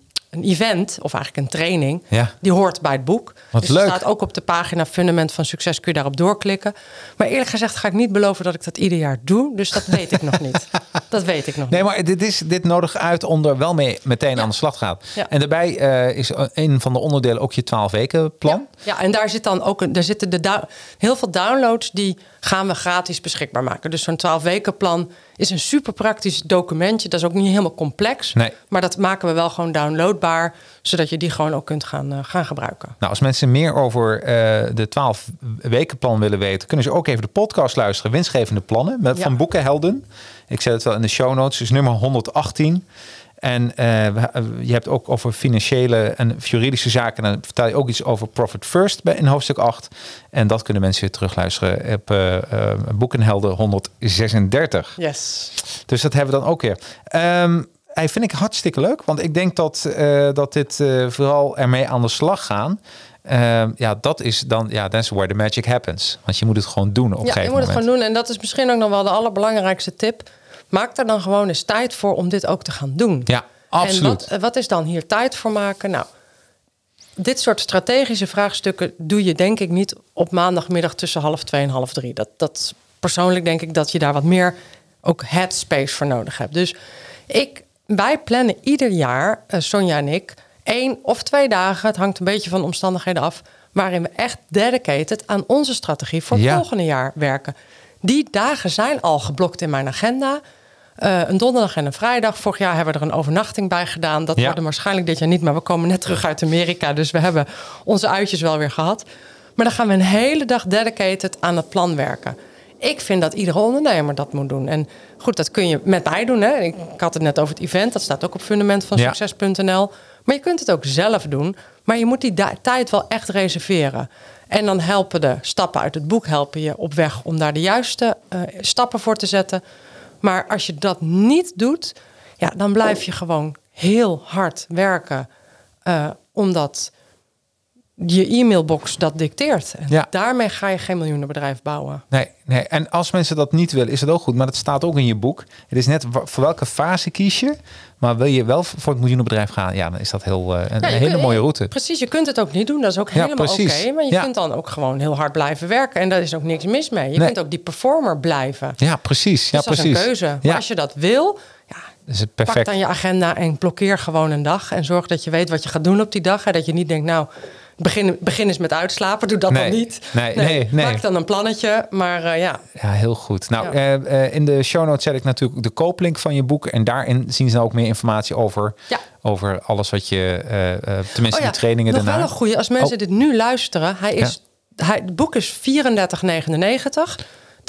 een 0.43 0.51
event, 0.51 0.99
of 1.03 1.15
eigenlijk 1.15 1.45
een 1.45 1.59
training, 1.59 2.03
Ja. 2.09 2.31
die 2.41 2.53
hoort 2.53 2.81
bij 2.81 2.93
het 2.93 3.05
boek. 3.05 3.35
Wat 3.51 3.61
dus 3.61 3.71
leuk. 3.71 3.83
er 3.83 3.89
staat 3.89 4.05
ook 4.05 4.23
op 4.23 4.35
de 4.35 4.41
pagina 4.41 4.87
Fundament 4.87 5.33
van 5.33 5.45
Succes, 5.45 5.77
kun 5.81 5.87
je 5.93 5.93
daarop 5.95 6.17
doorklikken. 6.17 6.73
Maar 7.17 7.27
eerlijk 7.27 7.51
gezegd 7.51 7.77
ga 7.77 7.89
ik 7.89 7.95
niet 7.95 8.13
beloven 8.13 8.45
dat 8.45 8.55
ik 8.55 8.65
dat 8.65 8.79
ieder 8.79 8.99
jaar 8.99 9.17
doe. 9.23 9.57
Dus 9.57 9.71
dat 9.71 9.85
weet 9.87 10.13
ik 10.13 10.23
nog 10.23 10.41
niet. 10.41 10.69
Dat 11.09 11.25
weet 11.25 11.47
ik 11.47 11.57
nog 11.57 11.71
Nee, 11.71 11.83
niet. 11.83 11.91
maar 11.91 12.05
dit, 12.05 12.23
is, 12.23 12.43
dit 12.45 12.65
nodig 12.65 12.97
uit 12.97 13.25
om 13.25 13.45
er 13.45 13.59
wel 13.59 13.75
mee 13.75 13.99
meteen 14.03 14.41
aan 14.41 14.49
de 14.49 14.55
slag 14.55 14.73
te 14.73 14.79
gaan. 14.79 14.99
Ja. 15.15 15.29
En 15.29 15.39
daarbij 15.39 15.79
eh, 15.79 16.17
is 16.17 16.31
een 16.53 16.81
van 16.81 16.93
de 16.93 16.99
onderdelen 16.99 17.43
ook 17.43 17.53
je 17.53 17.63
12 17.63 17.91
weken 17.93 18.39
plan. 18.39 18.67
Ja, 18.83 19.01
en 19.01 19.11
daar 19.11 19.29
zit 19.29 19.45
dan 19.45 19.63
ook 19.63 19.83
een, 19.83 19.93
daar 19.93 20.03
zitten 20.03 20.31
de 20.31 20.63
heel 20.99 21.17
veel 21.17 21.31
downloads 21.31 21.91
die 21.91 22.19
gaan 22.41 22.67
we 22.67 22.75
gratis 22.75 23.21
beschikbaar 23.21 23.63
maken. 23.65 23.91
Dus 23.91 24.03
zo'n 24.03 24.17
12 24.17 24.43
weken 24.43 24.77
plan 24.77 25.11
is 25.37 25.51
een 25.51 25.59
super 25.59 25.93
praktisch 25.93 26.43
documentje. 26.43 27.09
Dat 27.09 27.21
is 27.21 27.27
ook 27.27 27.33
niet 27.35 27.49
helemaal 27.49 27.75
complex. 27.75 28.35
Nee. 28.35 28.53
Maar 28.69 28.81
dat 28.81 28.97
maken 28.97 29.29
we 29.29 29.35
wel 29.35 29.51
gewoon 29.51 29.73
downloadbaar, 29.73 30.55
zodat 30.83 31.09
je 31.09 31.17
die 31.17 31.31
gewoon 31.31 31.55
ook 31.55 31.67
kunt 31.67 31.85
gaan, 31.85 32.13
eh, 32.13 32.19
gaan 32.23 32.47
gebruiken. 32.47 32.89
Nou, 32.99 33.11
als 33.11 33.21
mensen 33.21 33.51
meer 33.51 33.75
over 33.75 34.23
eh, 34.23 34.25
de 34.75 34.89
12 34.89 35.27
weken 35.61 35.99
plan 35.99 36.21
willen 36.21 36.39
weten, 36.39 36.69
kunnen 36.69 36.87
ze 36.87 36.93
ook 36.93 37.07
even 37.07 37.23
de 37.23 37.29
podcast 37.29 37.77
luisteren. 37.77 38.13
Winstgevende 38.13 38.61
plannen 38.61 38.99
met, 39.01 39.17
Ja. 39.17 39.23
van 39.23 39.37
Boekenhelden. 39.37 40.05
Ik 40.49 40.61
zet 40.61 40.73
het 40.73 40.83
wel 40.83 40.95
in 40.95 41.03
de 41.03 41.09
show 41.09 41.35
notes. 41.35 41.59
Dus 41.59 41.71
nummer 41.71 41.93
118. 41.93 42.85
En 43.39 43.77
eh, 43.77 44.07
eh, 44.07 44.25
je 44.61 44.73
hebt 44.73 44.89
ook 44.89 45.09
over 45.09 45.33
financiële 45.33 45.97
en 45.97 46.37
juridische 46.39 46.91
zaken. 46.91 47.25
En 47.25 47.33
dan 47.33 47.43
vertel 47.43 47.67
je 47.67 47.75
ook 47.75 47.89
iets 47.89 48.05
over 48.05 48.29
Profit 48.29 48.67
First 48.67 49.01
in 49.05 49.27
hoofdstuk 49.27 49.59
8. 49.59 49.89
En 50.31 50.47
dat 50.47 50.63
kunnen 50.63 50.83
mensen 50.83 51.03
weer 51.03 51.11
terugluisteren 51.11 51.95
op 51.95 52.11
eh 52.11 52.37
eh, 52.37 52.79
Boekenhelden 52.95 53.51
136. 53.51 54.95
Yes. 54.97 55.53
Dus 55.87 56.03
dat 56.03 56.13
hebben 56.13 56.35
we 56.35 56.41
dan 56.41 56.51
ook 56.51 56.63
weer. 56.63 56.79
Ehm 57.05 57.63
hij 57.99 58.09
vind 58.09 58.25
ik 58.25 58.31
hartstikke 58.31 58.81
leuk, 58.81 59.03
want 59.05 59.23
ik 59.23 59.35
denk 59.35 59.57
dat, 59.57 59.85
eh, 59.85 60.29
dat 60.33 60.53
dit 60.53 60.81
eh, 60.81 61.09
vooral 61.09 61.57
ermee 61.57 61.89
aan 61.89 62.03
de 62.03 62.09
slag 62.09 62.47
gaan. 62.47 62.81
Ehm, 63.23 63.71
ja, 63.77 63.95
dat 64.01 64.21
is 64.21 64.41
dan, 64.41 64.67
ja, 64.71 64.89
that's 64.89 65.09
where 65.09 65.29
the 65.29 65.35
magic 65.35 65.65
happens. 65.65 66.19
Want 66.25 66.39
je 66.39 66.47
moet 66.47 66.57
het 66.57 66.67
gewoon 66.67 66.93
doen 66.93 67.13
op 67.13 67.19
een 67.19 67.19
Ja, 67.19 67.25
je 67.27 67.33
gegeven 67.33 67.53
moet 67.53 67.61
het 67.61 67.69
moment. 67.69 67.85
gewoon 67.85 67.99
doen. 67.99 68.09
En 68.09 68.15
dat 68.15 68.29
is 68.29 68.39
misschien 68.39 68.71
ook 68.71 68.79
nog 68.79 68.91
wel 68.91 69.03
de 69.03 69.11
allerbelangrijkste 69.11 69.95
tip. 69.95 70.31
Maak 70.69 70.97
er 70.97 71.07
dan 71.07 71.21
gewoon 71.21 71.49
eens 71.49 71.63
tijd 71.63 71.95
voor 71.95 72.15
om 72.15 72.29
dit 72.29 72.47
ook 72.47 72.63
te 72.63 72.71
gaan 72.71 72.93
doen. 72.97 73.21
Ja, 73.25 73.45
absoluut. 73.69 74.03
En 74.03 74.09
wat, 74.09 74.27
eh, 74.29 74.39
wat 74.39 74.57
is 74.57 74.69
dan 74.69 74.85
hier 74.85 75.07
tijd 75.07 75.37
voor 75.37 75.53
maken? 75.53 75.91
Nou, 75.91 76.07
dit 77.15 77.41
soort 77.41 77.61
strategische 77.61 78.27
vraagstukken 78.27 78.93
doe 78.99 79.25
je 79.25 79.35
denk 79.35 79.61
ik 79.61 79.71
niet 79.71 79.95
op 80.13 80.31
maandagmiddag 80.31 80.95
tussen 80.95 81.21
half 81.21 81.45
twee 81.45 81.63
en 81.63 81.69
half 81.69 81.93
drie. 81.93 82.15
Dat, 82.15 82.29
dat 82.37 82.75
persoonlijk 83.01 83.45
denk 83.45 83.63
ik 83.63 83.75
dat 83.75 83.93
je 83.93 83.99
daar 83.99 84.13
wat 84.13 84.23
meer 84.23 84.55
ook 85.01 85.23
headspace 85.27 85.95
voor 85.95 86.07
nodig 86.07 86.39
hebt. 86.39 86.55
Dus 86.55 86.75
ik, 87.27 87.63
wij 87.87 88.19
plannen 88.19 88.57
ieder 88.61 88.91
jaar, 88.91 89.45
eh, 89.47 89.61
Sonja 89.61 89.97
en 89.97 90.09
ik, 90.09 90.35
één 90.63 90.99
of 91.03 91.23
twee 91.23 91.49
dagen, 91.49 91.89
het 91.89 91.97
hangt 91.97 92.19
een 92.19 92.25
beetje 92.25 92.51
van 92.51 92.59
de 92.61 92.67
omstandigheden 92.67 93.23
af, 93.23 93.43
waarin 93.73 94.03
we 94.03 94.09
echt 94.09 94.39
dedicated 94.49 95.23
aan 95.27 95.45
onze 95.47 95.75
strategie 95.75 96.23
voor 96.23 96.37
het 96.37 96.47
Ja. 96.47 96.55
volgende 96.55 96.85
jaar 96.85 97.13
werken. 97.15 97.57
Die 98.01 98.29
dagen 98.31 98.71
zijn 98.71 99.01
al 99.01 99.19
geblokt 99.19 99.61
in 99.61 99.71
mijn 99.71 99.87
agenda. 99.87 100.41
Eh, 100.99 101.21
een 101.29 101.37
donderdag 101.37 101.77
en 101.77 101.87
een 101.87 101.93
vrijdag. 101.93 102.39
Vorig 102.39 102.59
jaar 102.59 102.75
hebben 102.77 102.93
we 102.95 103.01
er 103.01 103.07
een 103.07 103.13
overnachting 103.13 103.69
bij 103.69 103.87
gedaan. 103.87 104.25
Dat 104.25 104.37
Ja. 104.37 104.45
worden 104.45 104.65
waarschijnlijk 104.65 105.07
dit 105.07 105.19
jaar 105.19 105.29
niet, 105.29 105.41
maar 105.43 105.55
we 105.55 105.61
komen 105.61 105.89
net 105.89 106.01
terug 106.01 106.25
uit 106.25 106.43
Amerika. 106.43 106.93
Dus 106.93 107.11
we 107.11 107.19
hebben 107.19 107.47
onze 107.85 108.09
uitjes 108.09 108.41
wel 108.41 108.59
weer 108.59 108.71
gehad. 108.71 109.05
Maar 109.55 109.67
dan 109.67 109.75
gaan 109.75 109.87
we 109.87 109.93
een 109.93 110.01
hele 110.01 110.45
dag 110.45 110.67
dedicated 110.67 111.37
aan 111.41 111.57
het 111.57 111.69
plan 111.69 111.97
werken. 111.97 112.37
Ik 112.79 113.01
vind 113.01 113.21
dat 113.23 113.35
iedere 113.35 113.59
ondernemer 113.59 114.15
dat 114.15 114.33
moet 114.33 114.49
doen. 114.49 114.69
En 114.69 114.89
goed, 115.19 115.37
dat 115.37 115.51
kun 115.51 115.69
je 115.69 115.81
met 115.85 116.05
mij 116.05 116.25
doen. 116.25 116.41
Hè. 116.41 116.57
Ik 116.59 116.75
ik 116.95 117.01
had 117.01 117.15
het 117.15 117.23
net 117.23 117.39
over 117.39 117.55
het 117.55 117.63
event. 117.65 117.93
Dat 117.93 118.03
staat 118.03 118.25
ook 118.25 118.35
op 118.35 118.41
fundamentvansucces.nl. 118.43 119.91
Maar 120.25 120.35
je 120.35 120.41
kunt 120.41 120.61
het 120.61 120.71
ook 120.71 120.85
zelf 120.85 121.23
doen. 121.23 121.57
Maar 121.85 121.99
je 121.99 122.07
moet 122.07 122.21
die 122.21 122.35
tijd 122.63 122.91
wel 122.91 123.05
echt 123.09 123.29
reserveren. 123.29 124.11
En 124.49 124.67
dan 124.67 124.81
helpen 124.81 125.21
de 125.21 125.37
stappen 125.41 125.81
uit 125.81 125.95
het 125.95 126.09
boek 126.09 126.27
helpen 126.27 126.61
je 126.61 126.77
op 126.77 126.95
weg 126.95 127.21
om 127.25 127.39
daar 127.39 127.53
de 127.53 127.61
juiste 127.61 128.17
eh, 128.29 128.41
stappen 128.61 129.01
voor 129.01 129.15
te 129.17 129.27
zetten. 129.27 129.63
Maar 130.21 130.47
als 130.47 130.67
je 130.67 130.75
dat 130.75 131.01
niet 131.01 131.53
doet, 131.57 131.95
ja, 132.37 132.53
dan 132.57 132.73
blijf 132.73 133.03
je 133.03 133.13
gewoon 133.13 133.57
heel 133.71 134.23
hard 134.25 134.65
werken. 134.69 135.29
eh, 135.83 136.11
omdat 136.33 136.93
je 138.07 138.27
e-mailbox 138.37 138.97
dat 138.97 139.19
dicteert. 139.19 139.75
En 139.79 139.87
Ja. 139.89 140.07
daarmee 140.11 140.49
ga 140.49 140.69
je 140.69 140.79
geen 140.79 140.99
miljoenenbedrijf 140.99 141.63
bouwen. 141.63 142.03
Nee, 142.09 142.29
nee, 142.45 142.63
en 142.63 142.91
als 142.91 143.11
mensen 143.11 143.37
dat 143.37 143.53
niet 143.53 143.73
willen, 143.73 143.93
is 143.93 144.01
het 144.01 144.11
ook 144.11 144.21
goed. 144.23 144.35
Maar 144.35 144.47
dat 144.47 144.57
staat 144.57 144.85
ook 144.85 144.97
in 144.97 145.07
je 145.07 145.15
boek. 145.15 145.45
Het 145.69 145.79
is 145.79 145.87
net 145.87 146.05
voor 146.25 146.43
welke 146.45 146.67
fase 146.67 147.11
kies 147.11 147.41
je. 147.41 147.57
Maar 147.99 148.17
wil 148.17 148.27
je 148.27 148.45
wel 148.45 148.63
voor 148.63 148.93
het 148.93 148.99
miljoenenbedrijf 148.99 149.51
gaan, 149.51 149.75
ja, 149.75 149.91
dan 149.91 150.01
is 150.01 150.11
dat 150.11 150.25
heel, 150.25 150.57
eh, 150.57 150.63
een 150.71 150.81
Ja, 150.81 150.87
hele 150.89 151.11
kunt- 151.11 151.23
mooie 151.23 151.39
route. 151.39 151.69
Precies, 151.69 151.99
je 151.99 152.07
kunt 152.07 152.27
het 152.27 152.41
ook 152.41 152.53
niet 152.53 152.67
doen. 152.67 152.81
Dat 152.81 152.91
is 152.91 152.99
ook 152.99 153.09
Ja, 153.11 153.23
helemaal 153.23 153.47
oké. 153.47 153.55
precies. 153.55 153.93
maar 153.95 154.05
je 154.05 154.21
kunt 154.21 154.35
dan 154.35 154.53
ook 154.53 154.69
gewoon 154.69 155.01
heel 155.01 155.17
hard 155.17 155.33
blijven 155.33 155.69
werken. 155.69 156.01
En 156.01 156.09
daar 156.09 156.21
is 156.21 156.35
ook 156.35 156.43
niks 156.43 156.65
mis 156.65 156.91
mee. 156.91 157.11
Je 157.11 157.19
Nee. 157.19 157.27
kunt 157.27 157.39
ook 157.39 157.51
die 157.51 157.59
performer 157.59 158.19
blijven. 158.19 158.73
Ja, 158.77 158.97
precies. 158.97 159.51
Ja, 159.51 159.57
dus 159.59 159.67
dat 159.67 159.75
precies. 159.75 159.93
is 159.93 159.99
een 159.99 160.05
keuze. 160.05 160.39
Maar 160.43 160.57
als 160.57 160.69
je 160.69 160.75
dat 160.75 160.93
wil, 160.95 161.39
is 162.07 162.21
het 162.21 162.35
pak 162.35 162.45
perfect. 162.45 162.67
dan 162.67 162.79
je 162.79 162.87
agenda 162.87 163.37
en 163.37 163.57
blokkeer 163.59 163.99
gewoon 163.99 164.31
een 164.31 164.43
dag. 164.43 164.73
En 164.73 164.85
zorg 164.85 165.07
dat 165.07 165.25
je 165.25 165.31
weet 165.31 165.51
wat 165.51 165.63
je 165.63 165.69
gaat 165.69 165.85
doen 165.85 166.01
op 166.01 166.13
die 166.13 166.21
dag. 166.21 166.45
En 166.47 166.53
dat 166.53 166.67
je 166.67 166.73
niet 166.73 166.89
denkt, 166.89 167.07
nou, 167.07 167.27
begin, 167.79 168.17
begin 168.21 168.47
eens 168.49 168.59
met 168.59 168.73
uitslapen. 168.73 169.29
Doe 169.29 169.39
dat 169.39 169.51
Nee. 169.51 169.71
dan 169.71 169.79
niet. 169.79 170.01
Nee, 170.13 170.35
nee, 170.37 170.69
nee. 170.71 170.85
Maak 170.87 171.01
dan 171.03 171.15
een 171.15 171.25
plannetje. 171.25 171.87
Maar 171.91 172.25
eh, 172.25 172.39
ja, 172.39 172.61
Ja, 172.73 172.93
heel 172.93 173.15
goed. 173.15 173.51
Nou, 173.51 173.65
Ja. 173.67 173.73
eh, 173.73 174.25
eh, 174.25 174.35
in 174.35 174.45
de 174.45 174.63
show 174.63 174.87
notes 174.87 175.03
zet 175.03 175.15
ik 175.15 175.25
natuurlijk 175.25 175.63
de 175.63 175.71
kooplink 175.71 176.19
van 176.19 176.35
je 176.35 176.43
boek. 176.43 176.67
En 176.67 176.85
daarin 176.85 177.25
zien 177.29 177.49
ze 177.49 177.55
dan 177.57 177.65
ook 177.65 177.73
meer 177.73 177.87
informatie 177.87 178.37
over, 178.37 178.75
Ja. 178.89 178.99
over 179.23 179.61
alles 179.63 179.91
wat 179.91 180.09
je, 180.09 180.41
tenminste 181.13 181.41
Oh 181.41 181.47
ja, 181.47 181.51
die 181.51 181.61
trainingen 181.61 181.93
nog 181.95 182.03
daarna. 182.05 182.19
wel 182.21 182.29
een 182.31 182.35
goede. 182.37 182.57
Als 182.57 182.69
mensen 182.69 182.93
Oh. 182.93 182.99
dit 182.99 183.11
nu 183.11 183.37
luisteren, 183.37 183.97
hij 183.99 184.15
is, 184.15 184.43
hij, 184.77 184.97
het 185.05 185.17
boek 185.17 185.37
is 185.37 185.49
34,99. 185.49 187.19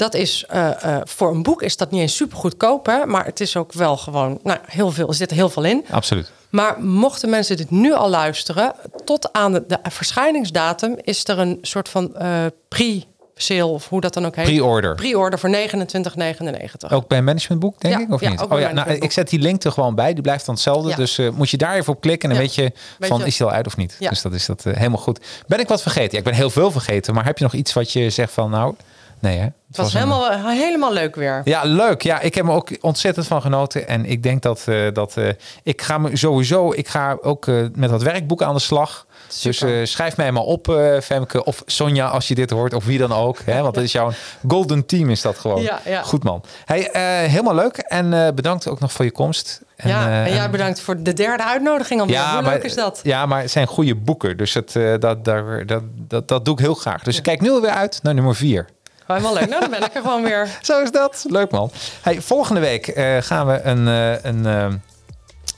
Dat 0.00 0.14
is 0.14 0.44
eh, 0.48 0.84
eh, 0.84 1.00
voor 1.04 1.30
een 1.30 1.42
boek 1.42 1.62
is 1.62 1.76
dat 1.76 1.90
niet 1.90 2.00
eens 2.00 2.16
super 2.16 2.38
goedkoop, 2.38 2.86
hè? 2.86 3.06
maar 3.06 3.24
het 3.24 3.40
is 3.40 3.56
ook 3.56 3.72
wel 3.72 3.96
gewoon, 3.96 4.38
nou, 4.42 4.58
heel 4.66 4.90
veel, 4.90 5.08
er 5.08 5.14
zit 5.14 5.30
er 5.30 5.36
heel 5.36 5.48
veel 5.48 5.64
in. 5.64 5.84
Absoluut. 5.90 6.30
Maar 6.50 6.82
mochten 6.82 7.30
mensen 7.30 7.56
dit 7.56 7.70
nu 7.70 7.92
al 7.94 8.08
luisteren, 8.10 8.72
tot 9.04 9.32
aan 9.32 9.52
de, 9.52 9.64
de 9.66 9.78
verschijningsdatum 9.82 10.96
is 11.02 11.28
er 11.28 11.38
een 11.38 11.58
soort 11.62 11.88
van 11.88 12.16
eh 12.16 12.44
pre-sale, 12.68 13.64
of 13.64 13.88
hoe 13.88 14.00
dat 14.00 14.14
dan 14.14 14.26
ook 14.26 14.36
heet. 14.36 14.44
Pre-order. 14.44 14.94
Pre-order 14.94 15.38
voor 15.38 15.50
29,99. 15.50 16.90
Ook 16.90 17.08
bij 17.08 17.18
een 17.18 17.24
managementboek, 17.24 17.80
denk 17.80 17.94
Ja, 17.94 18.00
ik, 18.00 18.12
of 18.12 18.20
ja, 18.20 18.30
niet? 18.30 18.40
Oh 18.40 18.60
ja, 18.60 18.72
nou, 18.72 18.90
ik 18.90 19.12
zet 19.12 19.28
die 19.28 19.38
link 19.38 19.64
er 19.64 19.72
gewoon 19.72 19.94
bij. 19.94 20.12
Die 20.12 20.22
blijft 20.22 20.46
dan 20.46 20.54
hetzelfde. 20.54 20.88
Ja. 20.88 20.96
Dus 20.96 21.18
moet 21.34 21.50
je 21.50 21.56
daar 21.56 21.74
even 21.74 21.92
op 21.92 22.00
klikken 22.00 22.28
en 22.28 22.34
dan 22.34 22.44
weet 22.44 22.54
je 22.54 22.72
Weet 22.98 23.08
van 23.08 23.18
je- 23.18 23.26
is 23.26 23.36
die 23.36 23.46
al 23.46 23.52
uit 23.52 23.66
of 23.66 23.76
niet. 23.76 23.96
Ja. 23.98 24.08
Dus 24.08 24.22
dat 24.22 24.32
is 24.32 24.46
dat 24.46 24.64
helemaal 24.64 24.98
goed. 24.98 25.20
Ben 25.46 25.60
ik 25.60 25.68
wat 25.68 25.82
vergeten? 25.82 26.10
Ja, 26.12 26.18
ik 26.18 26.24
ben 26.24 26.34
heel 26.34 26.50
veel 26.50 26.70
vergeten. 26.70 27.14
Maar 27.14 27.24
heb 27.24 27.38
je 27.38 27.44
nog 27.44 27.52
iets 27.54 27.72
wat 27.72 27.92
je 27.92 28.10
zegt 28.10 28.32
van 28.32 28.50
nou, 28.50 28.74
nee 29.20 29.38
hè? 29.38 29.44
het 29.68 29.76
was, 29.76 29.92
helemaal, 29.92 30.30
helemaal 30.46 30.92
leuk 30.92 31.14
weer. 31.14 31.40
Ja, 31.44 31.64
leuk. 31.64 32.02
Ja, 32.02 32.20
ik 32.20 32.34
heb 32.34 32.46
er 32.46 32.52
ook 32.52 32.70
ontzettend 32.80 33.26
van 33.26 33.42
genoten. 33.42 33.88
En 33.88 34.04
ik 34.04 34.22
denk 34.22 34.42
dat, 34.42 34.62
eh, 34.66 34.92
dat 34.92 35.16
eh, 35.16 35.28
ik 35.62 35.82
ga 35.82 35.98
me 35.98 36.16
sowieso, 36.16 36.72
ik 36.72 36.88
ga 36.88 37.18
ook 37.20 37.46
eh, 37.46 37.54
met 37.74 37.90
dat 37.90 38.02
werkboek 38.02 38.42
aan 38.42 38.54
de 38.54 38.60
slag. 38.60 39.06
Dus 39.26 39.58
Super. 39.58 39.80
eh, 39.80 39.86
schrijf 39.86 40.16
mij 40.16 40.32
maar 40.32 40.42
op, 40.42 40.68
eh, 40.68 41.00
Femke. 41.00 41.44
Of 41.44 41.62
Sonja, 41.66 42.06
als 42.06 42.28
je 42.28 42.34
dit 42.34 42.50
hoort. 42.50 42.74
Of 42.74 42.84
wie 42.84 42.98
dan 42.98 43.12
ook. 43.12 43.38
Hè? 43.44 43.62
Want 43.62 43.74
dat 43.74 43.84
is 43.84 43.92
jouw 43.92 44.12
golden 44.48 44.86
team 44.86 45.10
is 45.10 45.20
dat 45.22 45.38
gewoon. 45.38 45.62
Ja, 45.62 45.80
ja. 45.84 46.02
Goed 46.02 46.24
man. 46.24 46.42
Hey, 46.64 46.90
eh, 46.90 47.30
helemaal 47.30 47.54
leuk. 47.54 47.76
En 47.76 48.12
eh, 48.12 48.32
bedankt 48.34 48.68
ook 48.68 48.80
nog 48.80 48.92
voor 48.92 49.04
je 49.04 49.10
komst. 49.10 49.60
En, 49.76 49.88
ja, 49.88 50.06
eh, 50.08 50.26
en 50.26 50.34
jij 50.34 50.50
bedankt 50.50 50.80
voor 50.80 51.02
de 51.02 51.12
derde 51.12 51.44
uitnodiging 51.44 52.00
alweer. 52.00 52.18
Hoe 52.18 52.42
maar, 52.42 52.52
leuk 52.52 52.62
is 52.62 52.74
dat? 52.74 53.00
Ja, 53.02 53.26
maar 53.26 53.40
het 53.40 53.50
zijn 53.50 53.66
goede 53.66 53.94
boeken. 53.94 54.36
Dus 54.36 54.54
het, 54.54 54.76
eh, 54.76 54.94
dat, 54.98 55.24
daar, 55.24 55.66
dat, 55.66 55.82
dat, 55.94 56.28
dat 56.28 56.44
doe 56.44 56.54
ik 56.54 56.60
heel 56.60 56.74
graag. 56.74 57.02
Dus 57.02 57.16
ik 57.16 57.22
kijk 57.22 57.40
nu 57.40 57.50
alweer 57.50 57.70
uit 57.70 58.00
naar 58.02 58.14
nummer 58.14 58.34
vier. 58.34 58.66
Helemaal 59.16 59.34
leuk. 59.34 59.48
Nou, 59.48 59.60
dan 59.60 59.70
ben 59.70 59.82
ik 59.82 59.94
er 59.94 60.02
gewoon 60.02 60.22
weer. 60.22 60.48
Zo 60.62 60.82
is 60.82 60.90
dat. 60.90 61.24
Leuk 61.28 61.50
man. 61.50 61.70
Hey, 62.00 62.20
volgende 62.20 62.60
week 62.60 62.88
eh, 62.88 63.16
gaan 63.20 63.46
we 63.46 63.62
een, 63.62 63.88
eh, 63.88 64.24
een, 64.24 64.46
eh, 64.46 64.62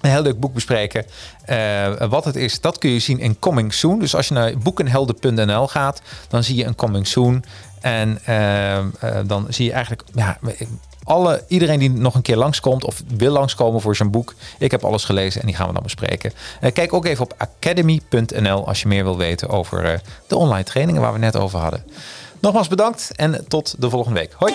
een 0.01 0.11
heel 0.11 0.23
leuk 0.23 0.41
boek 0.41 0.55
bespreken. 0.55 1.05
Eh, 1.45 2.09
wat 2.09 2.25
het 2.25 2.37
is, 2.37 2.61
dat 2.61 2.79
kun 2.79 2.91
je 2.91 2.99
zien 2.99 3.19
in 3.19 3.39
Coming 3.39 3.75
Soon. 3.75 3.99
Dus 3.99 4.15
als 4.15 4.29
je 4.29 4.35
naar 4.35 4.59
boekenhelden.nl 4.59 5.69
gaat, 5.69 6.03
dan 6.29 6.45
zie 6.45 6.57
je 6.57 6.65
een 6.65 6.75
Coming 6.75 7.07
Soon. 7.07 7.45
En 7.81 8.19
dan 9.27 9.47
zie 9.49 9.65
je 9.65 9.73
eigenlijk 9.73 10.03
ja, 10.15 10.39
alle, 11.05 11.45
iedereen 11.49 11.79
die 11.79 11.91
nog 11.91 12.15
een 12.15 12.23
keer 12.23 12.37
langskomt 12.37 12.85
of 12.85 13.03
wil 13.17 13.33
langskomen 13.33 13.81
voor 13.81 13.97
zijn 13.97 14.11
boek. 14.11 14.35
Ik 14.59 14.71
heb 14.71 14.85
alles 14.85 15.05
gelezen 15.05 15.41
en 15.41 15.47
die 15.47 15.57
gaan 15.57 15.67
we 15.67 15.73
dan 15.73 15.83
bespreken. 15.83 16.33
Eh, 16.61 16.73
kijk 16.73 16.93
ook 16.93 17.05
even 17.05 17.25
op 17.25 17.35
academy.nl 17.37 18.67
als 18.67 18.83
je 18.83 18.89
meer 18.89 19.05
wil 19.05 19.17
weten 19.17 19.49
over 19.49 19.85
eh, 19.85 19.99
de 20.27 20.37
online 20.37 20.65
trainingen 20.65 21.03
waar 21.03 21.13
we 21.13 21.19
net 21.19 21.37
over 21.37 21.59
hadden. 21.59 21.85
Nogmaals 22.43 22.69
bedankt 22.69 23.11
en 23.17 23.45
tot 23.49 23.75
de 23.79 23.91
volgende 23.91 24.19
week. 24.19 24.33
Hoi! 24.37 24.53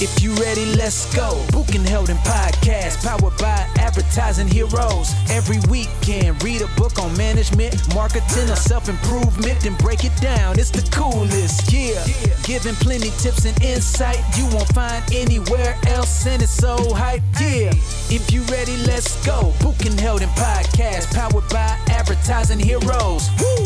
If 0.00 0.18
you 0.20 0.34
ready, 0.34 0.64
let's 0.76 1.04
go. 1.14 1.36
Book 1.50 1.74
and 1.74 1.88
Held 1.88 2.08
in 2.08 2.16
podcast, 2.16 3.02
powered 3.02 3.36
by 3.36 3.64
advertising 3.80 4.48
heroes. 4.48 5.12
Every 5.28 5.58
weekend, 5.68 6.42
read 6.42 6.62
a 6.62 6.68
book 6.76 6.98
on 6.98 7.16
management, 7.16 7.94
marketing, 7.94 8.50
or 8.50 8.56
self 8.56 8.88
improvement, 8.88 9.60
then 9.60 9.74
break 9.76 10.04
it 10.04 10.20
down. 10.20 10.58
It's 10.58 10.70
the 10.70 10.82
coolest, 10.90 11.72
yeah. 11.72 12.04
Giving 12.42 12.74
plenty 12.74 13.10
tips 13.22 13.44
and 13.44 13.56
insight 13.62 14.20
you 14.36 14.44
won't 14.52 14.72
find 14.74 15.02
anywhere 15.12 15.76
else, 15.86 16.26
and 16.26 16.42
it's 16.42 16.52
so 16.52 16.76
hype, 16.94 17.22
yeah. 17.40 17.72
If 18.08 18.30
you 18.30 18.42
ready, 18.52 18.76
let's 18.86 19.16
go. 19.24 19.52
Book 19.60 19.86
and 19.86 20.00
Held 20.00 20.20
in 20.20 20.30
podcast, 20.30 21.12
powered 21.14 21.48
by 21.48 21.78
advertising 21.88 22.58
heroes. 22.60 23.28
Woo! 23.40 23.64